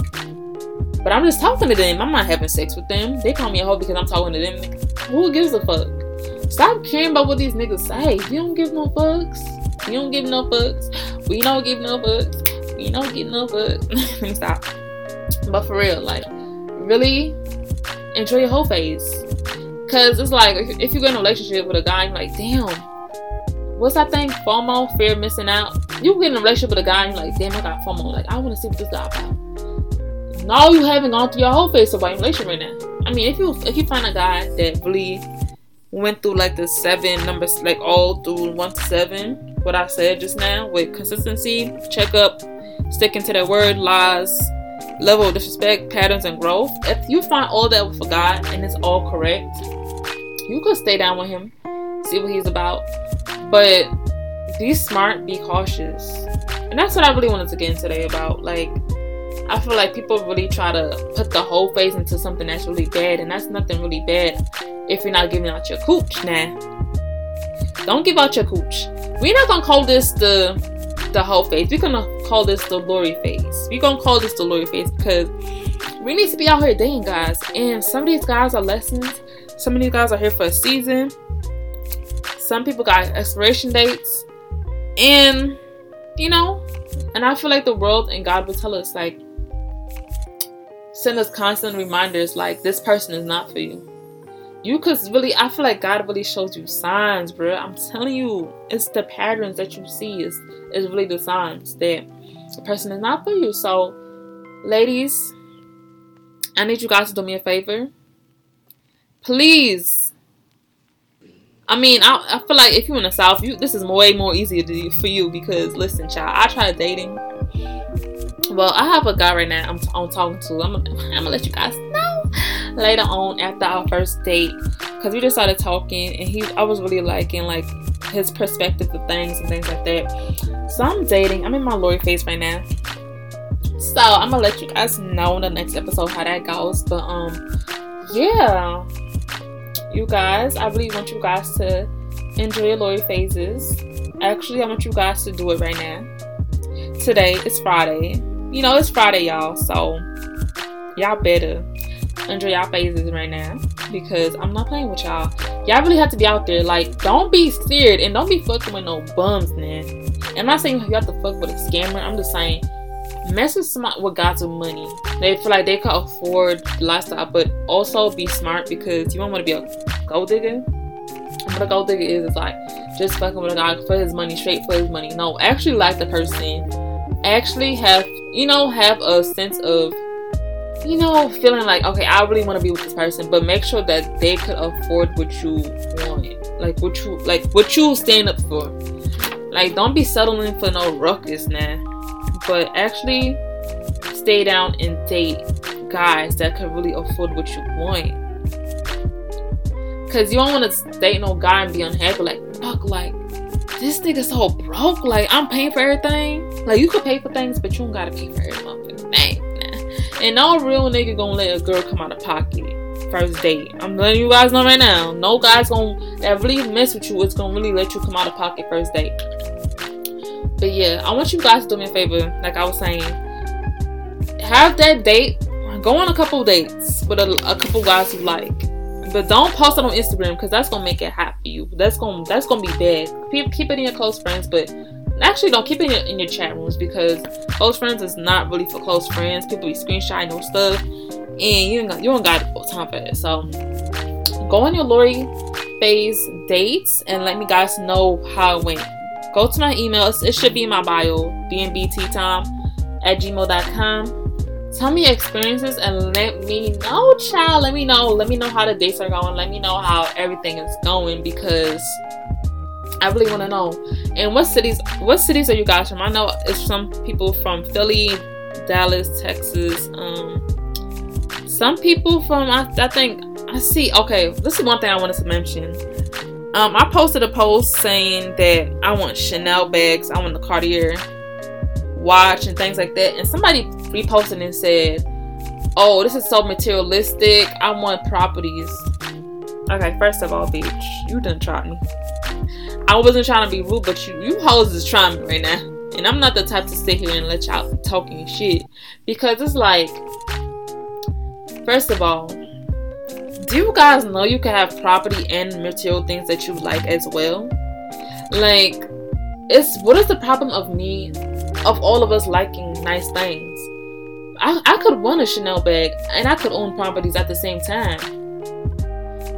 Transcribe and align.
But 1.02 1.12
I'm 1.12 1.24
just 1.24 1.40
talking 1.40 1.68
to 1.68 1.74
them. 1.74 2.00
I'm 2.00 2.10
not 2.10 2.26
having 2.26 2.48
sex 2.48 2.74
with 2.74 2.88
them. 2.88 3.20
They 3.20 3.32
call 3.32 3.50
me 3.50 3.60
a 3.60 3.64
hoe 3.64 3.78
because 3.78 3.94
I'm 3.94 4.06
talking 4.06 4.32
to 4.32 4.40
them. 4.40 4.80
Who 5.08 5.32
gives 5.32 5.52
a 5.52 5.64
fuck? 5.64 5.86
Stop 6.48 6.84
caring 6.84 7.10
about 7.10 7.26
what 7.26 7.38
these 7.38 7.54
niggas 7.54 7.80
say. 7.80 8.14
You 8.30 8.40
don't 8.40 8.54
give 8.54 8.72
no 8.72 8.86
fucks. 8.86 9.38
You 9.88 9.94
don't 9.94 10.10
give 10.10 10.24
no 10.24 10.48
fucks. 10.48 11.28
We 11.28 11.40
don't 11.40 11.64
give 11.64 11.80
no 11.80 11.98
fucks 11.98 12.76
We 12.76 12.90
don't 12.90 13.12
give 13.14 13.28
no 13.28 13.46
fucks. 13.46 14.36
stop. 14.36 14.64
But 15.50 15.64
for 15.66 15.76
real, 15.76 16.00
like, 16.00 16.24
really 16.28 17.34
enjoy 18.14 18.38
your 18.38 18.48
hoe 18.48 18.64
phase. 18.64 19.24
Cause 19.90 20.18
it's 20.18 20.32
like 20.32 20.56
if 20.80 20.92
you 20.92 21.00
get 21.00 21.10
in 21.10 21.16
a 21.16 21.18
relationship 21.18 21.66
with 21.66 21.76
a 21.76 21.82
guy, 21.82 22.04
you're 22.04 22.14
like, 22.14 22.36
damn, 22.36 22.66
what's 23.78 23.94
that 23.94 24.10
thing? 24.10 24.30
FOMO, 24.30 24.96
fear 24.96 25.12
of 25.12 25.18
missing 25.18 25.48
out. 25.48 25.76
You 26.02 26.14
get 26.20 26.32
in 26.32 26.36
a 26.36 26.40
relationship 26.40 26.70
with 26.70 26.78
a 26.80 26.82
guy, 26.82 27.06
and 27.06 27.14
you're 27.14 27.26
like, 27.26 27.38
damn, 27.38 27.52
I 27.52 27.60
got 27.60 27.86
FOMO. 27.86 28.12
Like, 28.12 28.26
I 28.28 28.38
want 28.38 28.54
to 28.54 28.60
see 28.60 28.68
what 28.68 28.78
this 28.78 28.88
guy 28.90 29.06
about. 29.06 30.44
No, 30.44 30.70
you 30.70 30.84
haven't 30.84 31.12
gone 31.12 31.30
through 31.30 31.42
your 31.42 31.52
hoe 31.52 31.70
phase 31.70 31.94
of 31.94 32.00
your 32.00 32.10
relationship 32.10 32.46
right 32.46 32.58
now. 32.58 32.76
I 33.06 33.12
mean, 33.12 33.32
if 33.32 33.38
you 33.38 33.54
if 33.64 33.76
you 33.76 33.86
find 33.86 34.06
a 34.06 34.12
guy 34.12 34.48
that 34.56 34.80
really 34.84 35.20
went 35.96 36.22
through 36.22 36.34
like 36.34 36.56
the 36.56 36.68
seven 36.68 37.24
numbers, 37.24 37.62
like 37.62 37.78
all 37.80 38.22
through 38.22 38.52
one 38.52 38.72
to 38.72 38.82
seven, 38.82 39.56
what 39.62 39.74
I 39.74 39.86
said 39.86 40.20
just 40.20 40.38
now 40.38 40.68
with 40.68 40.94
consistency, 40.94 41.72
check 41.90 42.14
up, 42.14 42.42
sticking 42.90 43.22
to 43.22 43.32
their 43.32 43.46
word, 43.46 43.78
lies, 43.78 44.38
level 45.00 45.26
of 45.26 45.34
disrespect, 45.34 45.90
patterns, 45.90 46.26
and 46.26 46.38
growth. 46.38 46.70
If 46.84 47.08
you 47.08 47.22
find 47.22 47.48
all 47.50 47.68
that 47.70 47.82
a 47.82 48.08
guy 48.08 48.40
and 48.52 48.62
it's 48.62 48.74
all 48.76 49.10
correct, 49.10 49.56
you 50.48 50.60
could 50.62 50.76
stay 50.76 50.98
down 50.98 51.16
with 51.16 51.28
him, 51.28 51.50
see 52.04 52.20
what 52.20 52.30
he's 52.30 52.46
about. 52.46 52.82
But 53.50 53.88
be 54.58 54.74
smart, 54.74 55.24
be 55.24 55.38
cautious. 55.38 56.12
And 56.70 56.78
that's 56.78 56.94
what 56.94 57.06
I 57.06 57.14
really 57.14 57.28
wanted 57.28 57.48
to 57.48 57.56
get 57.56 57.70
in 57.70 57.76
today 57.76 58.04
about. 58.04 58.42
Like, 58.42 58.70
I 59.48 59.60
feel 59.60 59.76
like 59.76 59.94
people 59.94 60.24
really 60.26 60.48
try 60.48 60.72
to 60.72 61.12
put 61.14 61.30
the 61.30 61.42
hoe 61.42 61.72
phase 61.74 61.94
into 61.94 62.18
something 62.18 62.46
that's 62.46 62.66
really 62.66 62.86
bad, 62.86 63.20
and 63.20 63.30
that's 63.30 63.46
nothing 63.46 63.80
really 63.80 64.02
bad 64.06 64.48
if 64.88 65.04
you're 65.04 65.12
not 65.12 65.30
giving 65.30 65.48
out 65.48 65.68
your 65.68 65.78
cooch. 65.78 66.24
Nah, 66.24 66.58
don't 67.84 68.04
give 68.04 68.18
out 68.18 68.34
your 68.34 68.44
cooch. 68.44 68.86
We're 69.20 69.34
not 69.34 69.48
gonna 69.48 69.64
call 69.64 69.84
this 69.84 70.12
the 70.12 70.54
the 71.12 71.22
hoe 71.22 71.44
phase. 71.44 71.70
We're 71.70 71.78
gonna 71.78 72.04
call 72.26 72.44
this 72.44 72.66
the 72.68 72.78
Lori 72.78 73.14
phase. 73.22 73.68
We're 73.70 73.80
gonna 73.80 74.00
call 74.00 74.20
this 74.20 74.34
the 74.34 74.42
Lori 74.42 74.66
phase 74.66 74.90
because 74.90 75.28
we 76.00 76.14
need 76.14 76.30
to 76.30 76.36
be 76.36 76.48
out 76.48 76.62
here 76.62 76.74
dating 76.74 77.02
guys. 77.02 77.40
And 77.54 77.82
some 77.82 78.02
of 78.02 78.08
these 78.08 78.24
guys 78.24 78.54
are 78.54 78.62
lessons. 78.62 79.22
Some 79.56 79.74
of 79.76 79.82
these 79.82 79.92
guys 79.92 80.12
are 80.12 80.18
here 80.18 80.30
for 80.30 80.46
a 80.46 80.52
season. 80.52 81.10
Some 82.38 82.64
people 82.64 82.84
got 82.84 83.06
expiration 83.08 83.72
dates. 83.72 84.24
And 84.98 85.56
you 86.16 86.30
know, 86.30 86.64
and 87.14 87.24
I 87.24 87.34
feel 87.34 87.50
like 87.50 87.64
the 87.64 87.74
world 87.74 88.10
and 88.10 88.24
God 88.24 88.46
will 88.46 88.54
tell 88.54 88.74
us 88.74 88.94
like 88.94 89.20
send 90.96 91.18
us 91.18 91.28
constant 91.28 91.76
reminders 91.76 92.36
like 92.36 92.62
this 92.62 92.80
person 92.80 93.14
is 93.14 93.26
not 93.26 93.52
for 93.52 93.58
you. 93.58 93.92
You 94.62 94.78
could 94.78 94.98
really, 95.12 95.34
I 95.36 95.48
feel 95.50 95.62
like 95.62 95.80
God 95.80 96.08
really 96.08 96.24
shows 96.24 96.56
you 96.56 96.66
signs, 96.66 97.32
bro. 97.32 97.54
I'm 97.54 97.74
telling 97.74 98.16
you, 98.16 98.52
it's 98.70 98.88
the 98.88 99.02
patterns 99.04 99.58
that 99.58 99.76
you 99.76 99.86
see 99.86 100.22
is 100.22 100.34
is 100.72 100.88
really 100.88 101.04
the 101.04 101.18
signs 101.18 101.76
that 101.76 102.04
the 102.56 102.62
person 102.62 102.90
is 102.92 103.00
not 103.00 103.24
for 103.24 103.30
you. 103.30 103.52
So, 103.52 103.94
ladies, 104.64 105.14
I 106.56 106.64
need 106.64 106.80
you 106.80 106.88
guys 106.88 107.08
to 107.10 107.14
do 107.14 107.22
me 107.22 107.34
a 107.34 107.40
favor. 107.40 107.88
Please. 109.20 110.14
I 111.68 111.78
mean, 111.78 112.02
I, 112.02 112.24
I 112.28 112.46
feel 112.46 112.56
like 112.56 112.72
if 112.72 112.88
you're 112.88 112.96
in 112.96 113.02
the 113.02 113.10
South, 113.10 113.42
you 113.42 113.56
this 113.56 113.74
is 113.74 113.84
way 113.84 114.14
more 114.14 114.34
easier 114.34 114.62
to, 114.62 114.90
for 114.92 115.08
you 115.08 115.30
because 115.30 115.76
listen, 115.76 116.08
child, 116.08 116.32
I 116.34 116.46
tried 116.52 116.78
dating 116.78 117.18
well, 118.56 118.72
I 118.74 118.86
have 118.86 119.06
a 119.06 119.14
guy 119.14 119.34
right 119.34 119.48
now 119.48 119.68
I'm, 119.68 119.78
I'm 119.94 120.08
talking 120.08 120.40
to. 120.40 120.62
I'm, 120.62 120.76
I'm 120.76 120.84
gonna 120.84 121.28
let 121.28 121.44
you 121.44 121.52
guys 121.52 121.76
know 121.76 122.22
later 122.74 123.02
on 123.02 123.38
after 123.38 123.66
our 123.66 123.86
first 123.88 124.22
date 124.22 124.50
because 124.78 125.12
we 125.12 125.20
just 125.20 125.36
started 125.36 125.58
talking 125.58 126.16
and 126.16 126.28
he 126.28 126.42
I 126.54 126.62
was 126.62 126.80
really 126.80 127.02
liking 127.02 127.42
like 127.42 127.66
his 128.06 128.30
perspective 128.30 128.88
of 128.94 129.06
things 129.06 129.38
and 129.40 129.48
things 129.48 129.68
like 129.68 129.84
that. 129.84 130.70
So 130.74 130.84
I'm 130.84 131.04
dating. 131.04 131.44
I'm 131.44 131.54
in 131.54 131.62
my 131.62 131.74
Lori 131.74 131.98
phase 131.98 132.24
right 132.24 132.38
now. 132.38 132.64
So 133.78 134.00
I'm 134.00 134.30
gonna 134.30 134.38
let 134.38 134.60
you 134.62 134.68
guys 134.68 134.98
know 134.98 135.36
in 135.36 135.42
the 135.42 135.50
next 135.50 135.76
episode 135.76 136.08
how 136.08 136.24
that 136.24 136.46
goes. 136.46 136.82
But 136.82 137.02
um, 137.02 137.60
yeah, 138.14 138.88
you 139.92 140.06
guys, 140.06 140.56
I 140.56 140.68
really 140.68 140.90
want 140.90 141.10
you 141.10 141.20
guys 141.20 141.54
to 141.56 141.86
enjoy 142.38 142.68
your 142.68 142.76
Lori 142.76 143.02
phases. 143.02 143.82
Actually, 144.22 144.62
I 144.62 144.66
want 144.66 144.84
you 144.86 144.92
guys 144.92 145.24
to 145.24 145.32
do 145.32 145.50
it 145.50 145.60
right 145.60 145.76
now. 145.76 146.16
Today 146.98 147.34
is 147.44 147.60
Friday 147.60 148.22
you 148.56 148.62
know, 148.62 148.74
it's 148.76 148.88
Friday, 148.88 149.26
y'all. 149.26 149.54
So 149.54 149.98
y'all 150.96 151.20
better 151.20 151.62
enjoy 152.30 152.48
y'all 152.48 152.66
phases 152.70 153.12
right 153.12 153.28
now 153.28 153.58
because 153.92 154.34
I'm 154.36 154.54
not 154.54 154.68
playing 154.68 154.88
with 154.88 155.04
y'all. 155.04 155.30
Y'all 155.66 155.82
really 155.82 155.98
have 155.98 156.08
to 156.12 156.16
be 156.16 156.26
out 156.26 156.46
there. 156.46 156.62
Like, 156.64 156.98
don't 157.02 157.30
be 157.30 157.50
scared 157.50 158.00
and 158.00 158.14
don't 158.14 158.30
be 158.30 158.40
fucking 158.40 158.72
with 158.72 158.86
no 158.86 159.02
bums, 159.14 159.52
man. 159.52 160.08
I'm 160.38 160.46
not 160.46 160.62
saying 160.62 160.80
you 160.80 160.94
have 160.94 161.04
to 161.04 161.12
fuck 161.20 161.36
with 161.38 161.50
a 161.50 161.70
scammer. 161.70 161.96
I'm 161.96 162.16
just 162.16 162.32
saying 162.32 162.62
mess 163.30 163.56
with 163.56 163.66
somebody 163.66 164.00
with 164.00 164.38
some 164.38 164.52
money. 164.52 164.88
They 165.20 165.36
feel 165.36 165.50
like 165.50 165.66
they 165.66 165.76
can 165.76 165.90
afford 165.90 166.62
lifestyle, 166.80 167.26
but 167.26 167.52
also 167.68 168.10
be 168.10 168.26
smart 168.26 168.70
because 168.70 169.14
you 169.14 169.20
don't 169.20 169.32
want 169.32 169.46
to 169.46 169.52
be 169.52 169.52
a 169.52 170.06
gold 170.06 170.30
digger. 170.30 170.60
What 170.60 171.60
a 171.60 171.66
gold 171.66 171.88
digger 171.88 172.04
is 172.04 172.30
is 172.30 172.36
like 172.36 172.54
just 172.96 173.18
fucking 173.18 173.38
with 173.38 173.52
a 173.52 173.56
guy 173.56 173.76
for 173.86 173.98
his 173.98 174.14
money, 174.14 174.34
straight 174.34 174.64
for 174.64 174.78
his 174.78 174.88
money. 174.88 175.14
No, 175.14 175.38
actually 175.40 175.76
like 175.76 175.98
the 175.98 176.06
person. 176.06 176.72
Actually 177.24 177.74
have 177.74 178.06
you 178.36 178.46
know, 178.46 178.68
have 178.68 179.00
a 179.00 179.24
sense 179.24 179.58
of, 179.60 179.94
you 180.84 180.98
know, 180.98 181.30
feeling 181.40 181.64
like, 181.64 181.84
okay, 181.84 182.04
I 182.04 182.22
really 182.24 182.44
want 182.44 182.58
to 182.58 182.62
be 182.62 182.70
with 182.70 182.82
this 182.82 182.92
person, 182.92 183.30
but 183.30 183.44
make 183.44 183.64
sure 183.64 183.80
that 183.82 184.20
they 184.20 184.36
could 184.36 184.56
afford 184.56 185.16
what 185.16 185.42
you 185.42 185.54
want, 186.04 186.60
like 186.60 186.78
what 186.80 187.02
you 187.02 187.16
like, 187.20 187.50
what 187.52 187.74
you 187.78 187.96
stand 187.96 188.28
up 188.28 188.38
for. 188.42 188.68
Like, 189.50 189.74
don't 189.74 189.94
be 189.94 190.04
settling 190.04 190.60
for 190.60 190.70
no 190.70 190.98
ruckus 190.98 191.48
man. 191.48 191.82
but 192.46 192.70
actually 192.76 193.38
stay 194.14 194.44
down 194.44 194.76
and 194.80 195.08
date 195.08 195.38
guys 195.88 196.36
that 196.36 196.56
can 196.56 196.74
really 196.74 196.92
afford 196.92 197.34
what 197.34 197.48
you 197.48 197.62
want. 197.78 198.12
Cause 200.12 200.30
you 200.30 200.38
don't 200.38 200.52
want 200.52 200.70
to 200.70 201.00
date 201.00 201.22
no 201.22 201.34
guy 201.34 201.64
and 201.64 201.72
be 201.72 201.80
unhappy. 201.80 202.22
Like, 202.22 202.56
fuck, 202.56 202.84
like 202.84 203.14
this 203.80 204.00
nigga 204.00 204.24
so 204.24 204.48
broke. 204.48 205.02
Like 205.04 205.28
I'm 205.30 205.48
paying 205.48 205.72
for 205.72 205.80
everything. 205.80 206.66
Like 206.66 206.80
you 206.80 206.88
could 206.88 207.04
pay 207.04 207.18
for 207.18 207.32
things, 207.32 207.58
but 207.58 207.72
you 207.72 207.78
don't 207.78 207.92
gotta 207.92 208.10
pay 208.10 208.32
for 208.32 208.42
everything. 208.42 209.10
Nah. 209.10 210.22
And 210.22 210.36
no 210.36 210.58
real 210.60 210.90
nigga 210.90 211.16
gonna 211.16 211.32
let 211.32 211.60
a 211.60 211.62
girl 211.62 211.82
come 211.82 212.00
out 212.00 212.12
of 212.12 212.22
pocket 212.22 212.64
first 213.10 213.40
date. 213.42 213.72
I'm 213.80 213.96
letting 213.96 214.22
you 214.22 214.30
guys 214.30 214.52
know 214.52 214.64
right 214.64 214.78
now. 214.78 215.12
No 215.12 215.38
guy's 215.38 215.68
gonna 215.68 216.18
that 216.18 216.40
really 216.42 216.66
mess 216.68 216.94
with 216.94 217.10
you. 217.10 217.22
It's 217.22 217.34
gonna 217.34 217.54
really 217.54 217.72
let 217.72 217.94
you 217.94 218.00
come 218.00 218.16
out 218.16 218.26
of 218.26 218.34
pocket 218.34 218.66
first 218.68 218.92
date. 218.92 219.12
But 220.58 220.72
yeah, 220.72 221.02
I 221.04 221.12
want 221.12 221.32
you 221.32 221.40
guys 221.40 221.64
to 221.64 221.68
do 221.68 221.76
me 221.76 221.84
a 221.84 221.92
favor. 221.92 222.18
Like 222.42 222.56
I 222.56 222.64
was 222.64 222.78
saying, 222.78 223.02
have 224.40 224.76
that 224.78 225.04
date. 225.04 225.38
Go 225.82 225.98
on 225.98 226.08
a 226.08 226.14
couple 226.14 226.42
dates 226.42 227.04
with 227.04 227.20
a, 227.20 227.30
a 227.48 227.54
couple 227.54 227.82
guys 227.82 228.12
you 228.12 228.20
like 228.20 228.75
but 229.12 229.28
don't 229.28 229.52
post 229.54 229.78
it 229.78 229.84
on 229.84 229.92
Instagram 229.92 230.30
because 230.30 230.50
that's 230.50 230.68
gonna 230.68 230.84
make 230.84 231.02
it 231.02 231.12
hot 231.12 231.34
for 231.42 231.48
you. 231.48 231.68
That's 231.76 231.96
gonna 231.96 232.24
that's 232.24 232.46
gonna 232.46 232.62
be 232.62 232.76
bad. 232.78 233.08
Keep, 233.30 233.52
keep 233.52 233.70
it 233.70 233.78
in 233.78 233.84
your 233.84 233.94
close 233.94 234.20
friends, 234.20 234.46
but 234.46 234.74
actually 235.20 235.50
don't 235.50 235.66
keep 235.66 235.80
it 235.80 235.84
in 235.84 235.90
your, 235.90 236.00
in 236.00 236.18
your 236.18 236.28
chat 236.28 236.56
rooms 236.56 236.76
because 236.76 237.22
close 237.50 237.78
friends 237.78 238.02
is 238.02 238.16
not 238.16 238.50
really 238.50 238.68
for 238.70 238.80
close 238.80 239.06
friends. 239.08 239.46
People 239.46 239.68
be 239.68 239.74
screenshotting 239.74 240.30
your 240.30 240.42
stuff, 240.42 240.80
and 240.82 241.40
you 241.40 241.86
don't 241.86 242.02
you 242.02 242.10
don't 242.10 242.24
got 242.24 242.40
time 242.70 242.86
for 242.88 243.00
that. 243.00 243.16
So 243.16 243.42
go 244.48 244.58
on 244.58 244.74
your 244.74 244.84
Lori 244.84 245.26
phase 245.80 246.18
dates 246.48 247.02
and 247.06 247.24
let 247.24 247.38
me 247.38 247.46
guys 247.46 247.78
know 247.78 248.22
how 248.34 248.58
it 248.58 248.64
went. 248.64 248.80
Go 249.34 249.50
to 249.50 249.60
my 249.60 249.74
email. 249.74 250.12
It 250.22 250.34
should 250.34 250.54
be 250.54 250.62
in 250.62 250.70
my 250.70 250.82
bio. 250.82 251.30
bnbttime 251.50 252.46
at 253.04 253.20
gmail.com 253.20 254.25
tell 254.78 254.90
me 254.90 255.04
your 255.04 255.12
experiences 255.12 255.78
and 255.78 256.14
let 256.14 256.44
me 256.44 256.70
know, 256.70 257.14
child. 257.14 257.62
Let 257.62 257.74
me 257.74 257.84
know. 257.84 258.08
Let 258.08 258.28
me 258.28 258.36
know 258.36 258.48
how 258.48 258.66
the 258.66 258.74
dates 258.74 259.00
are 259.00 259.08
going. 259.08 259.34
Let 259.34 259.50
me 259.50 259.58
know 259.58 259.78
how 259.78 260.08
everything 260.16 260.58
is 260.58 260.76
going 260.84 261.22
because 261.22 261.82
I 263.00 263.10
really 263.10 263.30
want 263.30 263.42
to 263.42 263.48
know. 263.48 263.72
And 264.16 264.34
what 264.34 264.44
cities? 264.44 264.80
What 265.00 265.18
cities 265.18 265.50
are 265.50 265.54
you 265.54 265.64
guys 265.64 265.88
from? 265.88 266.02
I 266.02 266.08
know 266.08 266.30
it's 266.46 266.64
some 266.64 266.90
people 267.04 267.32
from 267.34 267.64
Philly, 267.64 268.10
Dallas, 268.66 269.20
Texas. 269.20 269.88
Um, 269.94 270.42
some 271.46 271.76
people 271.76 272.22
from 272.22 272.50
I, 272.50 272.70
I 272.78 272.88
think 272.88 273.22
I 273.48 273.58
see. 273.58 273.92
Okay, 273.92 274.30
this 274.30 274.58
is 274.58 274.64
one 274.64 274.80
thing 274.80 274.90
I 274.90 274.96
wanted 274.96 275.16
to 275.16 275.24
mention. 275.24 275.74
Um, 276.54 276.74
I 276.74 276.88
posted 276.90 277.22
a 277.22 277.28
post 277.28 277.76
saying 277.76 278.34
that 278.36 278.72
I 278.82 278.92
want 278.92 279.16
Chanel 279.16 279.68
bags. 279.68 280.10
I 280.10 280.18
want 280.18 280.32
the 280.32 280.40
Cartier 280.40 280.94
watch 281.96 282.46
and 282.46 282.56
things 282.56 282.78
like 282.78 282.94
that. 282.94 283.16
And 283.16 283.28
somebody 283.28 283.68
reposted 284.02 284.42
and 284.42 284.54
said, 284.54 285.04
"Oh, 285.76 286.02
this 286.02 286.14
is 286.14 286.28
so 286.28 286.42
materialistic. 286.42 287.48
I 287.60 287.70
want 287.70 288.04
properties." 288.08 288.70
Okay, 289.70 289.96
first 289.98 290.22
of 290.22 290.32
all, 290.32 290.46
bitch, 290.46 291.08
you 291.08 291.20
done 291.20 291.40
tried 291.40 291.66
me. 291.68 291.78
I 292.88 292.96
wasn't 292.96 293.26
trying 293.26 293.44
to 293.44 293.50
be 293.50 293.62
rude, 293.62 293.82
but 293.84 294.06
you 294.06 294.20
you 294.22 294.38
hoes 294.40 294.72
is 294.74 294.84
trying 294.84 295.20
me 295.20 295.26
right 295.26 295.42
now. 295.42 295.58
And 295.96 296.06
I'm 296.06 296.20
not 296.20 296.34
the 296.34 296.44
type 296.44 296.66
to 296.66 296.76
sit 296.76 296.98
here 296.98 297.10
and 297.10 297.26
let 297.26 297.46
y'all 297.46 297.76
talking 297.78 298.26
shit. 298.26 298.62
Because 299.06 299.40
it's 299.40 299.54
like 299.54 299.90
first 301.64 301.90
of 301.90 302.00
all, 302.00 302.28
do 303.46 303.56
you 303.56 303.72
guys 303.74 304.04
know 304.04 304.24
you 304.24 304.38
can 304.38 304.54
have 304.54 304.80
property 304.80 305.28
and 305.30 305.50
material 305.62 306.04
things 306.04 306.28
that 306.28 306.46
you 306.46 306.54
like 306.54 306.86
as 306.86 307.08
well? 307.10 307.48
Like 308.30 308.88
it's 309.50 309.80
what 309.82 309.96
is 309.96 310.06
the 310.06 310.16
problem 310.16 310.50
of 310.50 310.74
me 310.74 311.10
of 311.64 311.80
all 311.80 312.02
of 312.02 312.12
us 312.12 312.26
liking 312.26 312.72
nice 312.82 313.10
things? 313.12 313.55
I, 314.40 314.60
I 314.64 314.76
could 314.78 314.98
want 315.00 315.20
a 315.20 315.26
Chanel 315.26 315.60
bag 315.60 315.92
and 316.10 316.26
I 316.26 316.34
could 316.34 316.52
own 316.52 316.76
properties 316.76 317.16
at 317.16 317.28
the 317.28 317.34
same 317.34 317.60
time. 317.60 317.98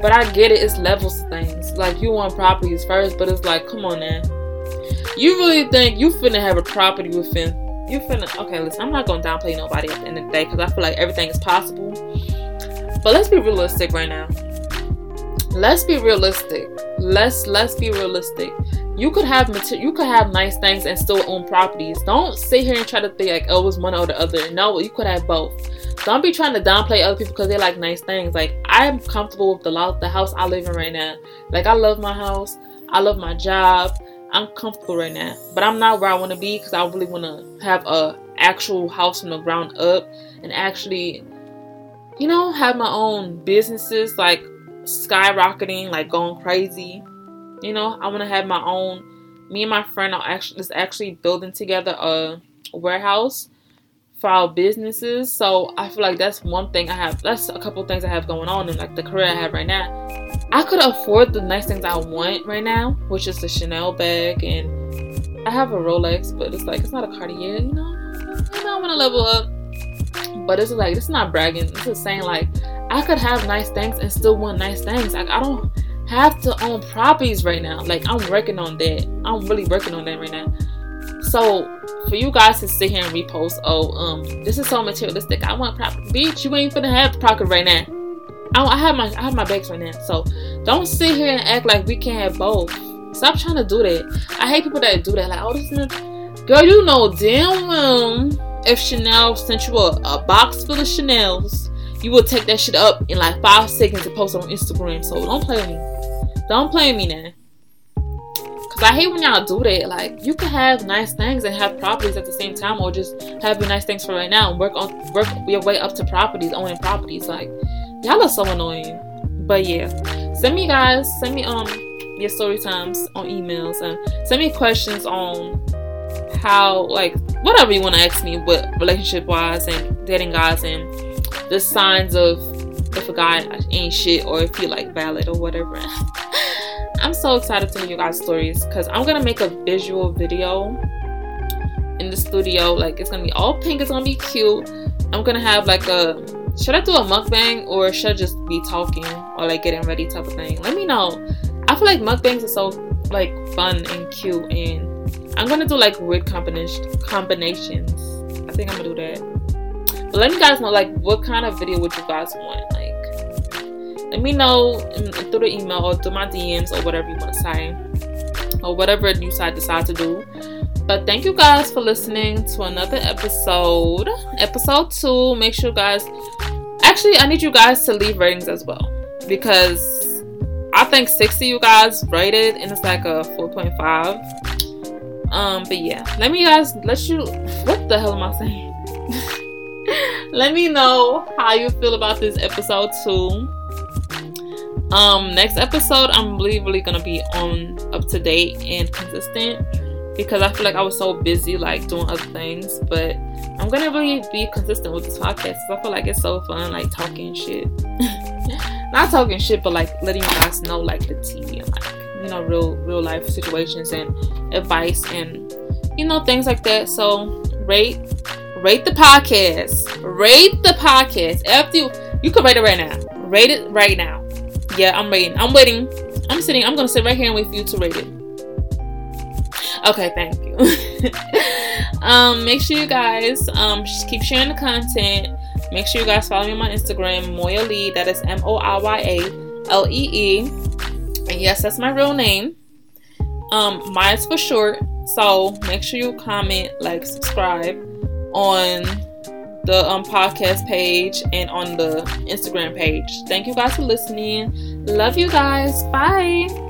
But 0.01 0.13
I 0.13 0.31
get 0.33 0.53
it, 0.53 0.63
it's 0.63 0.79
levels 0.79 1.21
of 1.21 1.29
things. 1.29 1.73
Like 1.73 2.01
you 2.01 2.13
want 2.13 2.35
properties 2.35 2.85
first, 2.85 3.19
but 3.19 3.29
it's 3.29 3.45
like, 3.45 3.67
come 3.67 3.85
on 3.85 4.01
now. 4.01 4.23
You 5.17 5.37
really 5.39 5.69
think 5.69 5.99
you 5.99 6.11
finna 6.11 6.41
have 6.41 6.57
a 6.57 6.63
property 6.63 7.09
within 7.09 7.69
you 7.89 8.01
finna 8.01 8.29
okay, 8.39 8.61
listen, 8.61 8.83
I'm 8.83 8.93
not 8.93 9.07
gonna 9.07 9.23
downplay 9.23 9.57
nobody 9.57 9.89
at 9.89 10.01
the 10.01 10.07
end 10.07 10.19
of 10.19 10.27
the 10.27 10.31
day 10.31 10.45
because 10.45 10.61
I 10.61 10.67
feel 10.67 10.83
like 10.83 10.97
everything 10.99 11.31
is 11.31 11.39
possible. 11.39 11.93
But 13.03 13.15
let's 13.15 13.29
be 13.29 13.39
realistic 13.39 13.93
right 13.93 14.09
now. 14.09 14.29
Let's 15.51 15.85
be 15.85 15.97
realistic. 15.97 16.69
Let's 16.99 17.47
let's 17.47 17.75
be 17.75 17.91
realistic 17.91 18.53
you 18.99 19.13
could 19.13 19.25
have 19.25 19.49
material, 19.49 19.87
you 19.87 19.93
could 19.93 20.07
have 20.07 20.33
nice 20.33 20.59
things 20.59 20.85
and 20.85 20.99
still 20.99 21.23
own 21.31 21.47
properties. 21.47 22.03
Don't 22.03 22.37
sit 22.37 22.65
here 22.65 22.75
and 22.75 22.87
try 22.87 23.01
to 23.01 23.09
think 23.11 23.31
like 23.31 23.47
oh 23.49 23.67
it's 23.69 23.79
one 23.79 23.95
or 23.95 24.07
the 24.07 24.19
other. 24.19 24.51
No, 24.51 24.81
you 24.81 24.91
could 24.91 25.07
have 25.07 25.25
both. 25.25 25.53
Don't 26.05 26.21
be 26.21 26.33
trying 26.33 26.53
to 26.55 26.61
downplay 26.61 27.05
other 27.05 27.17
people 27.17 27.33
because 27.33 27.47
they 27.47 27.57
like 27.59 27.79
nice 27.79 28.01
things. 28.01 28.35
Like 28.35 28.57
I'm 28.67 28.99
comfortable 28.99 29.55
with 29.55 29.63
the 29.63 29.99
the 30.01 30.09
house 30.09 30.35
I 30.37 30.47
live 30.47 30.67
in 30.67 30.73
right 30.73 30.93
now. 30.93 31.15
Like 31.51 31.67
I 31.67 31.75
love 31.75 32.01
my 32.01 32.13
house. 32.13 32.59
I 32.89 32.99
love 32.99 33.19
my 33.19 33.35
job. 33.35 33.93
I'm 34.33 34.49
comfortable 34.49 34.97
right 34.97 35.13
now, 35.13 35.37
but 35.55 35.63
I'm 35.63 35.79
not 35.79 36.01
where 36.01 36.11
I 36.11 36.15
want 36.15 36.33
to 36.33 36.39
be 36.39 36.59
because 36.59 36.73
I 36.73 36.85
really 36.85 37.07
want 37.07 37.25
to 37.25 37.65
have 37.65 37.87
a 37.87 38.19
actual 38.37 38.89
house 38.89 39.21
from 39.21 39.31
the 39.31 39.39
ground 39.39 39.79
up 39.79 40.09
and 40.43 40.53
actually, 40.53 41.23
you 42.19 42.27
know, 42.27 42.51
have 42.51 42.77
my 42.77 42.91
own 42.91 43.43
businesses 43.45 44.19
like 44.19 44.43
skyrocketing, 44.83 45.91
like 45.91 46.09
going 46.09 46.43
crazy 46.43 47.03
you 47.63 47.73
know, 47.73 47.99
I 48.01 48.09
want 48.09 48.21
to 48.21 48.27
have 48.27 48.47
my 48.47 48.63
own. 48.63 49.49
Me 49.51 49.63
and 49.63 49.71
my 49.71 49.83
friend 49.83 50.15
are 50.15 50.23
actually 50.25 50.61
is 50.61 50.71
actually 50.75 51.13
building 51.13 51.53
together 51.53 51.97
a 51.99 52.41
warehouse 52.73 53.49
for 54.19 54.29
our 54.29 54.49
businesses. 54.49 55.33
So 55.33 55.73
I 55.77 55.89
feel 55.89 56.03
like 56.03 56.19
that's 56.19 56.43
one 56.43 56.71
thing 56.71 56.91
I 56.91 56.95
have. 56.95 57.23
That's 57.23 57.49
a 57.49 57.59
couple 57.59 57.85
things 57.87 58.05
I 58.05 58.09
have 58.09 58.27
going 58.27 58.49
on 58.49 58.69
in 58.69 58.77
like 58.77 58.95
the 58.95 59.03
career 59.03 59.27
I 59.27 59.35
have 59.35 59.53
right 59.53 59.67
now. 59.67 60.07
I 60.53 60.63
could 60.63 60.81
afford 60.81 61.33
the 61.33 61.41
nice 61.41 61.67
things 61.67 61.85
I 61.85 61.97
want 61.97 62.47
right 62.47 62.65
now, 62.65 62.93
which 63.09 63.27
is 63.27 63.39
the 63.39 63.49
Chanel 63.49 63.93
bag, 63.93 64.43
and 64.43 65.47
I 65.47 65.51
have 65.51 65.73
a 65.73 65.77
Rolex, 65.77 66.37
but 66.37 66.53
it's 66.55 66.65
like 66.65 66.81
it's 66.81 66.93
not 66.93 67.05
a 67.05 67.19
Cartier. 67.19 67.59
You 67.59 67.73
know, 67.73 67.93
you 68.55 68.65
know 68.65 68.77
I 68.77 68.81
want 68.81 68.91
to 68.91 68.97
level 68.97 69.25
up. 69.25 69.49
But 70.47 70.59
it's 70.59 70.71
like 70.71 70.97
it's 70.97 71.09
not 71.09 71.33
bragging. 71.33 71.65
It's 71.65 71.85
just 71.85 72.03
saying 72.03 72.23
like 72.23 72.49
I 72.91 73.03
could 73.03 73.19
have 73.19 73.47
nice 73.47 73.71
things 73.71 73.99
and 73.99 74.11
still 74.11 74.37
want 74.37 74.59
nice 74.59 74.83
things. 74.83 75.13
Like 75.15 75.29
I 75.29 75.41
don't 75.41 75.71
have 76.09 76.41
to 76.43 76.65
own 76.65 76.83
properties 76.91 77.45
right 77.45 77.63
now. 77.63 77.83
Like 77.83 78.09
I'm 78.09 78.19
working 78.31 78.59
on 78.59 78.79
that. 78.79 79.07
I'm 79.25 79.47
really 79.47 79.65
working 79.67 79.95
on 79.95 80.05
that 80.07 80.19
right 80.19 80.31
now. 80.31 80.53
So 81.23 81.81
for 82.09 82.17
you 82.17 82.31
guys 82.31 82.61
to 82.61 82.69
sit 82.69 82.91
here 82.91 83.05
and 83.05 83.13
repost, 83.13 83.61
oh, 83.65 83.93
um, 83.93 84.25
this 84.45 84.59
is 84.59 84.69
so 84.69 84.83
materialistic. 84.83 85.43
I 85.45 85.53
want 85.55 85.77
property. 85.77 86.11
Bitch, 86.11 86.45
you 86.45 86.55
ain't 86.57 86.73
finna 86.73 86.91
have 86.91 87.19
property 87.21 87.51
right 87.51 87.65
now. 87.65 87.87
I, 88.55 88.65
I 88.65 88.79
have 88.79 88.97
my 88.97 89.13
I 89.17 89.23
have 89.23 89.35
my 89.35 89.45
bags 89.45 89.71
right 89.71 89.81
now. 89.81 89.93
So 89.93 90.25
don't 90.65 90.87
sit 90.87 91.15
here 91.15 91.33
and 91.33 91.43
act 91.43 91.67
like 91.67 91.87
we 91.87 91.97
can't 91.97 92.19
have 92.19 92.39
both. 92.39 92.71
Stop 93.15 93.39
trying 93.39 93.57
to 93.57 93.65
do 93.65 93.83
that. 93.83 94.27
I 94.39 94.49
hate 94.49 94.65
people 94.65 94.81
that 94.81 95.05
do 95.05 95.13
that. 95.13 95.29
Like, 95.29 95.41
oh, 95.43 95.53
this 95.53 95.71
is 95.73 95.87
girl, 96.47 96.63
you 96.63 96.85
know 96.85 97.13
damn 97.13 97.67
well 97.67 98.31
if 98.67 98.79
Chanel 98.79 99.35
sent 99.35 99.67
you 99.67 99.77
a, 99.77 99.91
a 100.05 100.23
box 100.23 100.65
full 100.65 100.79
of 100.79 100.87
Chanel's, 100.87 101.71
you 102.03 102.11
will 102.11 102.23
take 102.23 102.47
that 102.47 102.61
shit 102.61 102.75
up 102.75 103.03
in 103.09 103.19
like 103.19 103.41
five 103.41 103.71
seconds 103.71 104.07
and 104.07 104.15
post 104.15 104.35
on 104.37 104.43
Instagram. 104.43 105.05
So 105.05 105.17
don't 105.17 105.43
play 105.43 105.57
with 105.57 105.69
me. 105.69 105.98
Don't 106.49 106.71
play 106.71 106.93
me 106.93 107.07
now. 107.07 107.31
Cause 108.79 108.83
I 108.83 108.95
hate 108.95 109.11
when 109.11 109.23
y'all 109.23 109.45
do 109.45 109.61
that. 109.65 109.89
Like 109.89 110.25
you 110.25 110.35
can 110.35 110.49
have 110.49 110.87
nice 110.87 111.13
things 111.13 111.45
and 111.45 111.55
have 111.55 111.79
properties 111.79 112.17
at 112.17 112.25
the 112.25 112.33
same 112.33 112.55
time, 112.55 112.81
or 112.81 112.93
just 112.93 113.21
have 113.43 113.59
your 113.59 113.69
nice 113.69 113.85
things 113.85 114.05
for 114.05 114.13
right 114.15 114.31
now 114.31 114.51
and 114.51 114.61
work 114.61 114.75
on 114.77 115.13
work 115.13 115.27
your 115.49 115.61
way 115.63 115.79
up 115.81 115.95
to 115.97 116.05
properties, 116.05 116.53
owning 116.53 116.79
properties. 116.79 117.27
Like 117.27 117.49
y'all 118.05 118.23
are 118.23 118.29
so 118.29 118.45
annoying. 118.45 119.01
But 119.47 119.67
yeah, 119.67 119.89
send 120.35 120.55
me 120.55 120.69
guys, 120.69 121.09
send 121.21 121.35
me 121.35 121.45
um 121.45 121.67
your 122.19 122.29
story 122.29 122.59
times 122.59 123.09
on 123.15 123.27
emails 123.27 123.81
and 123.81 123.99
send 124.27 124.41
me 124.41 124.51
questions 124.53 125.07
on 125.07 125.65
how 126.41 126.87
like 126.87 127.15
whatever 127.43 127.73
you 127.73 127.81
want 127.81 127.95
to 127.95 128.01
ask 128.01 128.25
me 128.25 128.39
with 128.39 128.65
relationship 128.81 129.25
wise 129.27 129.67
and 129.67 130.07
dating 130.07 130.31
guys 130.31 130.63
and 130.65 130.89
the 131.49 131.59
signs 131.59 132.15
of 132.15 132.39
if 132.97 133.09
a 133.09 133.13
guy 133.13 133.45
ain't 133.71 133.93
shit 133.93 134.25
or 134.25 134.43
if 134.43 134.59
you 134.61 134.69
like 134.69 134.93
valid 134.93 135.29
or 135.29 135.39
whatever. 135.39 135.77
I'm 137.01 137.15
so 137.15 137.37
excited 137.37 137.71
to 137.73 137.81
hear 137.81 137.89
you 137.89 137.97
guys' 137.97 138.19
stories 138.19 138.65
because 138.65 138.89
I'm 138.89 139.07
gonna 139.07 139.23
make 139.23 139.41
a 139.41 139.49
visual 139.49 140.13
video 140.13 140.69
in 142.01 142.11
the 142.11 142.17
studio. 142.17 142.75
Like 142.75 143.01
it's 143.01 143.11
gonna 143.11 143.23
be 143.23 143.33
all 143.33 143.59
pink, 143.61 143.81
it's 143.81 143.91
gonna 143.91 144.05
be 144.05 144.17
cute. 144.17 144.69
I'm 145.13 145.23
gonna 145.23 145.41
have 145.41 145.67
like 145.67 145.87
a 145.89 146.25
should 146.61 146.75
I 146.75 146.81
do 146.81 146.93
a 146.93 147.05
mukbang 147.05 147.67
or 147.67 147.93
should 147.93 148.11
I 148.11 148.15
just 148.15 148.37
be 148.47 148.61
talking 148.69 149.07
or 149.37 149.47
like 149.47 149.63
getting 149.63 149.83
ready 149.83 150.07
type 150.07 150.27
of 150.27 150.33
thing? 150.33 150.61
Let 150.63 150.75
me 150.75 150.87
know. 150.87 151.25
I 151.69 151.77
feel 151.77 151.87
like 151.87 152.01
mukbangs 152.01 152.43
are 152.43 152.49
so 152.49 152.69
like 153.11 153.33
fun 153.55 153.87
and 153.91 154.11
cute 154.11 154.53
and 154.53 154.89
I'm 155.39 155.47
gonna 155.47 155.67
do 155.67 155.77
like 155.77 155.99
weird 156.01 156.27
combinations 156.27 157.03
combinations. 157.05 157.93
I 158.49 158.53
think 158.53 158.71
I'm 158.71 158.79
gonna 158.79 158.89
do 158.89 158.95
that. 158.97 159.38
But 160.11 160.21
let 160.21 160.31
me 160.31 160.39
guys 160.39 160.61
know 160.61 160.71
like 160.71 160.93
what 160.97 161.23
kind 161.23 161.45
of 161.45 161.59
video 161.59 161.79
would 161.79 161.95
you 161.97 162.07
guys 162.07 162.33
want? 162.35 162.73
Like 162.73 162.89
let 164.11 164.23
me 164.23 164.33
know 164.33 164.79
in, 164.97 165.13
through 165.13 165.41
the 165.41 165.47
email 165.47 165.85
or 165.85 165.95
through 165.95 166.13
my 166.13 166.27
DMs 166.27 166.73
or 166.73 166.83
whatever 166.83 167.09
you 167.09 167.17
want 167.17 167.35
to 167.35 167.41
say. 167.41 167.77
Or 168.63 168.75
whatever 168.75 169.09
you 169.11 169.31
decide 169.31 169.55
decide 169.55 169.87
to 169.87 169.93
do. 169.93 170.25
But 170.87 171.05
thank 171.05 171.25
you 171.25 171.35
guys 171.35 171.71
for 171.71 171.81
listening 171.81 172.45
to 172.55 172.63
another 172.63 172.97
episode. 172.97 174.09
Episode 174.39 174.91
two. 174.91 175.37
Make 175.37 175.55
sure 175.55 175.71
guys 175.71 176.05
actually 176.83 177.19
I 177.19 177.27
need 177.27 177.43
you 177.43 177.51
guys 177.51 177.85
to 177.85 177.93
leave 177.93 178.19
ratings 178.19 178.49
as 178.49 178.65
well. 178.65 178.91
Because 179.29 180.25
I 180.73 180.85
think 180.85 181.09
60 181.09 181.47
you 181.47 181.61
guys 181.61 182.03
rated 182.09 182.57
and 182.57 182.73
it's 182.73 182.83
like 182.83 183.05
a 183.05 183.23
4.5. 183.37 185.33
Um, 185.33 185.65
but 185.65 185.79
yeah, 185.79 186.05
let 186.19 186.31
me 186.33 186.45
guys 186.45 186.75
let 186.85 187.07
you 187.09 187.19
what 187.67 187.89
the 187.89 187.99
hell 187.99 188.15
am 188.15 188.23
I 188.23 188.33
saying? 188.39 189.45
let 190.33 190.55
me 190.55 190.69
know 190.69 191.27
how 191.39 191.55
you 191.55 191.71
feel 191.71 191.95
about 191.95 192.21
this 192.21 192.37
episode 192.39 192.91
two. 193.05 193.49
Um, 194.93 195.35
next 195.35 195.57
episode, 195.57 196.11
I'm 196.11 196.37
really, 196.39 196.61
really 196.61 196.81
gonna 196.81 197.03
be 197.03 197.21
on 197.35 197.79
up 197.95 198.09
to 198.09 198.19
date 198.19 198.63
and 198.65 198.91
consistent 198.93 199.67
because 200.17 200.43
I 200.43 200.53
feel 200.53 200.65
like 200.65 200.75
I 200.75 200.83
was 200.83 200.97
so 200.99 201.15
busy 201.15 201.57
like 201.57 201.87
doing 201.89 202.09
other 202.09 202.25
things. 202.33 202.81
But 202.89 203.17
I'm 203.59 203.69
gonna 203.69 203.91
really 203.91 204.23
be 204.33 204.49
consistent 204.53 204.95
with 204.95 205.05
this 205.05 205.19
podcast. 205.19 205.37
because 205.37 205.71
I 205.71 205.83
feel 205.83 205.91
like 205.91 206.07
it's 206.07 206.21
so 206.21 206.41
fun, 206.43 206.73
like 206.73 206.91
talking 206.91 207.35
shit. 207.35 207.69
Not 208.93 209.11
talking 209.11 209.39
shit, 209.39 209.63
but 209.63 209.73
like 209.73 209.91
letting 210.03 210.23
you 210.23 210.29
guys 210.29 210.63
know 210.63 210.81
like 210.81 211.07
the 211.07 211.15
tea 211.23 211.61
and 211.61 211.71
like 211.71 211.95
you 212.23 212.29
know 212.29 212.43
real 212.43 212.77
real 212.77 213.03
life 213.03 213.29
situations 213.29 213.93
and 213.93 214.15
advice 214.55 215.05
and 215.13 215.53
you 215.97 216.05
know 216.05 216.25
things 216.25 216.47
like 216.47 216.63
that. 216.65 216.89
So 216.89 217.43
rate 217.67 217.99
rate 218.63 218.85
the 218.85 218.91
podcast. 218.91 220.03
Rate 220.03 220.63
the 220.63 220.71
podcast. 220.71 221.47
After 221.47 221.77
you 221.79 221.91
you 222.23 222.31
can 222.31 222.45
rate 222.45 222.57
it 222.57 222.63
right 222.63 222.79
now. 222.79 222.99
Rate 223.29 223.51
it 223.51 223.71
right 223.71 223.97
now. 223.97 224.27
Yeah, 224.77 224.99
I'm 224.99 225.11
waiting. 225.11 225.37
I'm 225.39 225.53
waiting. 225.53 225.89
I'm 226.31 226.43
sitting. 226.43 226.65
I'm 226.65 226.75
gonna 226.75 226.89
sit 226.89 227.05
right 227.05 227.17
here 227.17 227.27
and 227.27 227.35
wait 227.35 227.47
for 227.47 227.55
you 227.55 227.65
to 227.65 227.77
rate 227.79 227.97
it. 227.97 228.07
Okay, 229.87 230.13
thank 230.15 230.35
you. 230.45 230.57
um, 232.03 232.45
make 232.45 232.61
sure 232.61 232.77
you 232.77 232.87
guys 232.87 233.49
um 233.51 233.85
keep 234.09 234.23
sharing 234.23 234.49
the 234.49 234.55
content. 234.55 235.29
Make 235.71 235.87
sure 235.87 236.01
you 236.01 236.07
guys 236.07 236.29
follow 236.29 236.47
me 236.47 236.53
on 236.53 236.59
my 236.59 236.71
Instagram, 236.71 237.37
Moiya 237.37 237.69
Lee. 237.69 237.91
That 237.93 238.09
is 238.09 238.21
M 238.23 238.43
O 238.45 238.57
I 238.57 238.81
Y 238.83 238.99
A 238.99 239.71
L 239.71 239.87
E 239.89 240.09
E. 240.13 240.39
And 241.29 241.41
yes, 241.41 241.63
that's 241.63 241.79
my 241.79 241.91
real 241.91 242.15
name. 242.15 242.57
Um, 243.53 243.93
mine's 243.93 244.27
for 244.27 244.37
short. 244.37 244.79
So 245.15 245.57
make 245.67 245.83
sure 245.83 245.99
you 245.99 246.13
comment, 246.15 246.71
like, 246.81 247.07
subscribe 247.07 247.88
on 248.33 248.83
the 249.65 249.87
um, 249.87 250.03
podcast 250.05 250.67
page 250.67 251.23
and 251.33 251.51
on 251.51 251.77
the 251.77 252.03
Instagram 252.29 252.77
page. 252.77 253.11
Thank 253.27 253.47
you 253.47 253.55
guys 253.55 253.77
for 253.77 253.83
listening. 253.83 254.85
Love 254.87 255.19
you 255.19 255.29
guys. 255.29 255.83
Bye. 255.85 256.68